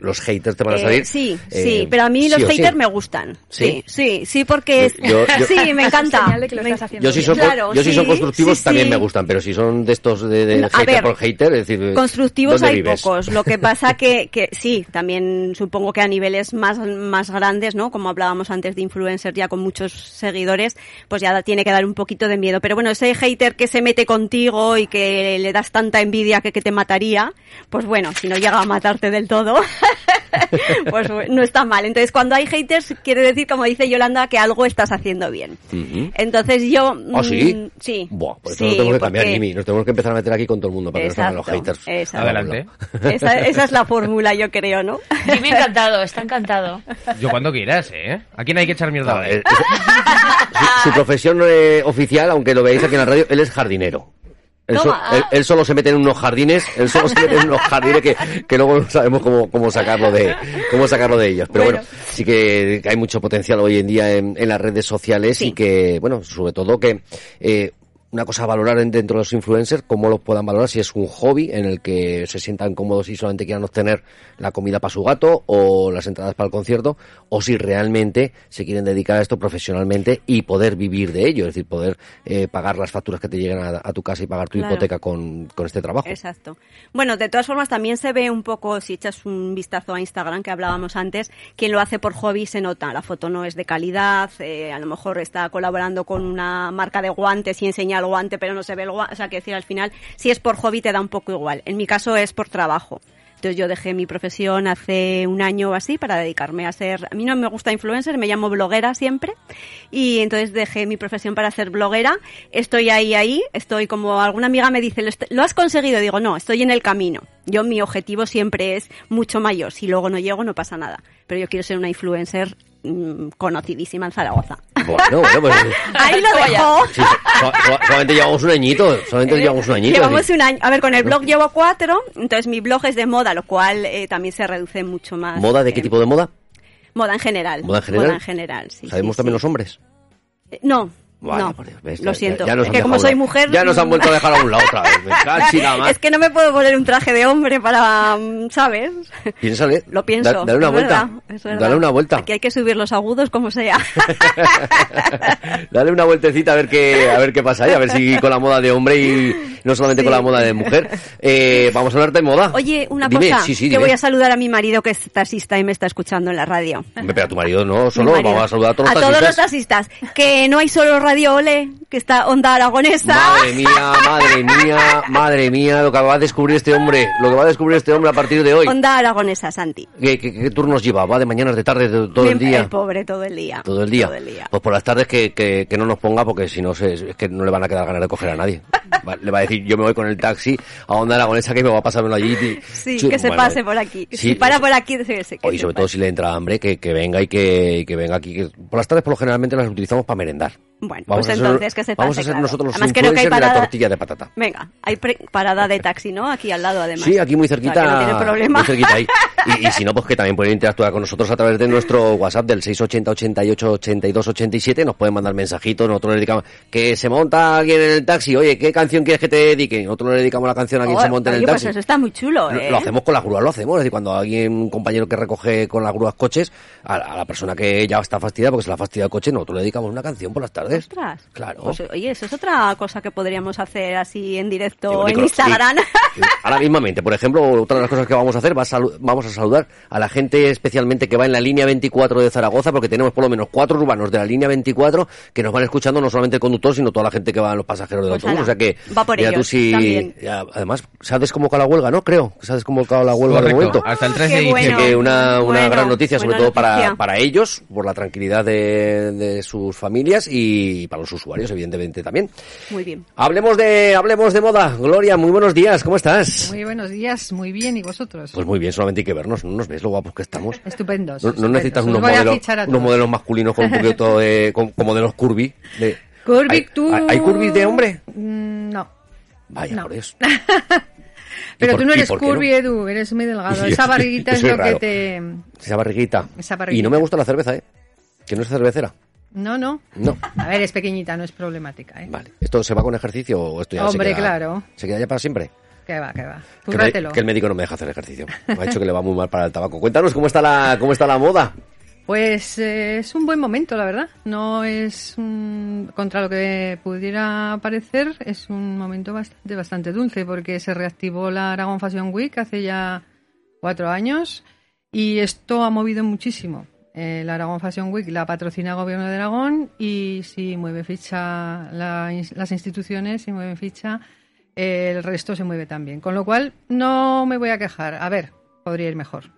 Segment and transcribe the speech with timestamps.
[0.00, 2.46] los haters te van a Eh, salir sí, eh, sí, pero a mí los sí.
[2.46, 3.38] haters me gustan.
[3.48, 3.82] ¿Sí?
[3.87, 4.96] Sí, sí, sí, porque es...
[4.98, 6.28] Yo- yo- sí, me encanta.
[6.38, 9.40] Me- yo si son, Claro, yo si son sí, constructivos sí, también me gustan, pero
[9.40, 12.82] si son de estos de, de hater ver, por hater, es decir, Constructivos ¿dónde hay
[12.82, 13.00] vives?
[13.00, 13.28] pocos.
[13.32, 17.90] Lo que pasa que, que sí, también supongo que a niveles más, más grandes, ¿no?
[17.90, 20.76] Como hablábamos antes de influencers ya con muchos seguidores,
[21.08, 22.61] pues ya tiene que dar un poquito de miedo.
[22.61, 23.06] Pero bueno, ese
[23.38, 27.33] que se mete contigo y que le das tanta envidia que, que te mataría,
[27.70, 29.57] pues bueno, si no llega a matarte del todo,
[30.90, 31.85] pues no está mal.
[31.85, 35.59] Entonces, cuando hay haters, quiere decir, como dice Yolanda, que algo estás haciendo bien.
[36.14, 36.96] Entonces yo...
[37.14, 37.55] ¿Ah, sí?
[37.55, 38.07] mm, Sí.
[38.11, 39.55] Buah, pues Sí, eso lo tenemos que cambiar, porque- Jimmy.
[39.55, 41.35] Nos tenemos que empezar a meter aquí con todo el mundo para que no salgan
[41.37, 41.81] los haters.
[41.87, 42.24] exacto.
[42.29, 42.66] Adelante.
[43.14, 45.01] Esa, esa es la fórmula, yo creo, ¿no?
[45.33, 46.81] Jimmy encantado, está encantado.
[47.20, 48.20] Yo cuando quieras, ¿eh?
[48.37, 49.42] ¿A quién hay que echar mierda eh,
[50.83, 54.12] su, su profesión eh, oficial, aunque lo veáis aquí en la radio, él es jardinero.
[54.68, 55.02] Él, so- Toma.
[55.12, 58.02] él- él solo se mete en unos jardines, él solo se mete en unos jardines
[58.02, 60.37] que, que luego no sabemos cómo, cómo sacarlo de
[60.70, 61.48] cómo sacarlo de ellos.
[61.50, 61.96] Pero bueno, Bueno.
[62.12, 65.98] sí que hay mucho potencial hoy en día en, en las redes sociales y que,
[66.00, 67.00] bueno, sobre todo que
[67.40, 67.72] eh,
[68.11, 70.94] una cosa a valorar en- dentro de los influencers, cómo los puedan valorar, si es
[70.94, 74.03] un hobby en el que se sientan cómodos y solamente quieran obtener
[74.38, 76.97] la comida para su gato o las entradas para el concierto,
[77.29, 81.55] o si realmente se quieren dedicar a esto profesionalmente y poder vivir de ello, es
[81.55, 84.49] decir, poder eh, pagar las facturas que te lleguen a, a tu casa y pagar
[84.49, 84.73] tu Claro.
[84.75, 86.09] hipoteca con, con este trabajo.
[86.09, 86.57] Exacto.
[86.94, 90.42] Bueno, de todas formas también se ve un poco, si echas un vistazo a Instagram
[90.42, 92.92] que hablábamos antes, quien lo hace por hobby se nota.
[92.94, 97.03] La foto no es de calidad, eh, a lo mejor está colaborando con una marca
[97.03, 99.14] de guantes y enseña el guante, pero no se ve el guante.
[99.14, 101.62] O sea, que decir, al final, si es por hobby te da un poco igual.
[101.64, 103.00] En mi caso es por trabajo.
[103.37, 107.14] Entonces yo dejé mi profesión hace un año o así para dedicarme a ser, a
[107.14, 109.34] mí no me gusta influencer, me llamo bloguera siempre
[109.92, 112.16] y entonces dejé mi profesión para ser bloguera.
[112.50, 116.00] Estoy ahí, ahí, estoy como alguna amiga me dice, "¿Lo est- ¿lo has conseguido?
[116.00, 117.22] Digo, no, estoy en el camino.
[117.46, 119.70] Yo mi objetivo siempre es mucho mayor.
[119.70, 121.00] Si luego no llego no pasa nada.
[121.28, 124.58] Pero yo quiero ser una influencer mm, conocidísima en Zaragoza.
[124.86, 125.54] Bueno, bueno, pues
[125.94, 126.86] Ahí lo dejo.
[126.92, 127.00] sí,
[127.40, 129.96] so- so- solamente llevamos un añito, solamente llevamos un añito.
[129.96, 130.32] Eh, Llevamos sí.
[130.32, 130.58] un año.
[130.60, 133.84] A ver, con el blog llevo cuatro, entonces mi blog es de moda, lo cual
[133.86, 135.40] eh, también se reduce mucho más.
[135.40, 136.28] ¿Moda de qué eh, tipo de moda?
[136.94, 137.64] Moda en general.
[137.64, 138.06] ¿Moda en general?
[138.06, 138.88] Moda en general, sí.
[138.88, 139.34] ¿Sabemos sí, también sí.
[139.36, 139.80] los hombres?
[140.50, 141.52] Eh, No, No.
[141.52, 142.46] por Dios, ves, lo ya- siento.
[142.46, 143.50] ya nos es que como soy mujer...
[143.50, 144.90] Ya nos han vuelto a dejar a un lado otra vez.
[145.90, 148.92] Es que no me puedo poner un traje de hombre para, mm, ¿sabes?
[149.40, 149.83] Piénsale.
[149.90, 150.33] Lo pienso.
[150.33, 151.11] Da- dale una es vuelta.
[151.28, 151.59] verdad.
[151.61, 152.16] Dale una vuelta.
[152.18, 153.78] Aquí hay que subir los agudos como sea.
[155.70, 158.31] Dale una vueltecita a ver qué a ver qué pasa ahí, a ver si con
[158.31, 160.04] la moda de hombre y no solamente Sí.
[160.07, 160.88] con la moda de mujer.
[161.20, 162.50] Eh, vamos a hablar de moda.
[162.54, 165.00] Oye, una Dime, cosa, sí, sí, que voy a saludar a mi marido que es
[165.12, 166.85] taxista y me está escuchando en la radio.
[166.94, 168.31] Pero a tu marido no, solo marido.
[168.31, 169.88] vamos a saludar a todos los los taxistas.
[169.88, 170.14] taxistas.
[170.14, 173.14] Que no hay solo Radio Ole, que está Onda Aragonesa.
[173.14, 177.35] Madre mía, madre mía, madre mía, lo que va a descubrir este hombre, lo que
[177.35, 178.66] va a descubrir este hombre a partir de hoy.
[178.66, 179.88] Onda Aragonesa, Santi.
[180.01, 181.07] ¿Qué, qué, qué turnos lleva?
[181.07, 182.61] ¿Va de mañanas, de tarde, de- todo el día?
[182.61, 183.62] El pobre todo el día.
[183.64, 184.07] Todo el día.
[184.07, 184.47] Todo el día.
[184.51, 187.16] Pues por las tardes que, que, que no nos ponga porque si no se, es
[187.16, 188.61] que no le van a quedar ganas de coger a nadie.
[189.09, 191.62] Va- le va a decir, yo me voy con el taxi a Onda Aragonesa que
[191.62, 192.33] me va a pasármelo allí.
[192.33, 194.07] y- Sí, que se bueno, pase por aquí.
[194.11, 196.59] sí, si para por aquí, sí, sí, que se sobre todo si le entra hambre,
[196.59, 198.35] que, que venga y que, que venga aquí.
[198.35, 200.53] que por las tardes por lo generalmente las utilizamos para merendar.
[200.80, 202.42] Bueno, Vamos pues a ser- entonces que se pase, Vamos a ser claro.
[202.42, 204.30] nosotros los Además, creo que hay influencers de la parada- tortilla de patata.
[204.36, 204.96] Venga, hay
[205.32, 206.30] parada de taxi, ¿no?
[206.30, 207.04] Aquí al lado, además.
[207.04, 207.82] Sí, aquí muy O sea, cerquita.
[207.84, 208.58] no tiene problema.
[208.60, 209.06] Muy cerquita ahí.
[209.61, 212.14] Y, y si no, pues que también pueden interactuar con nosotros a través de nuestro
[212.14, 214.84] WhatsApp del 680 88 82 87.
[214.84, 215.88] Nos pueden mandar mensajitos.
[215.88, 216.44] Nosotros le dedicamos.
[216.70, 218.37] Que se monta alguien en el taxi.
[218.37, 219.82] Oye, ¿qué canción quieres que te dedique?
[219.84, 221.68] Nosotros le dedicamos la canción a quien se monte en el pues taxi.
[221.68, 222.70] eso está muy chulo, Lo- ¿eh?
[222.70, 223.76] Lo hacemos con las grúas, lo hacemos.
[223.76, 226.52] Es decir, cuando alguien, un compañero que recoge con las grúas coches,
[226.84, 229.56] a, a la persona que ya está fastidiada porque se la fastidia el coche, nosotros
[229.56, 230.87] le dedicamos una canción por las tardes.
[230.88, 231.20] Ostras.
[231.32, 231.62] Claro.
[231.64, 235.30] Pues, oye, eso es otra cosa que podríamos hacer así en directo Digo, en Nicolás,
[235.38, 235.76] Instagram.
[236.42, 239.26] Ahora mismamente, por ejemplo, otra de las cosas que vamos a hacer, va a vamos
[239.26, 242.88] a saludar a la gente especialmente que va en la línea 24 de Zaragoza, porque
[242.88, 246.11] tenemos por lo menos cuatro urbanos de la línea 24 que nos van escuchando no
[246.11, 248.37] solamente el conductor, sino toda la gente que va en los pasajeros del Pues autobús.
[248.38, 250.14] ala, O sea que, va por mira tú ellos si, también.
[250.22, 252.03] ya, además, se ha desconvocado la huelga, ¿no?
[252.03, 253.83] Creo que se ha desconvocado la huelga de Correcto, momento.
[253.87, 254.62] hasta el Ah, 3 de diciembre.
[254.68, 254.79] bueno.
[254.79, 256.94] que una, una Bueno, gran noticia, sobre todo para, noticia.
[256.96, 262.29] para ellos, por la tranquilidad de, de sus familias y para los usuarios, evidentemente también.
[262.70, 263.05] Muy bien.
[263.16, 264.74] Hablemos de, hablemos de moda.
[264.79, 266.48] Gloria, muy buenos días, ¿cómo estás?
[266.51, 268.31] Muy buenos días, muy bien, ¿y vosotros?
[268.35, 270.61] Pues muy bien, solamente hay que vernos, no nos ves lo guapos que estamos.
[270.64, 271.22] Estupendos.
[271.22, 275.14] No, necesitas Os unos modelos, unos masculinos con un poquito de, con- como de los
[275.14, 275.52] curvy.
[275.78, 276.92] De, Curvy, ¿Hay, tú...
[276.94, 278.00] hay- curvys de hombre?
[278.14, 278.88] Mm, No.
[279.50, 279.83] Vaya, No.
[279.85, 280.16] por Dios.
[281.59, 282.18] Pero por- tú no eres no?
[282.18, 283.64] curvy, Edu, eres muy delgado.
[283.66, 284.78] Esa barriguita es lo raro.
[284.78, 285.22] que te...
[285.64, 286.28] Esa barriguita.
[286.38, 287.62] Esa Y no me gusta la cerveza, ¿eh?
[288.26, 288.92] Que no es cervecera.
[289.33, 289.81] No, no.
[289.96, 290.16] No.
[290.37, 292.09] A ver, es pequeñita, no es problemática, ¿eh?
[292.11, 292.33] Vale.
[292.40, 294.62] ¿Esto se va con ejercicio o esto ya se Hombre, queda- claro.
[294.76, 295.50] ¿Se queda ya para siempre?
[295.88, 296.42] Que va, que va.
[296.66, 298.27] Que, me- que el médico no me deja hacer ejercicio.
[298.46, 299.81] Me ha dicho que le va muy mal para el tabaco.
[299.81, 301.55] Cuéntanos cómo está la, cómo está la moda.
[302.05, 304.09] Pues eh, es un buen momento, la verdad.
[304.27, 305.14] No es
[305.94, 311.55] contra lo que pudiera parecer, es un momento bastante, bastante dulce porque se reactivó la
[311.55, 313.03] Aragon Fashion Week hace ya
[313.62, 314.44] cuatro años
[314.92, 316.66] y esto ha movido muchísimo.
[316.94, 321.70] Eh, la Aragón Fashion Week la patrocina el Gobierno de Aragón y si mueve ficha
[321.72, 324.01] la las instituciones, si mueven ficha,
[324.59, 326.01] el resto se mueve también.
[326.01, 327.94] Con lo cual no me voy a quejar.
[327.94, 328.33] A ver,
[328.64, 329.31] podría ir mejor.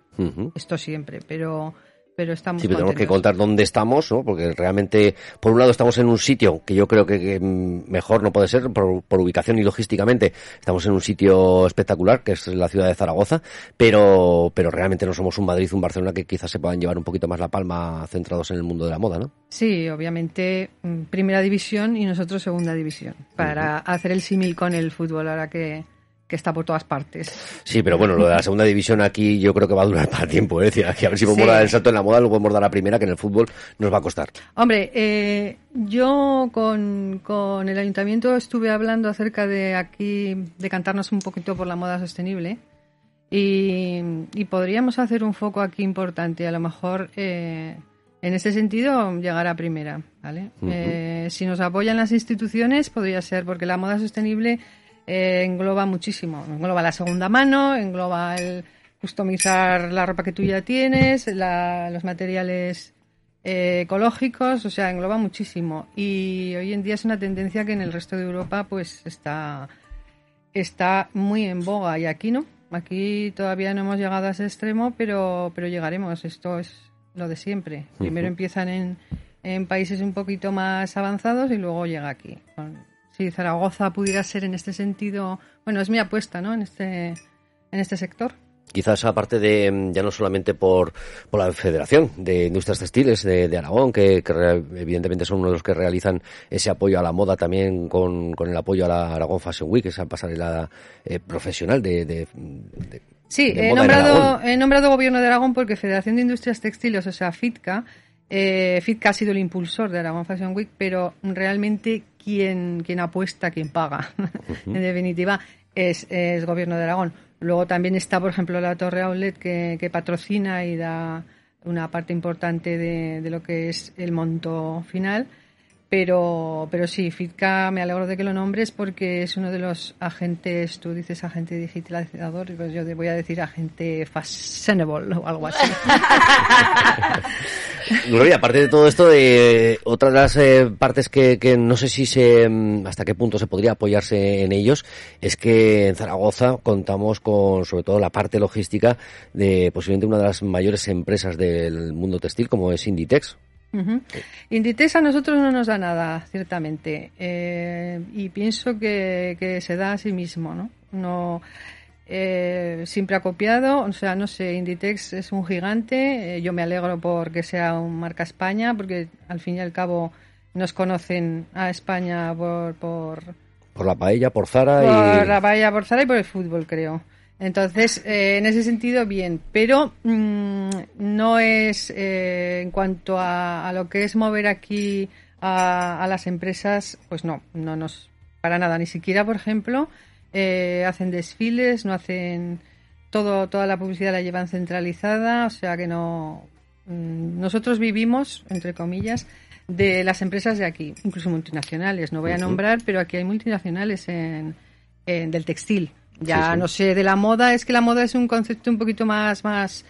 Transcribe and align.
Esto 0.55 0.77
siempre, 0.77 1.19
pero, 1.25 1.73
pero 2.15 2.33
estamos 2.33 2.61
Sí, 2.61 2.67
pero 2.67 2.79
tenemos 2.79 2.95
que 2.95 3.07
contar 3.07 3.35
dónde 3.35 3.63
estamos, 3.63 4.11
¿no? 4.11 4.23
Porque 4.23 4.53
realmente, 4.53 5.15
por 5.39 5.51
un 5.51 5.59
lado, 5.59 5.71
estamos 5.71 5.97
en 5.97 6.07
un 6.07 6.17
sitio 6.17 6.61
que 6.65 6.75
yo 6.75 6.87
creo 6.87 7.05
que, 7.05 7.19
que, 7.19 7.39
mejor 7.39 8.23
no 8.23 8.31
puede 8.31 8.47
ser 8.47 8.69
por, 8.71 9.01
por 9.03 9.19
ubicación 9.19 9.59
y 9.59 9.63
logísticamente. 9.63 10.33
Estamos 10.59 10.85
en 10.85 10.93
un 10.93 11.01
sitio 11.01 11.65
espectacular, 11.67 12.23
que 12.23 12.33
es 12.33 12.47
la 12.47 12.67
ciudad 12.67 12.87
de 12.87 12.95
Zaragoza, 12.95 13.41
pero, 13.77 14.51
pero 14.53 14.71
realmente 14.71 15.05
no 15.05 15.13
somos 15.13 15.37
un 15.37 15.45
Madrid, 15.45 15.71
un 15.73 15.81
Barcelona 15.81 16.13
que 16.13 16.25
quizás 16.25 16.51
se 16.51 16.59
puedan 16.59 16.79
llevar 16.79 16.97
un 16.97 17.03
poquito 17.03 17.27
más 17.27 17.39
la 17.39 17.47
palma 17.47 18.05
centrados 18.07 18.51
en 18.51 18.57
el 18.57 18.63
mundo 18.63 18.85
de 18.85 18.91
la 18.91 18.99
moda, 18.99 19.19
¿no? 19.19 19.31
Sí, 19.49 19.89
obviamente 19.89 20.69
mm, 20.81 21.03
primera 21.03 21.41
división 21.41 21.97
y 21.97 22.05
nosotros 22.05 22.41
segunda 22.41 22.73
división, 22.73 23.15
para 23.35 23.77
hacer 23.77 24.11
el 24.11 24.21
símil 24.21 24.55
con 24.55 24.73
el 24.73 24.91
fútbol 24.91 25.27
ahora 25.27 25.49
que, 25.49 25.83
que 26.31 26.35
está 26.37 26.51
por 26.51 26.65
todas 26.65 26.83
partes. 26.83 27.29
Sí, 27.63 27.83
pero 27.83 27.97
bueno, 27.99 28.15
lo 28.15 28.25
de 28.25 28.31
la 28.35 28.41
segunda 28.41 28.63
división 28.63 29.01
aquí 29.01 29.39
yo 29.39 29.53
creo 29.53 29.67
que 29.67 29.75
va 29.75 29.83
a 29.83 29.85
durar 29.85 30.09
para 30.09 30.25
tiempo, 30.25 30.61
¿eh? 30.61 30.65
Es 30.69 30.71
decir, 30.73 30.87
aquí 30.89 31.05
a 31.05 31.09
ver 31.09 31.19
si 31.19 31.25
podemos 31.25 31.45
Sí. 31.45 31.51
dar 31.51 31.61
el 31.61 31.69
salto 31.69 31.89
en 31.89 31.95
la 31.95 32.01
moda, 32.01 32.19
lo 32.19 32.29
podemos 32.29 32.51
dar 32.53 32.63
a 32.63 32.67
la 32.67 32.71
primera, 32.71 32.97
que 32.97 33.05
en 33.05 33.11
el 33.11 33.17
fútbol 33.17 33.45
nos 33.77 33.93
va 33.93 33.97
a 33.97 34.01
costar. 34.01 34.29
Hombre, 34.55 34.89
eh, 34.95 35.57
yo 35.73 36.49
con, 36.51 37.19
con 37.23 37.69
el 37.69 37.77
ayuntamiento 37.77 38.35
estuve 38.35 38.69
hablando 38.71 39.09
acerca 39.09 39.45
de 39.45 39.75
aquí, 39.75 40.35
de 40.57 40.69
cantarnos 40.69 41.11
un 41.11 41.19
poquito 41.19 41.55
por 41.55 41.67
la 41.67 41.75
moda 41.75 41.99
sostenible 41.99 42.57
y, 43.29 44.01
y 44.33 44.45
podríamos 44.45 44.99
hacer 44.99 45.23
un 45.23 45.33
foco 45.33 45.61
aquí 45.61 45.83
importante, 45.83 46.47
a 46.47 46.51
lo 46.51 46.59
mejor 46.59 47.09
eh, 47.15 47.75
en 48.21 48.33
ese 48.33 48.51
sentido 48.51 49.15
llegar 49.19 49.47
a 49.47 49.55
primera, 49.55 50.01
¿vale? 50.21 50.51
Eh, 50.67 51.27
si 51.29 51.45
nos 51.45 51.59
apoyan 51.59 51.97
las 51.97 52.11
instituciones 52.11 52.89
podría 52.89 53.21
ser, 53.21 53.45
porque 53.45 53.65
la 53.65 53.77
moda 53.77 53.99
sostenible 53.99 54.59
eh, 55.13 55.43
engloba 55.43 55.85
muchísimo, 55.85 56.45
engloba 56.47 56.81
la 56.81 56.91
segunda 56.91 57.27
mano, 57.27 57.75
engloba 57.75 58.35
el 58.35 58.63
customizar 59.01 59.91
la 59.91 60.05
ropa 60.05 60.23
que 60.23 60.31
tú 60.31 60.43
ya 60.43 60.61
tienes, 60.61 61.27
la- 61.27 61.89
los 61.89 62.03
materiales 62.03 62.93
eh, 63.43 63.81
ecológicos, 63.85 64.63
o 64.65 64.69
sea, 64.69 64.91
engloba 64.91 65.17
muchísimo. 65.17 65.87
Y 65.95 66.53
hoy 66.55 66.71
en 66.73 66.83
día 66.83 66.93
es 66.93 67.03
una 67.05 67.17
tendencia 67.17 67.65
que 67.65 67.73
en 67.73 67.81
el 67.81 67.91
resto 67.91 68.15
de 68.15 68.23
Europa 68.23 68.65
pues 68.69 69.01
está, 69.05 69.67
está 70.53 71.09
muy 71.13 71.45
en 71.45 71.65
boga 71.65 71.97
y 71.99 72.05
aquí 72.05 72.31
no. 72.31 72.45
Aquí 72.71 73.33
todavía 73.35 73.73
no 73.73 73.81
hemos 73.81 73.97
llegado 73.97 74.27
a 74.27 74.29
ese 74.29 74.45
extremo, 74.45 74.93
pero, 74.97 75.51
pero 75.55 75.67
llegaremos. 75.67 76.23
Esto 76.23 76.59
es 76.59 76.73
lo 77.15 77.27
de 77.27 77.35
siempre. 77.35 77.85
Primero 77.97 78.27
empiezan 78.27 78.69
en, 78.69 78.97
en 79.43 79.65
países 79.67 79.99
un 79.99 80.13
poquito 80.13 80.51
más 80.53 80.95
avanzados 80.95 81.51
y 81.51 81.57
luego 81.57 81.85
llega 81.85 82.07
aquí. 82.07 82.37
Con- 82.55 82.77
Si 83.21 83.29
Zaragoza 83.31 83.91
pudiera 83.93 84.23
ser 84.23 84.43
en 84.45 84.55
este 84.55 84.73
sentido, 84.73 85.39
bueno, 85.63 85.79
es 85.79 85.89
mi 85.91 85.99
apuesta, 85.99 86.41
¿no? 86.41 86.53
En 86.55 86.63
este, 86.63 87.09
en 87.09 87.79
este 87.79 87.95
sector. 87.97 88.33
Quizás 88.71 89.03
aparte 89.05 89.37
de, 89.37 89.69
mm, 89.69 89.91
ya 89.91 90.01
no 90.01 90.09
solamente 90.11 90.53
por, 90.55 90.93
por 91.29 91.39
la 91.39 91.51
Federación 91.51 92.09
de 92.17 92.45
Industrias 92.47 92.79
Textiles 92.79 93.21
de, 93.21 93.47
de 93.47 93.57
Aragón, 93.57 93.91
que, 93.91 94.23
que 94.23 94.33
re- 94.33 94.63
evidentemente 94.77 95.25
son 95.25 95.39
uno 95.39 95.49
de 95.49 95.53
los 95.53 95.61
que 95.63 95.73
realizan 95.73 96.21
ese 96.49 96.69
apoyo 96.69 96.97
a 96.97 97.03
la 97.03 97.11
moda 97.11 97.35
también 97.35 97.87
con, 97.89 98.31
con 98.33 98.49
el 98.49 98.57
apoyo 98.57 98.85
a 98.85 98.87
la 98.87 99.13
Aragón 99.15 99.39
Fashion 99.39 99.69
Week, 99.69 99.85
esa 99.85 100.05
pasarela 100.05 100.69
eh, 101.05 101.19
profesional 101.19 101.81
de, 101.81 102.05
de- 102.05 102.27
de- 102.33 103.01
Sí, 103.27 103.53
he 103.55 103.73
nombrado, 103.73 104.41
he 104.41 104.57
nombrado 104.57 104.89
Gobierno 104.89 105.19
de 105.21 105.27
Aragón 105.27 105.53
porque 105.53 105.75
Federación 105.75 106.15
de 106.15 106.23
Industrias 106.23 106.59
Textiles, 106.59 107.05
o 107.07 107.11
sea, 107.11 107.31
FITCA, 107.31 107.85
eh, 108.33 108.79
FITCA 108.81 109.09
ha 109.09 109.13
sido 109.13 109.31
el 109.31 109.37
impulsor 109.37 109.89
de 109.91 109.99
Aragón 109.99 110.25
Fashion 110.25 110.55
Week, 110.55 110.69
pero 110.77 111.15
realmente 111.21 112.03
quien, 112.23 112.81
quien 112.85 113.01
apuesta, 113.01 113.51
quien 113.51 113.67
paga, 113.67 114.13
en 114.65 114.73
definitiva, 114.73 115.41
es, 115.75 116.07
es 116.09 116.45
Gobierno 116.45 116.77
de 116.77 116.83
Aragón. 116.83 117.11
Luego 117.41 117.67
también 117.67 117.95
está, 117.95 118.21
por 118.21 118.29
ejemplo, 118.29 118.61
la 118.61 118.77
Torre 118.77 119.01
Outlet 119.01 119.37
que, 119.37 119.75
que 119.77 119.89
patrocina 119.89 120.63
y 120.63 120.77
da 120.77 121.25
una 121.65 121.91
parte 121.91 122.13
importante 122.13 122.77
de, 122.77 123.19
de 123.21 123.29
lo 123.29 123.43
que 123.43 123.67
es 123.67 123.93
el 123.97 124.13
monto 124.13 124.85
final. 124.87 125.27
Pero, 125.91 126.69
pero 126.71 126.87
sí, 126.87 127.11
FITCA 127.11 127.69
me 127.69 127.81
alegro 127.81 128.07
de 128.07 128.15
que 128.15 128.23
lo 128.23 128.31
nombres 128.31 128.71
porque 128.71 129.23
es 129.23 129.35
uno 129.35 129.51
de 129.51 129.59
los 129.59 129.93
agentes, 129.99 130.79
tú 130.79 130.93
dices 130.93 131.25
agente 131.25 131.55
digitalizador, 131.55 132.55
pues 132.55 132.71
yo 132.71 132.85
te 132.85 132.93
voy 132.93 133.09
a 133.09 133.13
decir 133.13 133.41
agente 133.41 134.05
fashionable 134.05 135.17
o 135.17 135.27
algo 135.27 135.47
así. 135.47 135.69
Gloria, 138.07 138.37
aparte 138.37 138.59
de 138.61 138.67
todo 138.69 138.87
esto, 138.87 139.09
de 139.09 139.81
otra 139.83 140.07
de 140.07 140.15
las 140.15 140.37
eh, 140.37 140.71
partes 140.79 141.09
que, 141.09 141.37
que 141.37 141.57
no 141.57 141.75
sé 141.75 141.89
si 141.89 142.05
se, 142.05 142.47
mm, 142.47 142.87
hasta 142.87 143.03
qué 143.03 143.13
punto 143.13 143.37
se 143.37 143.47
podría 143.47 143.73
apoyarse 143.73 144.43
en 144.43 144.53
ellos, 144.53 144.85
es 145.19 145.35
que 145.35 145.89
en 145.89 145.97
Zaragoza 145.97 146.55
contamos 146.63 147.19
con, 147.19 147.65
sobre 147.65 147.83
todo, 147.83 147.99
la 147.99 148.11
parte 148.11 148.39
logística 148.39 148.97
de 149.33 149.71
posiblemente 149.73 150.05
una 150.05 150.19
de 150.19 150.23
las 150.23 150.41
mayores 150.41 150.87
empresas 150.87 151.35
del 151.35 151.91
mundo 151.91 152.17
textil, 152.17 152.47
como 152.47 152.71
es 152.71 152.87
Inditex. 152.87 153.35
Ujú. 153.73 154.01
Inditex 154.49 154.95
a 154.97 155.01
nosotros 155.01 155.37
no 155.39 155.51
nos 155.51 155.67
da 155.67 155.77
nada, 155.77 156.25
ciertamente. 156.29 157.11
Eh, 157.17 158.01
y 158.13 158.29
pienso 158.29 158.77
que, 158.77 159.37
que 159.39 159.61
se 159.61 159.75
da 159.77 159.93
a 159.93 159.97
sí 159.97 160.11
mismo, 160.11 160.53
¿no? 160.53 160.69
No 160.91 161.41
eh, 162.05 162.83
siempre 162.85 163.15
ha 163.15 163.21
copiado, 163.21 163.79
o 163.81 163.93
sea, 163.93 164.15
no 164.15 164.27
sé, 164.27 164.53
Inditex 164.55 165.13
es 165.13 165.31
un 165.31 165.45
gigante. 165.45 166.35
eh, 166.35 166.41
yo 166.41 166.51
me 166.51 166.61
alegro 166.63 166.99
por 166.99 167.31
que 167.31 167.43
sea 167.43 167.79
un 167.79 167.95
marca 167.97 168.23
España, 168.23 168.73
porque 168.75 169.07
al 169.29 169.39
fin 169.39 169.55
y 169.55 169.59
al 169.61 169.71
cabo 169.71 170.11
nos 170.53 170.73
conocen 170.73 171.45
a 171.53 171.69
España 171.69 172.35
por, 172.35 172.75
por, 172.75 173.23
Por 173.73 173.85
la 173.85 173.95
paella, 173.95 174.29
por 174.31 174.47
Zara 174.47 174.81
por 174.81 175.23
y... 175.23 175.27
la 175.27 175.39
paella, 175.39 175.71
por 175.71 175.85
Zara 175.85 176.03
y 176.03 176.05
por 176.05 176.17
el 176.17 176.25
fútbol, 176.25 176.67
creo. 176.67 177.01
Entonces, 177.41 178.03
eh, 178.05 178.37
en 178.37 178.45
ese 178.45 178.63
sentido, 178.63 179.05
bien. 179.07 179.41
Pero 179.51 179.91
mm, 180.03 180.69
no 180.99 181.39
es, 181.39 181.89
eh, 181.89 182.61
en 182.61 182.69
cuanto 182.71 183.17
a, 183.19 183.67
a 183.67 183.73
lo 183.73 183.89
que 183.89 184.03
es 184.03 184.15
mover 184.15 184.45
aquí 184.47 185.09
a, 185.41 186.01
a 186.03 186.07
las 186.07 186.27
empresas, 186.27 186.99
pues 187.09 187.25
no, 187.25 187.41
no 187.55 187.75
nos, 187.75 188.09
para 188.41 188.59
nada. 188.59 188.77
Ni 188.77 188.85
siquiera, 188.85 189.25
por 189.25 189.35
ejemplo, 189.35 189.89
eh, 190.33 190.85
hacen 190.87 191.09
desfiles, 191.09 191.83
no 191.83 191.93
hacen 191.93 192.59
todo, 193.09 193.49
toda 193.49 193.65
la 193.65 193.75
publicidad 193.77 194.11
la 194.11 194.21
llevan 194.21 194.47
centralizada, 194.47 195.47
o 195.47 195.49
sea 195.49 195.75
que 195.77 195.87
no. 195.87 196.45
mm, 196.85 197.39
Nosotros 197.39 197.79
vivimos, 197.79 198.45
entre 198.49 198.75
comillas, 198.75 199.25
de 199.67 200.03
las 200.03 200.21
empresas 200.21 200.59
de 200.59 200.65
aquí, 200.65 200.93
incluso 201.03 201.31
multinacionales. 201.31 202.11
No 202.13 202.21
voy 202.21 202.31
a 202.33 202.35
nombrar, 202.47 202.79
pero 202.85 202.99
aquí 202.99 203.17
hay 203.17 203.23
multinacionales 203.23 204.07
en, 204.09 204.53
en- 205.07 205.31
del 205.31 205.43
textil. 205.43 205.89
Ya 206.21 206.53
Sí, 206.53 206.59
no 206.59 206.67
sé, 206.67 206.95
de 206.95 207.03
la 207.03 207.15
moda, 207.15 207.53
es 207.53 207.65
que 207.65 207.73
la 207.73 207.81
moda 207.81 208.03
es 208.03 208.15
un 208.15 208.27
concepto 208.27 208.69
un 208.69 208.77
poquito 208.77 209.05
más, 209.05 209.43
más 209.43 209.83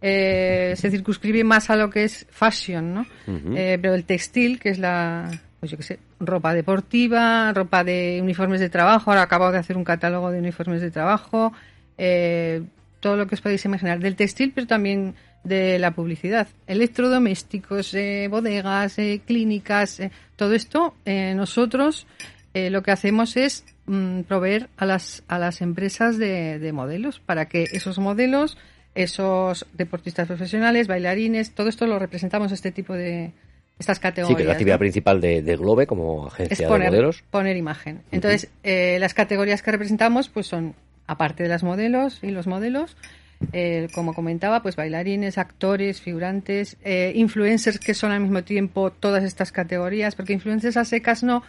eh, 0.00 0.74
se 0.76 0.90
circunscribe 0.90 1.44
más 1.44 1.70
a 1.70 1.76
lo 1.76 1.90
que 1.90 2.04
es 2.04 2.26
fashion, 2.30 2.94
¿no? 2.94 3.06
Eh, 3.26 3.78
pero 3.80 3.94
el 3.94 4.04
textil, 4.04 4.58
que 4.58 4.70
es 4.70 4.78
la, 4.78 5.30
pues 5.60 5.70
yo 5.70 5.76
qué 5.76 5.82
sé, 5.82 5.98
ropa 6.20 6.54
deportiva, 6.54 7.52
ropa 7.52 7.84
de 7.84 8.18
uniformes 8.22 8.60
de 8.60 8.68
trabajo, 8.68 9.10
ahora 9.10 9.22
acabo 9.22 9.52
de 9.52 9.58
hacer 9.58 9.76
un 9.76 9.84
catálogo 9.84 10.30
de 10.30 10.38
uniformes 10.38 10.80
de 10.80 10.90
trabajo, 10.90 11.52
eh, 11.98 12.62
todo 13.00 13.16
lo 13.16 13.26
que 13.26 13.34
os 13.34 13.40
podéis 13.40 13.64
imaginar 13.64 13.98
del 14.00 14.16
textil, 14.16 14.52
pero 14.54 14.66
también 14.66 15.14
de 15.44 15.78
la 15.78 15.92
publicidad, 15.92 16.48
electrodomésticos, 16.66 17.94
eh, 17.94 18.26
bodegas, 18.28 18.98
eh, 18.98 19.20
clínicas, 19.24 20.00
eh, 20.00 20.10
todo 20.34 20.54
esto, 20.54 20.94
eh, 21.04 21.34
nosotros 21.34 22.06
eh, 22.52 22.70
lo 22.70 22.82
que 22.82 22.90
hacemos 22.90 23.36
es 23.36 23.64
mm, 23.86 24.20
proveer 24.22 24.68
a 24.76 24.86
las, 24.86 25.22
a 25.28 25.38
las 25.38 25.60
empresas 25.60 26.18
de, 26.18 26.58
de 26.58 26.72
modelos 26.72 27.20
para 27.20 27.46
que 27.46 27.64
esos 27.72 27.98
modelos, 27.98 28.56
esos 28.94 29.66
deportistas 29.74 30.26
profesionales, 30.26 30.86
bailarines, 30.88 31.52
todo 31.52 31.68
esto 31.68 31.86
lo 31.86 31.98
representamos 31.98 32.52
este 32.52 32.72
tipo 32.72 32.94
de 32.94 33.32
estas 33.78 33.98
Sí, 33.98 34.02
categorías. 34.02 34.36
que 34.36 34.42
es 34.42 34.46
la 34.46 34.52
actividad 34.54 34.76
¿no? 34.76 34.80
principal 34.80 35.20
de, 35.20 35.42
de 35.42 35.56
Globe 35.56 35.86
como 35.86 36.28
es 36.28 36.32
agencia 36.32 36.66
de 36.66 36.72
poner, 36.72 36.88
modelos. 36.90 37.22
poner 37.30 37.56
imagen. 37.56 38.00
Entonces, 38.10 38.48
eh, 38.62 38.96
las 39.00 39.12
categorías 39.12 39.60
que 39.62 39.70
representamos 39.70 40.28
pues 40.30 40.46
son, 40.46 40.74
aparte 41.06 41.42
de 41.42 41.50
las 41.50 41.62
modelos 41.62 42.20
y 42.22 42.30
los 42.30 42.46
modelos, 42.46 42.96
eh, 43.52 43.88
como 43.94 44.14
comentaba, 44.14 44.62
pues 44.62 44.76
bailarines, 44.76 45.36
actores, 45.36 46.00
figurantes, 46.00 46.78
eh, 46.84 47.12
influencers 47.16 47.78
que 47.78 47.92
son 47.92 48.12
al 48.12 48.20
mismo 48.20 48.42
tiempo 48.44 48.90
todas 48.92 49.24
estas 49.24 49.52
categorías, 49.52 50.14
porque 50.14 50.32
influencers 50.32 50.78
a 50.78 50.86
secas 50.86 51.22
no, 51.22 51.42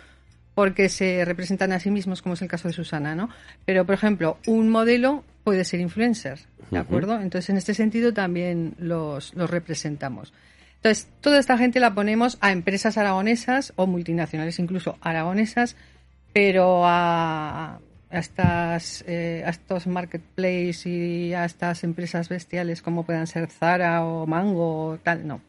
porque 0.57 0.89
se 0.89 1.23
representan 1.23 1.71
a 1.71 1.79
sí 1.79 1.91
mismos, 1.91 2.23
como 2.23 2.33
es 2.33 2.41
el 2.41 2.47
caso 2.47 2.67
de 2.67 2.73
Susana, 2.73 3.13
¿no? 3.13 3.29
Pero, 3.63 3.85
por 3.85 3.93
ejemplo, 3.93 4.39
un 4.47 4.71
modelo 4.71 5.23
puede 5.43 5.63
ser 5.63 5.79
influencer, 5.79 6.39
¿de 6.71 6.79
acuerdo? 6.79 7.21
Entonces, 7.21 7.51
en 7.51 7.57
este 7.57 7.75
sentido 7.75 8.11
también 8.11 8.73
los, 8.79 9.35
los 9.35 9.51
representamos. 9.51 10.33
Entonces, 10.77 11.09
toda 11.21 11.37
esta 11.37 11.59
gente 11.59 11.79
la 11.79 11.93
ponemos 11.93 12.39
a 12.41 12.51
empresas 12.51 12.97
aragonesas 12.97 13.71
o 13.75 13.85
multinacionales, 13.85 14.57
incluso 14.57 14.97
aragonesas, 14.99 15.75
pero 16.33 16.87
a, 16.87 17.75
a 18.09 18.17
estas, 18.17 19.05
eh, 19.07 19.43
a 19.45 19.51
estos 19.51 19.85
marketplaces 19.85 20.87
y 20.87 21.35
a 21.35 21.45
estas 21.45 21.83
empresas 21.83 22.29
bestiales 22.29 22.81
como 22.81 23.05
puedan 23.05 23.27
ser 23.27 23.47
Zara 23.51 24.03
o 24.03 24.25
Mango 24.25 24.87
o 24.87 24.97
tal, 24.97 25.27
no, 25.27 25.39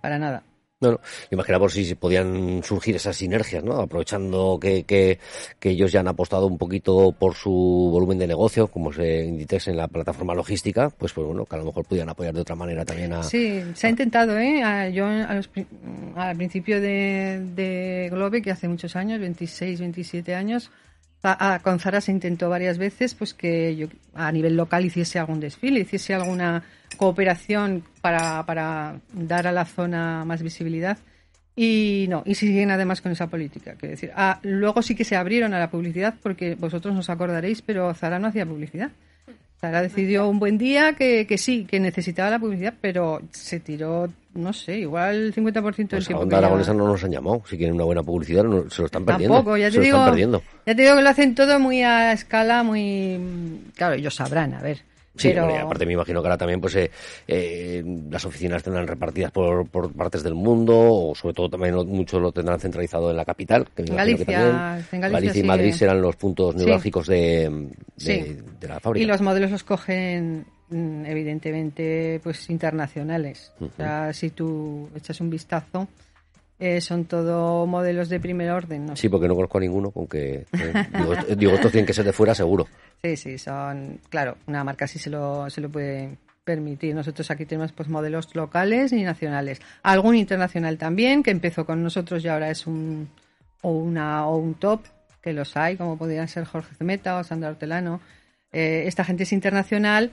para 0.00 0.18
nada. 0.18 0.44
No, 0.80 0.92
no. 0.92 1.00
Imagina 1.30 1.58
por 1.58 1.70
si 1.70 1.94
podían 1.94 2.62
surgir 2.62 2.96
esas 2.96 3.14
sinergias, 3.14 3.62
¿no? 3.62 3.80
Aprovechando 3.80 4.58
que, 4.58 4.84
que, 4.84 5.18
que, 5.58 5.70
ellos 5.70 5.92
ya 5.92 6.00
han 6.00 6.08
apostado 6.08 6.46
un 6.46 6.56
poquito 6.56 7.12
por 7.12 7.34
su 7.34 7.50
volumen 7.92 8.18
de 8.18 8.26
negocio, 8.26 8.66
como 8.66 8.90
se 8.90 9.26
Inditex 9.26 9.68
en 9.68 9.76
la 9.76 9.88
plataforma 9.88 10.34
logística, 10.34 10.88
pues, 10.88 11.12
pues 11.12 11.26
bueno, 11.26 11.44
que 11.44 11.54
a 11.54 11.58
lo 11.58 11.66
mejor 11.66 11.84
pudieran 11.84 12.08
apoyar 12.08 12.32
de 12.32 12.40
otra 12.40 12.56
manera 12.56 12.86
también 12.86 13.12
a... 13.12 13.22
Sí, 13.22 13.62
se 13.74 13.88
ha 13.88 13.90
intentado, 13.90 14.38
¿eh? 14.38 14.90
Yo 14.94 15.04
a 15.04 15.34
los, 15.34 15.50
al 16.16 16.36
principio 16.36 16.80
de, 16.80 17.42
de 17.54 18.08
Globe, 18.10 18.40
que 18.40 18.50
hace 18.50 18.66
muchos 18.66 18.96
años, 18.96 19.20
26, 19.20 19.80
27 19.80 20.34
años, 20.34 20.70
con 21.62 21.80
Zara 21.80 22.00
se 22.00 22.12
intentó 22.12 22.48
varias 22.48 22.78
veces 22.78 23.14
pues 23.14 23.34
que 23.34 23.76
yo 23.76 23.88
a 24.14 24.32
nivel 24.32 24.56
local 24.56 24.84
hiciese 24.84 25.18
algún 25.18 25.40
desfile, 25.40 25.80
hiciese 25.80 26.14
alguna 26.14 26.62
cooperación 26.96 27.84
para, 28.00 28.44
para 28.46 29.00
dar 29.12 29.46
a 29.46 29.52
la 29.52 29.64
zona 29.64 30.24
más 30.24 30.42
visibilidad. 30.42 30.98
Y 31.56 32.06
no, 32.08 32.22
y 32.24 32.36
siguen 32.36 32.70
además 32.70 33.02
con 33.02 33.12
esa 33.12 33.26
política. 33.26 33.74
Quiero 33.74 33.90
decir, 33.90 34.12
ah, 34.14 34.38
luego 34.42 34.80
sí 34.82 34.94
que 34.94 35.04
se 35.04 35.16
abrieron 35.16 35.52
a 35.52 35.58
la 35.58 35.70
publicidad 35.70 36.14
porque 36.22 36.54
vosotros 36.54 36.94
nos 36.94 37.10
acordaréis, 37.10 37.60
pero 37.60 37.92
Zara 37.92 38.18
no 38.18 38.28
hacía 38.28 38.46
publicidad. 38.46 38.90
Zara 39.60 39.82
decidió 39.82 40.26
un 40.26 40.38
buen 40.38 40.56
día 40.56 40.94
que, 40.94 41.26
que 41.26 41.36
sí, 41.36 41.66
que 41.66 41.80
necesitaba 41.80 42.30
la 42.30 42.38
publicidad, 42.38 42.74
pero 42.80 43.20
se 43.30 43.60
tiró, 43.60 44.08
no 44.34 44.52
sé, 44.52 44.78
igual 44.78 45.16
el 45.16 45.34
50% 45.34 45.76
del 45.76 45.86
pues 45.88 46.06
tiempo. 46.06 46.22
Onda 46.22 46.38
Aragonesa 46.38 46.72
no 46.72 46.86
nos 46.86 47.02
han 47.02 47.10
llamado. 47.10 47.42
Si 47.48 47.56
quieren 47.56 47.74
una 47.74 47.84
buena 47.84 48.02
publicidad, 48.02 48.44
no, 48.44 48.70
se 48.70 48.82
lo 48.82 48.86
están 48.86 49.04
perdiendo. 49.04 49.36
Tampoco, 49.36 49.56
ya 49.56 49.66
te, 49.66 49.72
se 49.72 49.80
digo, 49.80 49.96
lo 49.96 50.02
están 50.02 50.12
perdiendo. 50.12 50.42
ya 50.66 50.74
te 50.74 50.82
digo 50.82 50.96
que 50.96 51.02
lo 51.02 51.08
hacen 51.08 51.34
todo 51.34 51.58
muy 51.58 51.82
a 51.82 52.12
escala, 52.12 52.62
muy. 52.62 53.20
Claro, 53.74 53.94
ellos 53.94 54.14
sabrán, 54.14 54.54
a 54.54 54.62
ver. 54.62 54.82
Sí, 55.16 55.30
pero... 55.30 55.54
aparte 55.54 55.84
me 55.84 55.94
imagino 55.94 56.22
que 56.22 56.28
ahora 56.28 56.38
también 56.38 56.60
pues 56.60 56.76
eh, 56.76 56.90
eh, 57.26 57.82
las 58.10 58.24
oficinas 58.24 58.62
tendrán 58.62 58.86
repartidas 58.86 59.32
por, 59.32 59.68
por, 59.68 59.92
partes 59.92 60.22
del 60.22 60.34
mundo 60.34 60.72
o 60.78 61.14
sobre 61.14 61.34
todo 61.34 61.50
también 61.50 61.74
muchos 61.74 62.22
lo 62.22 62.30
tendrán 62.30 62.60
centralizado 62.60 63.10
en 63.10 63.16
la 63.16 63.24
capital. 63.24 63.66
Que 63.74 63.82
me 63.82 63.96
Galicia, 63.96 64.24
que 64.24 64.32
también 64.32 64.54
en 64.92 65.00
Galicia, 65.00 65.08
Galicia 65.10 65.40
y. 65.40 65.46
Madrid 65.46 65.72
serán 65.72 66.00
los 66.00 66.16
puntos 66.16 66.54
Sí. 66.54 66.58
neurálgicos 66.60 67.06
de, 67.08 67.50
de, 67.50 67.70
Sí. 67.96 68.38
de 68.60 68.68
la 68.68 68.78
fábrica. 68.78 69.02
Y 69.02 69.06
los 69.06 69.20
modelos 69.20 69.50
los 69.50 69.64
cogen 69.64 70.46
evidentemente 70.70 72.20
pues 72.22 72.48
internacionales. 72.50 73.52
O 73.60 73.68
sea, 73.76 74.12
si 74.12 74.30
tú 74.30 74.88
echas 74.94 75.20
un 75.20 75.30
vistazo, 75.30 75.88
eh, 76.58 76.80
son 76.80 77.06
todo 77.06 77.66
modelos 77.66 78.08
de 78.08 78.20
primer 78.20 78.50
orden. 78.50 78.86
¿no? 78.86 78.96
Sí, 78.96 79.08
porque 79.08 79.26
no 79.26 79.34
conozco 79.34 79.58
a 79.58 79.62
ninguno, 79.62 79.90
con 79.90 80.06
que 80.06 80.46
eh, 80.52 80.86
digo, 80.98 81.14
digo, 81.36 81.52
estos 81.54 81.72
tienen 81.72 81.86
que 81.86 81.94
ser 81.94 82.04
de 82.04 82.12
fuera 82.12 82.34
seguro. 82.34 82.68
Sí, 83.02 83.16
sí, 83.16 83.38
son, 83.38 83.98
claro, 84.10 84.36
una 84.46 84.62
marca 84.62 84.86
sí 84.86 84.98
se 84.98 85.08
lo, 85.08 85.48
se 85.48 85.60
lo 85.60 85.70
puede 85.70 86.18
permitir. 86.44 86.94
Nosotros 86.94 87.30
aquí 87.30 87.46
tenemos 87.46 87.72
pues 87.72 87.88
modelos 87.88 88.34
locales 88.34 88.92
y 88.92 89.02
nacionales. 89.02 89.60
Algún 89.82 90.16
internacional 90.16 90.76
también, 90.78 91.22
que 91.22 91.30
empezó 91.30 91.64
con 91.64 91.82
nosotros 91.82 92.24
y 92.24 92.28
ahora 92.28 92.50
es 92.50 92.66
un, 92.66 93.08
o 93.62 93.70
una, 93.70 94.26
o 94.26 94.36
un 94.36 94.54
top, 94.54 94.82
que 95.22 95.32
los 95.32 95.56
hay, 95.56 95.76
como 95.76 95.96
podrían 95.96 96.28
ser 96.28 96.44
Jorge 96.44 96.74
Zemeta 96.74 97.16
o 97.16 97.24
Sandra 97.24 97.50
Hortelano. 97.50 98.00
Eh, 98.52 98.84
esta 98.86 99.04
gente 99.04 99.22
es 99.22 99.32
internacional 99.32 100.12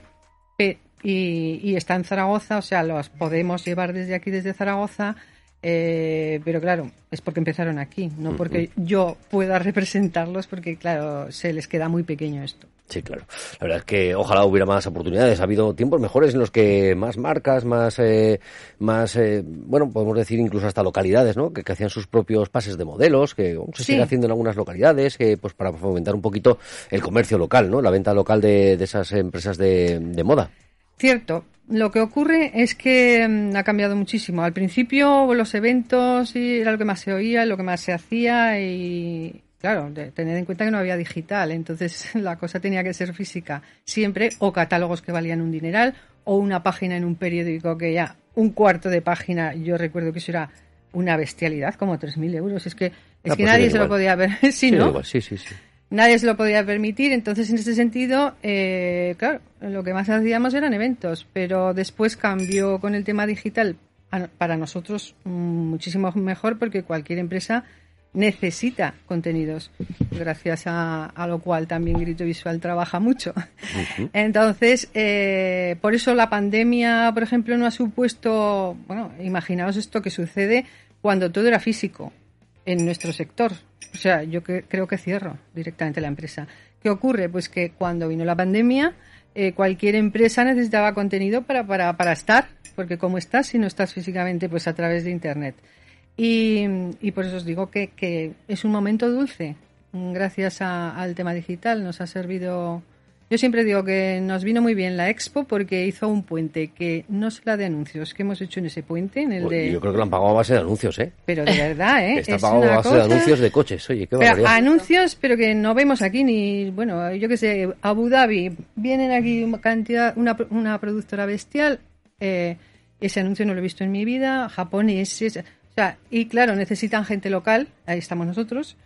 y, 0.58 1.60
y 1.62 1.76
está 1.76 1.94
en 1.94 2.04
Zaragoza, 2.04 2.58
o 2.58 2.62
sea, 2.62 2.82
los 2.82 3.08
podemos 3.08 3.64
llevar 3.64 3.92
desde 3.92 4.14
aquí, 4.14 4.30
desde 4.30 4.54
Zaragoza, 4.54 5.16
eh, 5.62 6.40
pero 6.44 6.60
claro, 6.60 6.90
es 7.10 7.20
porque 7.20 7.40
empezaron 7.40 7.78
aquí, 7.78 8.10
no 8.18 8.36
porque 8.36 8.70
yo 8.76 9.16
pueda 9.30 9.58
representarlos, 9.58 10.46
porque 10.46 10.76
claro, 10.76 11.30
se 11.32 11.52
les 11.52 11.66
queda 11.68 11.88
muy 11.88 12.02
pequeño 12.02 12.42
esto. 12.42 12.66
Sí, 12.88 13.02
claro. 13.02 13.24
La 13.60 13.64
verdad 13.66 13.78
es 13.80 13.84
que 13.84 14.14
ojalá 14.14 14.46
hubiera 14.46 14.64
más 14.64 14.86
oportunidades. 14.86 15.40
Ha 15.40 15.42
habido 15.42 15.74
tiempos 15.74 16.00
mejores 16.00 16.32
en 16.32 16.40
los 16.40 16.50
que 16.50 16.94
más 16.94 17.18
marcas, 17.18 17.66
más, 17.66 17.98
eh, 17.98 18.40
más, 18.78 19.14
eh, 19.16 19.42
bueno, 19.44 19.90
podemos 19.90 20.16
decir 20.16 20.38
incluso 20.40 20.66
hasta 20.66 20.82
localidades, 20.82 21.36
¿no? 21.36 21.52
Que, 21.52 21.62
que 21.62 21.72
hacían 21.72 21.90
sus 21.90 22.06
propios 22.06 22.48
pases 22.48 22.78
de 22.78 22.86
modelos, 22.86 23.34
que 23.34 23.58
se 23.74 23.82
Sí. 23.82 23.84
sigue 23.92 24.02
haciendo 24.02 24.26
en 24.26 24.30
algunas 24.30 24.56
localidades, 24.56 25.18
que 25.18 25.36
pues 25.36 25.52
para 25.52 25.70
fomentar 25.74 26.14
un 26.14 26.22
poquito 26.22 26.58
el 26.90 27.02
comercio 27.02 27.36
local, 27.36 27.70
¿no? 27.70 27.82
La 27.82 27.90
venta 27.90 28.14
local 28.14 28.40
de, 28.40 28.78
de 28.78 28.84
esas 28.84 29.12
empresas 29.12 29.58
de, 29.58 29.98
de 30.00 30.24
moda. 30.24 30.50
Cierto. 30.98 31.44
Lo 31.68 31.90
que 31.90 32.00
ocurre 32.00 32.50
es 32.54 32.74
que 32.74 33.26
mm, 33.28 33.56
ha 33.56 33.62
cambiado 33.62 33.94
muchísimo. 33.94 34.42
Al 34.42 34.52
principio 34.52 35.32
los 35.34 35.54
eventos 35.54 36.34
y 36.34 36.60
era 36.60 36.72
lo 36.72 36.78
que 36.78 36.84
más 36.86 37.00
se 37.00 37.12
oía, 37.12 37.44
lo 37.44 37.56
que 37.56 37.62
más 37.62 37.80
se 37.80 37.92
hacía 37.92 38.58
y 38.60 39.42
claro, 39.60 39.90
de- 39.90 40.10
tener 40.12 40.36
en 40.38 40.44
cuenta 40.44 40.64
que 40.64 40.70
no 40.70 40.78
había 40.78 40.96
digital, 40.96 41.50
entonces 41.50 42.10
la 42.14 42.36
cosa 42.36 42.60
tenía 42.60 42.82
que 42.82 42.94
ser 42.94 43.12
física 43.12 43.60
siempre 43.84 44.30
o 44.38 44.52
catálogos 44.52 45.02
que 45.02 45.12
valían 45.12 45.40
un 45.42 45.50
dineral 45.50 45.94
o 46.24 46.36
una 46.36 46.62
página 46.62 46.96
en 46.96 47.04
un 47.04 47.16
periódico 47.16 47.76
que 47.76 47.92
ya 47.92 48.16
un 48.34 48.50
cuarto 48.50 48.88
de 48.88 49.02
página, 49.02 49.54
yo 49.54 49.76
recuerdo 49.76 50.12
que 50.12 50.20
eso 50.20 50.30
era 50.32 50.50
una 50.92 51.16
bestialidad, 51.16 51.74
como 51.74 51.98
3.000 51.98 52.34
euros. 52.34 52.66
Es 52.66 52.74
que, 52.74 52.86
es 52.86 52.92
Ah, 52.92 52.96
que 53.22 53.28
pues 53.28 53.38
nadie 53.52 53.70
se 53.70 53.78
lo 53.78 53.88
podía 53.88 54.14
ver. 54.14 54.30
sí, 54.52 54.70
¿no? 54.70 54.88
igual, 54.88 55.04
sí, 55.04 55.20
sí, 55.20 55.36
sí. 55.36 55.54
Nadie 55.90 56.18
se 56.18 56.26
lo 56.26 56.36
podía 56.36 56.64
permitir. 56.64 57.12
Entonces, 57.12 57.50
en 57.50 57.56
ese 57.56 57.74
sentido, 57.74 58.34
eh, 58.42 59.14
claro, 59.18 59.40
lo 59.60 59.82
que 59.84 59.92
más 59.94 60.08
hacíamos 60.08 60.54
eran 60.54 60.74
eventos, 60.74 61.26
pero 61.32 61.74
después 61.74 62.16
cambió 62.16 62.78
con 62.80 62.94
el 62.94 63.04
tema 63.04 63.26
digital 63.26 63.76
a- 64.10 64.26
para 64.26 64.56
nosotros 64.56 65.14
muchísimo 65.24 66.10
mejor 66.12 66.58
porque 66.58 66.82
cualquier 66.82 67.18
empresa 67.18 67.64
necesita 68.14 68.94
contenidos, 69.06 69.70
gracias 70.10 70.66
a, 70.66 71.04
a 71.06 71.26
lo 71.26 71.40
cual 71.40 71.66
también 71.66 72.00
Grito 72.00 72.24
Visual 72.24 72.58
trabaja 72.58 73.00
mucho. 73.00 73.34
Entonces, 74.14 74.88
eh, 74.94 75.76
por 75.80 75.94
eso 75.94 76.14
la 76.14 76.30
pandemia, 76.30 77.10
por 77.12 77.22
ejemplo, 77.22 77.56
no 77.58 77.66
ha 77.66 77.70
supuesto, 77.70 78.76
bueno, 78.86 79.12
imaginaos 79.22 79.76
esto 79.76 80.00
que 80.02 80.10
sucede 80.10 80.64
cuando 81.02 81.30
todo 81.30 81.46
era 81.48 81.60
físico 81.60 82.12
en 82.72 82.84
nuestro 82.84 83.12
sector. 83.12 83.52
O 83.94 83.96
sea, 83.96 84.22
yo 84.22 84.42
cre- 84.42 84.64
creo 84.68 84.86
que 84.86 84.98
cierro 84.98 85.38
directamente 85.54 86.00
la 86.00 86.08
empresa. 86.08 86.46
¿Qué 86.82 86.90
ocurre? 86.90 87.28
Pues 87.28 87.48
que 87.48 87.70
cuando 87.70 88.08
vino 88.08 88.24
la 88.24 88.36
pandemia, 88.36 88.94
eh, 89.34 89.52
cualquier 89.52 89.94
empresa 89.94 90.44
necesitaba 90.44 90.92
contenido 90.94 91.42
para, 91.42 91.66
para, 91.66 91.96
para 91.96 92.12
estar, 92.12 92.48
porque 92.76 92.98
como 92.98 93.16
estás 93.18 93.46
si 93.48 93.58
no 93.58 93.66
estás 93.66 93.94
físicamente, 93.94 94.48
pues 94.48 94.68
a 94.68 94.74
través 94.74 95.04
de 95.04 95.10
Internet. 95.10 95.54
Y, 96.16 96.66
por 97.12 97.24
eso 97.24 97.36
os 97.36 97.44
digo 97.44 97.70
que, 97.70 97.88
que 97.88 98.32
es 98.48 98.64
un 98.64 98.72
momento 98.72 99.08
dulce, 99.08 99.54
gracias 99.92 100.60
al 100.60 101.14
tema 101.14 101.32
digital. 101.32 101.82
Nos 101.84 102.00
ha 102.00 102.06
servido. 102.06 102.82
Yo 103.30 103.36
siempre 103.36 103.62
digo 103.62 103.84
que 103.84 104.20
nos 104.22 104.42
vino 104.42 104.62
muy 104.62 104.74
bien 104.74 104.96
la 104.96 105.10
expo 105.10 105.44
porque 105.44 105.86
hizo 105.86 106.08
un 106.08 106.22
puente 106.22 106.68
que 106.68 107.04
no 107.08 107.28
es 107.28 107.42
la 107.44 107.58
de 107.58 107.66
anuncios 107.66 108.14
que 108.14 108.22
hemos 108.22 108.40
hecho 108.40 108.60
en 108.60 108.66
ese 108.66 108.82
puente, 108.82 109.20
en 109.20 109.32
el 109.32 109.42
Pues 109.42 109.58
de. 109.58 109.72
Yo 109.72 109.80
creo 109.80 109.92
que 109.92 109.98
lo 109.98 110.02
han 110.04 110.10
pagado 110.10 110.30
a 110.30 110.34
base 110.34 110.54
de 110.54 110.60
anuncios, 110.60 110.98
¿eh? 110.98 111.12
Pero 111.26 111.44
de 111.44 111.52
verdad, 111.52 112.06
¿eh? 112.06 112.14
Está 112.20 112.36
es 112.36 112.42
pagado 112.42 112.64
a 112.64 112.76
base 112.76 112.94
de 112.94 113.02
anuncios 113.02 113.38
de 113.40 113.50
coches. 113.50 113.90
Oye, 113.90 114.00
qué 114.00 114.16
pero 114.16 114.20
barbaridad. 114.20 114.54
anuncios, 114.54 115.14
pero 115.14 115.36
que 115.36 115.54
no 115.54 115.74
vemos 115.74 116.00
aquí 116.00 116.24
ni, 116.24 116.70
bueno, 116.70 117.14
yo 117.14 117.28
qué 117.28 117.36
sé, 117.36 117.68
Abu 117.82 118.08
Dhabi, 118.08 118.56
vienen 118.76 119.12
aquí 119.12 119.42
una 119.44 119.60
cantidad, 119.60 120.16
una, 120.16 120.34
una 120.48 120.80
productora 120.80 121.26
bestial, 121.26 121.80
eh, 122.20 122.56
ese 122.98 123.20
anuncio 123.20 123.44
no 123.44 123.52
lo 123.52 123.60
he 123.60 123.62
visto 123.62 123.84
en 123.84 123.92
mi 123.92 124.06
vida, 124.06 124.48
japoneses, 124.48 125.36
o 125.36 125.74
sea, 125.74 125.98
y 126.10 126.26
claro, 126.26 126.56
necesitan 126.56 127.04
gente 127.04 127.28
local, 127.28 127.68
ahí 127.84 127.98
estamos 127.98 128.26
nosotros, 128.26 128.76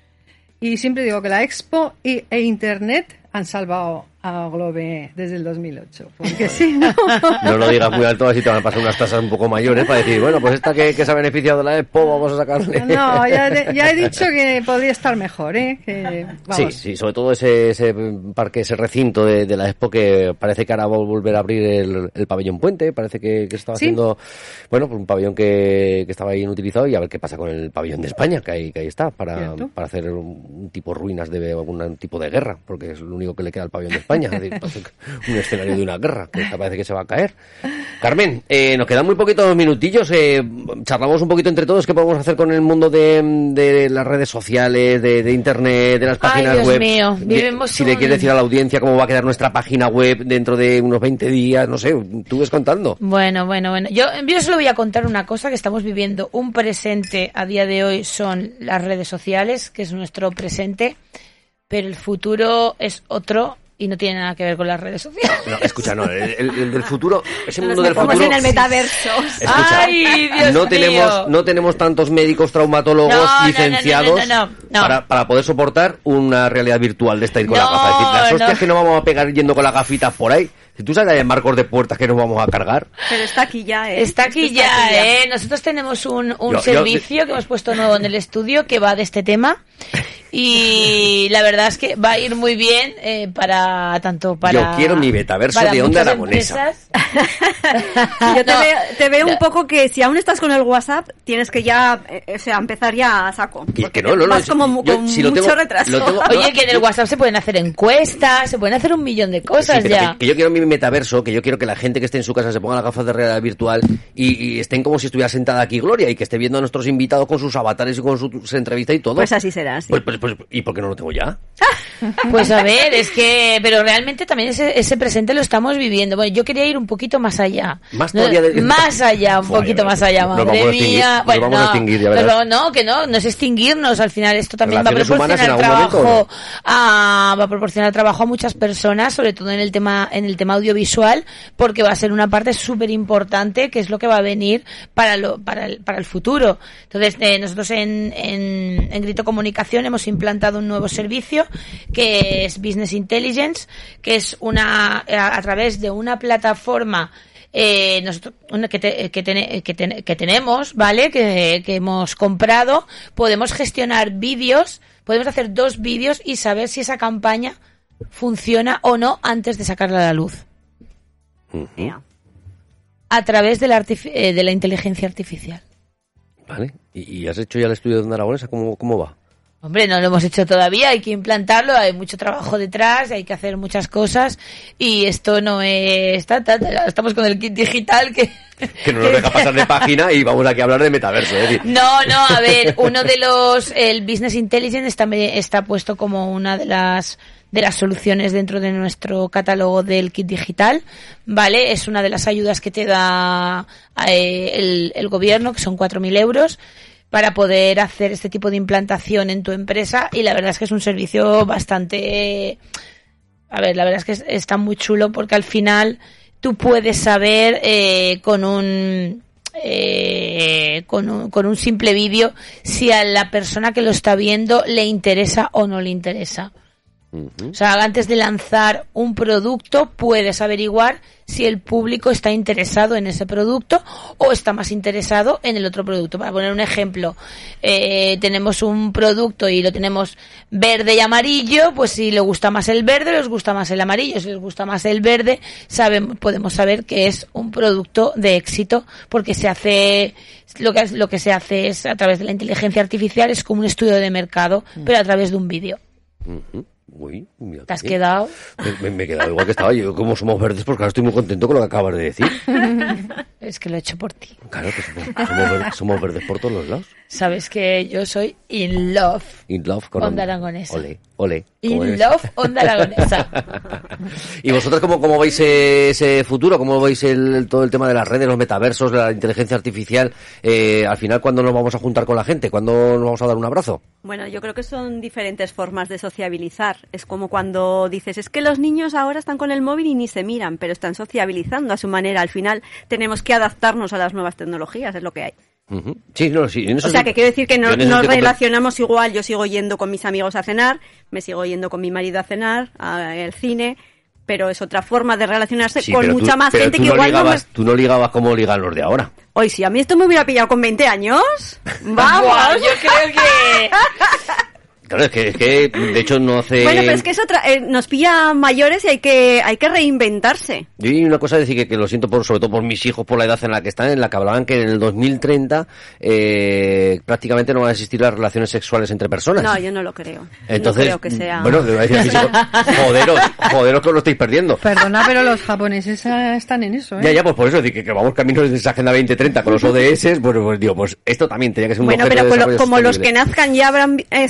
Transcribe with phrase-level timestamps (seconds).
[0.61, 5.45] y siempre digo que la Expo y, e Internet han salvado a Globe desde el
[5.45, 6.89] 2008, porque si no...
[7.45, 9.85] No lo digas muy alto, así te van a pasar unas tasas un poco mayores
[9.85, 12.37] para decir, bueno, pues esta que, que se ha beneficiado de la Expo, vamos a
[12.37, 12.81] sacarle.
[12.81, 15.79] No, ya, de- ya he dicho que podría estar mejor, ¿eh?
[15.85, 16.75] Que, Sí, vamos.
[16.75, 17.95] sí, sobre todo ese, ese
[18.35, 21.41] parque, ese recinto de, de la Expo que parece que ahora va a volver a
[21.41, 23.87] abrir el, el pabellón puente, parece que, que estaba Sí.
[23.87, 24.16] haciendo,
[24.70, 27.49] bueno, pues un pabellón que, que estaba ahí inutilizado y a ver qué pasa con
[27.49, 29.68] el pabellón de España, que ahí, que ahí está, para, Cierto.
[29.75, 33.35] para hacer un, un tipo ruinas de algún tipo de guerra, porque es lo único
[33.35, 34.91] que le queda al pabellón de España, es decir, parece que
[35.33, 37.35] un escenario de una guerra, que parece que se va a caer.
[38.01, 40.11] Carmen, eh, nos quedan muy poquitos minutillos.
[40.11, 40.43] Eh,
[40.85, 44.29] charlamos un poquito entre todos qué podemos hacer con el mundo de, de las redes
[44.29, 46.81] sociales, de, de internet, de las Ay, páginas Dios web.
[46.81, 49.89] mío, vivimos si le quieres decir a la audiencia cómo va a quedar nuestra página
[49.89, 51.95] web dentro de unos 20 días, no sé,
[52.29, 52.97] tú ves contando.
[53.01, 53.89] Bueno, bueno, bueno.
[53.91, 56.29] Yo, yo solo voy a contar una cosa que estamos viviendo.
[56.33, 60.97] Un presente a día de hoy son las redes sociales, que es nuestro presente,
[61.69, 65.39] pero el futuro es otro y no tiene nada que ver con las redes sociales.
[65.47, 68.30] No, escucha, no, el, el- el del futuro, ese mundo del Estamos futuro.
[68.30, 69.09] en el metaverso.
[69.41, 70.68] Escucha, Ay, Dios no mío.
[70.68, 74.80] tenemos no tenemos tantos médicos traumatólogos No, no, no, licenciados no, no, no, no.
[74.83, 77.89] Para, para poder soportar una realidad virtual de esta ir con No, la gafa.
[77.89, 78.59] Es decir, las hostias no.
[78.59, 80.49] que nos vamos a pegar yendo con las gafitas por ahí.
[80.76, 82.87] Si tú sabes que hay marcos de puertas que nos vamos a cargar.
[83.11, 84.01] Pero está aquí ya, ¿eh?
[84.03, 85.28] Está aquí ya, aquí ¿eh?
[85.28, 88.78] Nosotros tenemos un, un Yo- yo- servicio que hemos puesto nuevo en el estudio que
[88.78, 89.59] va de este tema
[90.35, 94.76] y la verdad es que va a ir muy bien eh, para tanto para Yo
[94.76, 96.72] quiero mi betaverso para de onda aragonesa.
[98.37, 98.61] Yo te, No.
[98.61, 99.33] veo, te veo No.
[99.33, 102.57] un poco que si aún estás con el WhatsApp, tienes que ya, eh, o sea,
[102.57, 103.64] empezar ya a saco.
[103.74, 105.91] Y que no, no, vas como yo- con si lo mucho tengo- retraso.
[105.91, 109.03] lo tengo- Oye, que en el WhatsApp se pueden hacer encuestas, se pueden hacer un
[109.05, 110.12] millón de cosas Sí, pero ya.
[110.12, 112.24] Que, que yo quiero mi metaverso, que yo quiero que la gente que esté en
[112.24, 113.80] su casa se ponga las gafas de realidad virtual
[114.14, 116.87] y, y estén como si estuviera sentada aquí Gloria y que esté viendo a nuestros
[116.87, 119.16] invitados con sus avatares y con su, su entrevista y todo.
[119.16, 119.89] Pues así será, sí.
[119.91, 121.37] Pues- pues- pues, ¿Y por qué no lo tengo ya?
[122.33, 126.16] Pues a ver, es que, pero realmente también ese, ese presente lo estamos viviendo.
[126.16, 127.81] Bueno, yo quería ir un poquito más allá.
[127.93, 131.16] Más No, de- Más allá, un poquito más allá, Nos madre a mía.
[131.18, 132.47] nos Bueno, vamos a no, extinguir, ya nos verás.
[132.49, 134.01] no, que no, no es extinguirnos.
[134.01, 136.29] Al final esto también va a proporcionar trabajo momento, ¿o
[136.64, 140.37] a, va a proporcionar trabajo a muchas personas, sobre todo en el tema, en el
[140.37, 141.25] tema audiovisual,
[141.57, 144.64] porque va a ser una parte súper importante que es lo que va a venir
[144.95, 146.59] para lo, para el, para el futuro.
[146.85, 151.47] Entonces, eh, nosotros en, en, en Grito Comunicación hemos implantado un nuevo servicio
[151.93, 153.67] que es Business Intelligence,
[154.01, 157.11] que es una, a, a través de una plataforma
[157.55, 161.11] eh, nosotros, una que, te- que, tene- que, ten- que tenemos, ¿vale?
[161.11, 166.97] Que, que hemos comprado, podemos gestionar vídeos, podemos hacer dos vídeos y saber si esa
[166.97, 167.57] campaña
[168.11, 170.47] funciona o no antes de sacarla a la luz.
[173.11, 175.61] A través de la, artifi- eh, de la inteligencia artificial.
[176.49, 176.73] ¿Vale?
[176.95, 178.49] ¿Y, y has hecho ya el estudio de onda aragonesa?
[178.49, 179.17] ¿Cómo, ¿Cómo va?
[179.65, 183.33] Hombre, no lo hemos hecho todavía, hay que implantarlo, hay mucho trabajo detrás, hay que
[183.33, 184.37] hacer muchas cosas
[184.77, 186.27] y esto no es...
[186.27, 188.29] ta, ta, ta, estamos con el kit digital que...
[188.85, 191.37] Que no nos deja pasar de página y vamos aquí a hablar de metaverso.
[191.37, 196.33] Decir, No, no, a ver, uno de los, el Business Intelligence está, está puesto como
[196.33, 197.21] una de las
[197.53, 200.83] de las soluciones dentro de nuestro catálogo del kit digital,
[201.27, 201.71] ¿vale?
[201.71, 203.67] Es una de las ayudas que te da
[204.09, 206.59] eh, el, el gobierno, que son 4.000 euros,
[207.13, 210.65] para poder hacer este tipo de implantación en tu empresa y la verdad es que
[210.65, 212.57] es un servicio bastante...
[213.51, 215.99] A ver, la verdad es que es- está muy chulo porque al final
[216.41, 219.23] tú puedes saber eh, con un
[219.63, 222.33] eh, con, un, con un simple vídeo
[222.65, 226.53] si a la persona que lo está viendo le interesa o no le interesa.
[227.13, 233.07] O sea, antes de lanzar un producto puedes averiguar si el público está interesado en
[233.07, 233.83] ese producto
[234.17, 236.19] o está más interesado en el otro producto.
[236.19, 237.15] Para poner un ejemplo,
[237.61, 240.17] eh, tenemos un producto y lo tenemos
[240.51, 244.19] verde y amarillo, pues si le gusta más el verde, les gusta más el amarillo.
[244.19, 248.87] Si les gusta más el verde, sabemos, podemos saber que es un producto de éxito
[249.11, 250.15] porque se hace
[250.61, 253.61] lo que, lo que se hace es a través de la inteligencia artificial es como
[253.61, 255.79] un estudio de mercado, pero a través de un vídeo.
[256.89, 257.95] Uy, mira ¿Te has bien.
[257.95, 258.28] quedado?
[258.64, 259.95] Me, me- me he quedado igual que estaba yo.
[259.95, 262.26] Como somos verdes, porque ahora estoy muy contento con lo que acabas de decir.
[263.41, 264.37] Es que lo he hecho por ti.
[264.51, 266.87] Claro, que somos, somos ver- somos verdes por todos los lados.
[267.15, 269.23] Sabes que yo soy in love.
[269.49, 270.77] In love con Onda aragonesa.
[270.79, 271.45] Ole, ole.
[271.63, 272.01] ¿cómo In eres?
[272.01, 273.29] love onda aragonesa.
[274.43, 276.57] ¿Y vosotros cómo, cómo veis eh, ese futuro?
[276.57, 280.11] ¿Cómo veis el, el- todo el tema de las redes, los metaversos, la inteligencia artificial?
[280.43, 282.51] Eh, al final, ¿cuándo nos vamos a juntar con la gente?
[282.51, 283.83] ¿Cuándo nos vamos a dar un abrazo?
[284.03, 286.77] Bueno, yo creo que son diferentes formas de sociabilizar.
[286.93, 290.09] Es como cuando dices, es que los niños ahora están con el móvil y ni
[290.09, 292.23] se miran, pero están sociabilizando a su manera.
[292.23, 295.33] Al final tenemos que adaptarnos a las nuevas tecnologías, es lo que hay.
[295.73, 295.97] Ujú.
[296.14, 296.64] Sí, no, sí.
[296.68, 299.12] en eso O sea, que quiero decir que no nos relacionamos igual.
[299.12, 302.23] Yo sigo yendo con mis amigos a cenar, me sigo yendo con mi marido a
[302.25, 303.77] cenar, al cine,
[304.27, 306.95] pero es otra forma de relacionarse Sí, con mucha tú- más gente tú que no
[306.95, 307.23] igual no me...
[307.25, 309.11] ligabas, Tú no ligabas como ligan los de ahora.
[309.33, 311.23] Hoy, si a mí esto me hubiera pillado con 20 años,
[311.83, 312.31] vamos.
[312.31, 313.70] Buah, yo creo que...
[314.93, 316.64] Claro, es que, es que de hecho no hace...
[316.64, 319.68] Bueno, pero es que es otra, eh, nos pilla mayores y hay que, hay que
[319.68, 320.66] reinventarse.
[320.76, 323.07] Yo hay una cosa decir que, que lo siento por, sobre todo por mis hijos,
[323.07, 325.66] por la edad en la que están, en la que hablaban que en el 2030
[326.01, 329.43] eh, prácticamente no van a existir las relaciones sexuales entre personas.
[329.43, 330.26] No, yo no lo creo.
[330.49, 331.40] Entonces, no creo que sea.
[331.43, 331.99] bueno, hijos,
[332.84, 333.20] joderos,
[333.51, 334.57] joderos que os lo estáis perdiendo.
[334.59, 337.03] Perdona, pero los japoneses eh, están en eso, ¿eh?
[337.05, 339.53] Ya, ya, pues por eso, decir que, que vamos camino de esa Agenda 2030 con
[339.55, 342.36] los ODS, bueno, pues digo, pues esto también tenía que ser un bueno, pero de
[342.53, 344.28] lo- como los que nazcan ya habrán, eh,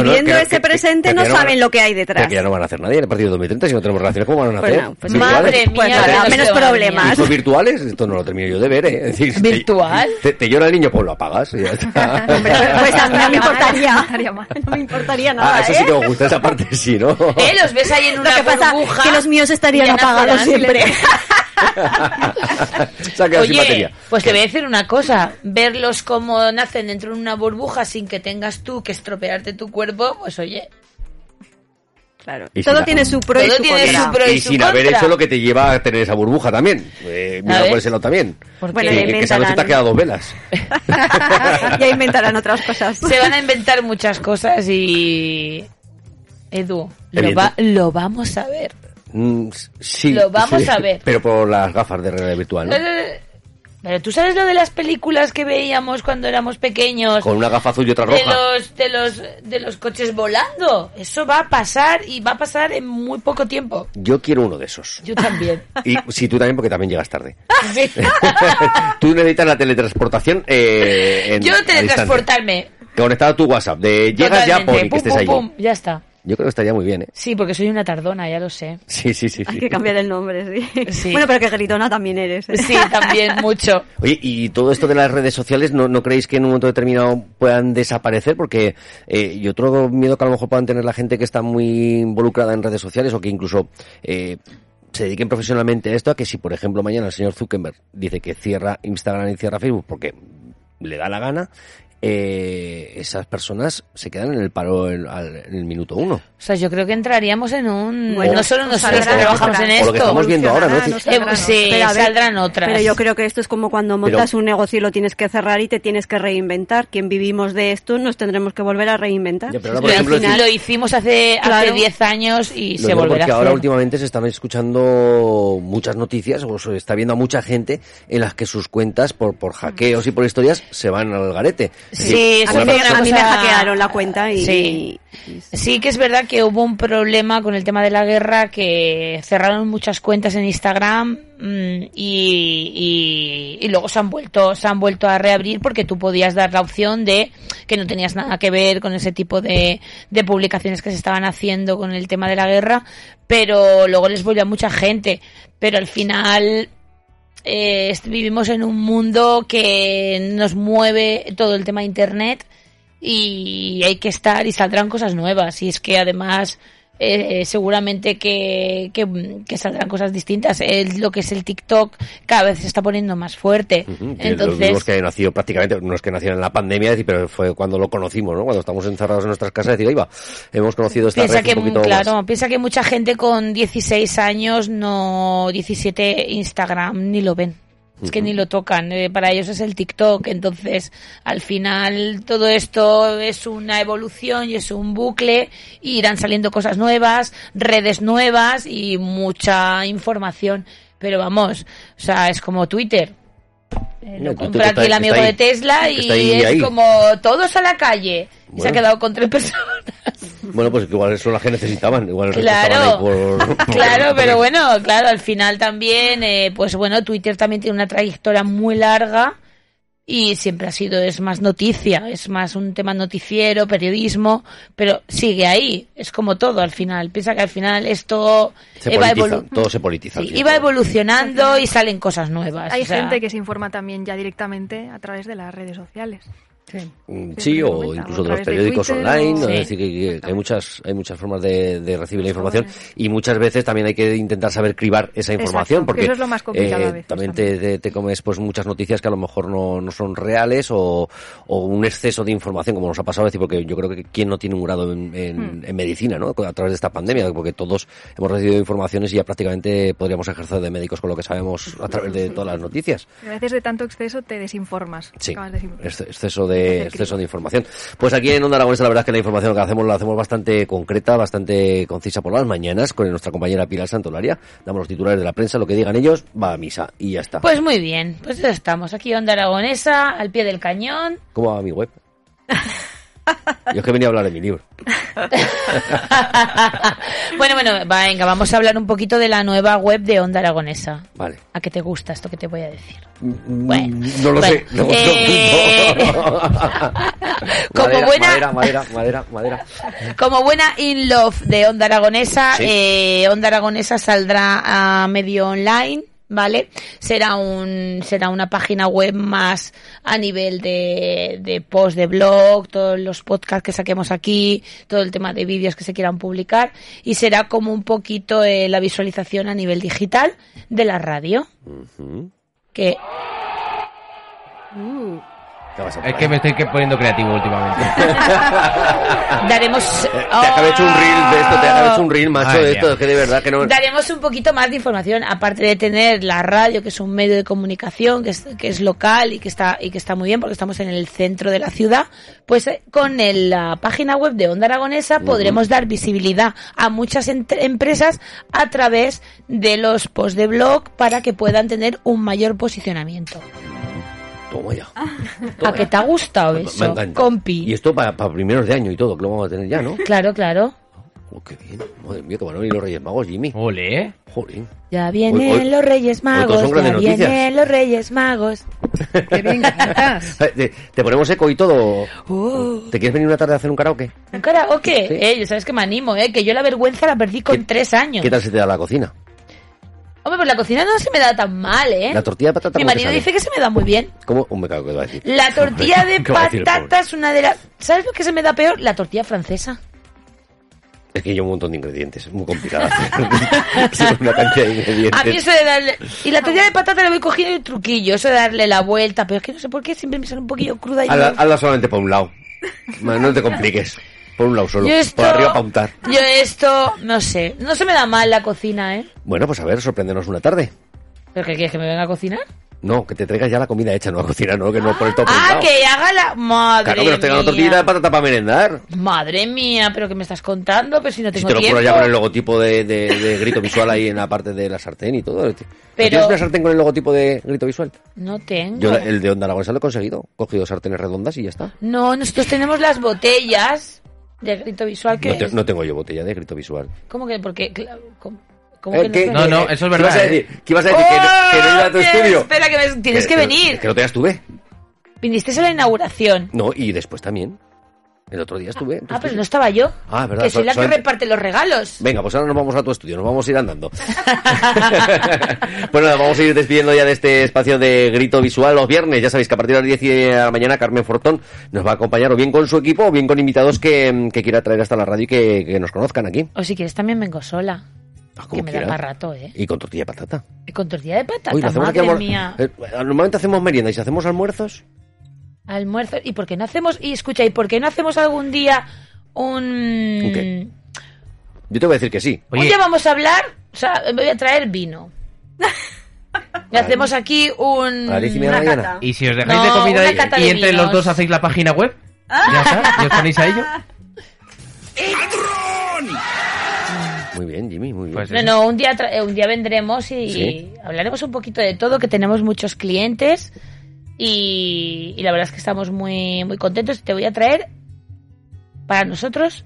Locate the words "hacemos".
269.60-269.86, 269.94-270.16, 471.68-471.88, 473.36-473.62, 474.00-474.26, 476.64-476.98, 477.88-478.16, 486.76-487.12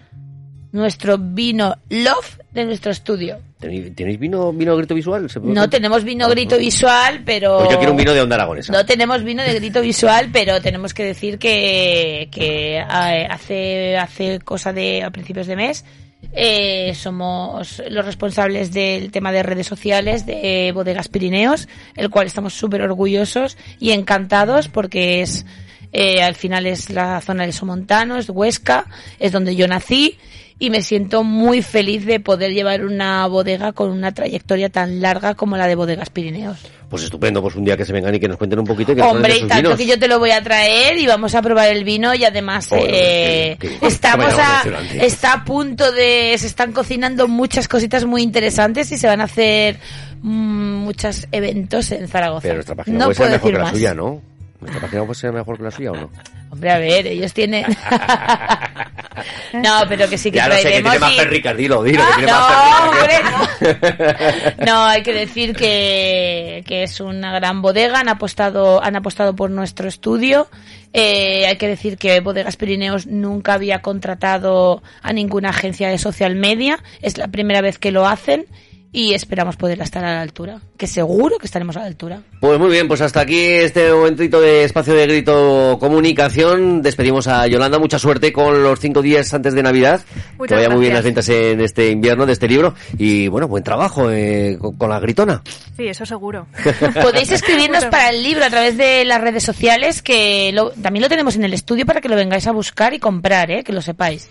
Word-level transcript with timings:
nuestro 0.73 1.19
vino 1.19 1.77
Love 1.89 2.39
de 2.53 2.65
nuestro 2.65 2.93
estudio. 2.93 3.39
¿Tenéis, 3.59 4.19
vino, 4.19 4.53
vino 4.53 4.75
grito 4.77 4.95
visual? 4.95 5.29
¿Se 5.29 5.39
puede 5.39 5.53
No 5.53 5.69
tenemos 5.69 6.03
vino 6.03 6.29
grito 6.31 6.57
visual, 6.57 7.23
pero... 7.27 7.59
Pues 7.59 7.71
yo 7.71 7.79
quiero 7.79 7.93
un 7.93 7.99
vino 7.99 8.15
de 8.15 8.23
onda 8.23 8.37
aragonesa. 8.37 8.73
No 8.73 8.87
tenemos 8.87 9.23
vino 9.23 9.43
de 9.43 9.55
grito 9.55 9.83
visual, 9.83 10.31
pero 10.33 10.63
tenemos 10.63 10.95
que 10.95 11.05
decir 11.05 11.39
que, 11.39 12.29
que 12.33 12.77
eh, 12.77 13.27
hace, 13.29 13.99
hace 13.99 14.39
cosa 14.41 14.73
de 14.73 15.03
a 15.03 15.11
principios 15.11 15.47
de 15.47 15.57
mes 15.57 15.85
eh, 16.33 16.95
somos 16.95 17.83
los 17.89 18.05
responsables 18.05 18.73
del 18.73 19.11
tema 19.11 19.33
de 19.33 19.43
redes 19.43 19.67
sociales 19.67 20.27
de 20.27 20.71
Bodegas 20.73 21.09
Pirineos, 21.09 21.69
el 21.97 22.11
cual 22.11 22.27
estamos 22.27 22.55
súper 22.55 22.83
orgullosos 22.83 23.57
y 23.79 23.91
encantados 23.91 24.69
porque 24.69 25.23
es 25.23 25.45
eh, 25.93 26.23
al 26.23 26.37
final 26.37 26.67
es 26.67 26.91
la 26.91 27.21
zona 27.21 27.43
del 27.43 27.53
Somontano, 27.53 28.17
es 28.17 28.29
Huesca, 28.31 28.87
es 29.19 29.33
donde 29.33 29.57
yo 29.57 29.67
nací 29.67 30.19
y 30.61 30.71
me 30.71 30.83
siento 30.83 31.25
muy 31.25 31.63
feliz 31.63 32.05
de 32.07 32.21
poder 32.21 32.53
llevar 32.53 32.85
una 32.85 33.27
bodega 33.27 33.73
con 33.73 33.91
una 33.91 34.13
trayectoria 34.13 34.69
tan 34.69 35.01
larga 35.01 35.35
como 35.35 35.57
la 35.57 35.67
de 35.67 35.75
Bodegas 35.75 36.11
Pirineos. 36.11 36.59
Pues 36.91 37.03
estupendo, 37.05 37.41
pues 37.41 37.55
un 37.55 37.65
día 37.65 37.77
que 37.77 37.85
se 37.85 37.93
vengan 37.93 38.15
y 38.15 38.21
que 38.21 38.29
nos 38.29 38.37
cuenten 38.37 38.59
un 38.59 38.67
poquito 38.67 38.95
que 38.95 39.01
Hombre, 39.01 39.37
y 39.39 39.41
tanto 39.47 39.57
vinos. 39.71 39.77
que 39.79 39.87
yo 39.87 39.99
te 39.99 40.07
lo 40.07 40.19
voy 40.19 40.33
a 40.33 40.43
traer 40.43 40.99
y 40.99 41.07
vamos 41.07 41.35
a 41.35 41.41
probar 41.41 41.71
el 41.71 41.83
vino 41.85 42.15
y 42.15 42.25
además 42.25 42.67
Joder, 42.69 42.91
eh, 42.93 43.57
qué- 43.59 43.79
qué- 43.79 43.87
estamos 43.87 44.35
a, 44.39 44.65
está 45.01 45.33
a 45.35 45.45
punto 45.45 45.91
de, 45.93 46.35
se 46.37 46.47
están 46.49 46.73
cocinando 46.73 47.27
muchas 47.27 47.67
cositas 47.69 48.05
muy 48.05 48.23
interesantes 48.23 48.91
y 48.93 48.99
se 48.99 49.07
van 49.07 49.21
a 49.21 49.25
hacer 49.25 49.79
mm, 50.21 50.75
muchos 50.85 51.27
eventos 51.33 51.91
en 51.93 52.07
Zaragoza. 52.09 52.43
Pero 52.43 52.55
nuestra 52.57 52.75
página 52.75 52.99
no 52.99 53.05
puede 53.07 53.15
ser 53.17 53.31
mejor 53.31 53.51
que 53.53 53.57
la 53.59 53.63
más. 53.65 53.73
suya, 53.73 53.95
¿no? 53.95 54.21
¿Nuestra 54.61 54.81
página 54.83 55.05
puede 55.05 55.15
ser 55.21 55.33
mejor 55.33 55.57
que 55.57 55.63
la 55.63 55.71
suya 55.71 55.93
o 55.93 55.97
no? 55.97 56.11
Hombre, 56.51 56.71
a 56.71 56.79
ver, 56.79 57.07
ellos 57.07 57.33
tienen... 57.33 57.65
no, 59.53 59.83
pero 59.89 60.09
que 60.09 60.17
sí 60.19 60.31
que 60.31 60.37
ya 60.37 60.49
lo 60.49 60.55
sé, 60.55 60.63
que 60.63 60.69
traeremos 60.83 60.91
tiene 60.93 61.07
más 61.07 61.13
y- 61.13 61.17
perricas, 61.17 61.57
dilo, 61.57 61.83
dilo, 61.83 62.03
que 62.07 62.15
tiene 62.17 62.33
no, 62.33 62.39
más 62.39 62.99
perricas. 62.99 63.33
no. 64.59 64.67
No, 64.67 64.85
hay 64.87 65.03
que 65.03 65.13
decir 65.13 65.55
que, 65.55 66.63
que 66.67 66.83
es 66.85 67.01
una 67.01 67.33
gran 67.33 67.63
bodega, 67.63 68.01
han 68.01 68.09
apostado, 68.09 68.83
han 68.83 68.97
apostado 68.97 69.35
por 69.35 69.51
nuestro 69.51 69.89
estudio. 69.89 70.49
Eh, 70.93 71.47
hay 71.47 71.57
que 71.57 71.69
decir 71.69 71.99
que 71.99 72.19
Bodegas 72.21 72.57
Pirineos 72.57 73.07
nunca 73.07 73.55
había 73.55 73.81
contratado 73.81 74.83
a 75.03 75.13
ninguna 75.13 75.51
agencia 75.51 75.89
de 75.89 75.99
social 75.99 76.35
media, 76.35 76.83
es 77.01 77.17
la 77.19 77.29
primera 77.29 77.61
vez 77.61 77.79
que 77.79 77.93
lo 77.93 78.07
hacen 78.09 78.47
y 78.93 79.15
esperamos 79.15 79.57
poder 79.57 79.81
estar 79.81 80.05
a 80.05 80.15
la 80.15 80.21
altura, 80.21 80.61
que 80.77 80.87
seguro 80.89 81.39
que 81.39 81.47
estaremos 81.47 81.77
a 81.77 81.81
la 81.81 81.87
altura. 81.87 82.23
Pues 82.41 82.59
muy 82.59 82.71
bien, 82.71 82.89
pues 82.89 83.01
hasta 83.01 83.21
aquí 83.21 83.39
este 83.39 83.93
momentito 83.93 84.41
de 84.41 84.65
espacio 84.65 84.95
de 84.95 85.07
grito 85.07 85.77
comunicación. 85.79 86.83
Despedimos 86.83 87.29
a 87.29 87.47
Yolanda, 87.47 87.79
mucha 87.79 87.99
suerte 87.99 88.33
con 88.33 88.63
los 88.63 88.81
cinco 88.81 89.01
días 89.03 89.33
antes 89.33 89.55
de 89.55 89.63
Navidad. 89.63 90.01
Muchas 90.39 90.49
que 90.49 90.55
vaya 90.57 90.71
muy 90.71 90.81
bien 90.81 90.95
las 90.95 91.05
ventas 91.05 91.29
en 91.29 91.61
este 91.61 91.91
invierno 91.91 92.27
de 92.27 92.33
este 92.33 92.49
libro 92.49 92.75
y 92.99 93.29
bueno, 93.29 93.47
buen 93.47 93.63
trabajo 93.63 94.11
eh, 94.11 94.57
con, 94.61 94.77
con 94.77 94.91
la 94.91 94.99
gritona. 94.99 95.43
Sí, 95.77 95.87
eso 95.87 96.05
seguro. 96.05 96.47
Podéis 97.03 97.31
escribirnos 97.31 97.85
para 97.87 98.11
el 98.11 98.23
libro 98.23 98.45
a 98.45 98.51
través 98.51 98.77
de 98.77 99.05
las 99.05 99.21
redes 99.21 99.45
sociales, 99.45 100.03
que 100.03 100.51
lo- 100.53 100.71
también 100.71 101.03
lo 101.03 101.09
tenemos 101.09 101.37
en 101.37 101.45
el 101.45 101.55
estudio 101.55 101.87
para 101.87 102.01
que 102.01 102.09
lo 102.09 102.17
vengáis 102.17 102.47
a 102.47 102.53
buscar 102.53 102.93
y 102.95 102.99
comprar, 102.99 103.51
¿eh? 103.51 103.63
que 103.63 103.73
lo 103.73 103.83
sepáis. 103.83 104.29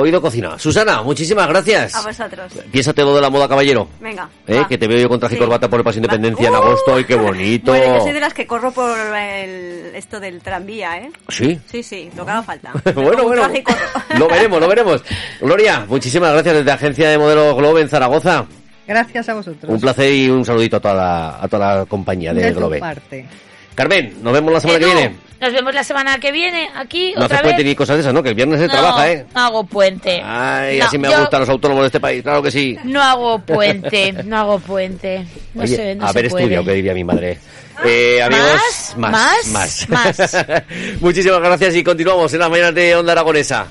Oído 0.00 0.20
cocina. 0.20 0.58
Susana, 0.58 1.02
muchísimas 1.02 1.48
gracias. 1.48 1.94
A 1.94 2.02
vosotros. 2.02 2.52
Piénsate 2.70 3.02
lo 3.02 3.14
de 3.14 3.20
la 3.20 3.30
moda 3.30 3.48
caballero. 3.48 3.88
Venga. 4.00 4.28
¿Eh? 4.46 4.62
Que 4.68 4.78
te 4.78 4.86
veo 4.88 4.98
yo 4.98 5.08
con 5.08 5.18
traje 5.20 5.34
y 5.34 5.38
Sí. 5.38 5.42
corbata 5.44 5.68
por 5.68 5.80
el 5.80 5.84
Paso. 5.84 5.98
Independencia 5.98 6.48
en 6.48 6.54
¡Uh! 6.54 6.56
agosto. 6.56 6.94
¡Ay, 6.94 7.04
qué 7.04 7.14
bonito! 7.16 7.72
Bueno, 7.72 7.96
yo 7.98 8.02
soy 8.02 8.12
de 8.12 8.20
las 8.20 8.34
que 8.34 8.46
corro 8.46 8.72
por 8.72 8.96
el, 9.16 9.92
esto 9.94 10.18
del 10.20 10.40
tranvía, 10.40 10.98
¿eh? 10.98 11.10
Sí. 11.28 11.58
Sí, 11.70 11.82
sí, 11.82 12.10
lo 12.16 12.24
que 12.24 12.30
haga 12.30 12.42
falta. 12.42 12.72
bueno, 12.94 13.24
bueno. 13.24 13.48
Lo 14.18 14.28
veremos, 14.28 14.60
lo 14.60 14.68
veremos. 14.68 15.02
Gloria, 15.40 15.84
muchísimas 15.88 16.32
gracias 16.32 16.54
desde 16.56 16.70
Agencia 16.72 17.08
de 17.08 17.18
Modelo 17.18 17.54
Globe 17.56 17.80
en 17.80 17.88
Zaragoza. 17.88 18.44
Gracias 18.86 19.28
a 19.28 19.34
vosotros. 19.34 19.72
Un 19.72 19.80
placer 19.80 20.12
y 20.12 20.28
un 20.28 20.44
saludito 20.44 20.76
a 20.76 20.80
toda 20.80 20.94
la, 20.94 21.42
a 21.42 21.48
toda 21.48 21.76
la 21.78 21.86
compañía 21.86 22.34
de 22.34 22.42
De 22.42 22.52
tu 22.52 22.58
Globe. 22.58 22.78
parte. 22.80 23.26
Carmen, 23.74 24.14
nos 24.22 24.32
vemos 24.32 24.52
la 24.52 24.60
semana 24.60 24.78
que 24.78 24.84
viene. 24.86 25.16
Nos 25.40 25.52
vemos 25.52 25.74
la 25.74 25.82
semana 25.82 26.18
que 26.20 26.30
viene 26.30 26.68
aquí 26.76 27.14
No 27.16 27.24
otra 27.24 27.38
haces 27.38 27.46
vez. 27.46 27.54
puente 27.54 27.64
ni 27.68 27.74
cosas 27.74 27.96
de 27.96 28.00
esas, 28.02 28.14
¿no? 28.14 28.22
Que 28.22 28.28
el 28.28 28.34
viernes 28.36 28.60
se 28.60 28.66
no, 28.68 28.72
trabaja, 28.72 29.10
¿eh? 29.10 29.26
no 29.34 29.40
hago 29.40 29.64
puente. 29.64 30.22
Ay, 30.24 30.78
No, 30.78 30.84
así 30.84 30.98
me 30.98 31.10
yo 31.10 31.18
gustan 31.18 31.40
los 31.40 31.48
autónomos 31.48 31.82
de 31.82 31.86
este 31.86 31.98
país, 32.00 32.22
claro 32.22 32.42
que 32.42 32.50
sí. 32.52 32.76
No 32.84 33.02
hago 33.02 33.40
puente, 33.40 34.12
no 34.24 34.36
hago 34.38 34.58
puente. 34.60 35.26
No 35.54 35.62
Oye, 35.64 35.74
sé, 35.76 35.94
no 35.96 36.06
haber 36.06 36.30
se 36.30 36.36
estudiado, 36.38 36.64
que 36.64 36.72
diría 36.74 36.94
mi 36.94 37.02
madre. 37.02 37.38
Eh, 37.84 38.22
amigos, 38.22 38.94
¿Más? 38.98 39.46
más, 39.48 39.88
¿Más? 39.88 40.36
Muchísimas 41.00 41.40
gracias 41.40 41.74
y 41.74 41.82
continuamos 41.82 42.32
en 42.34 42.38
las 42.38 42.50
mañanas 42.50 42.74
de 42.76 42.94
Onda 42.94 43.10
Aragonesa. 43.12 43.66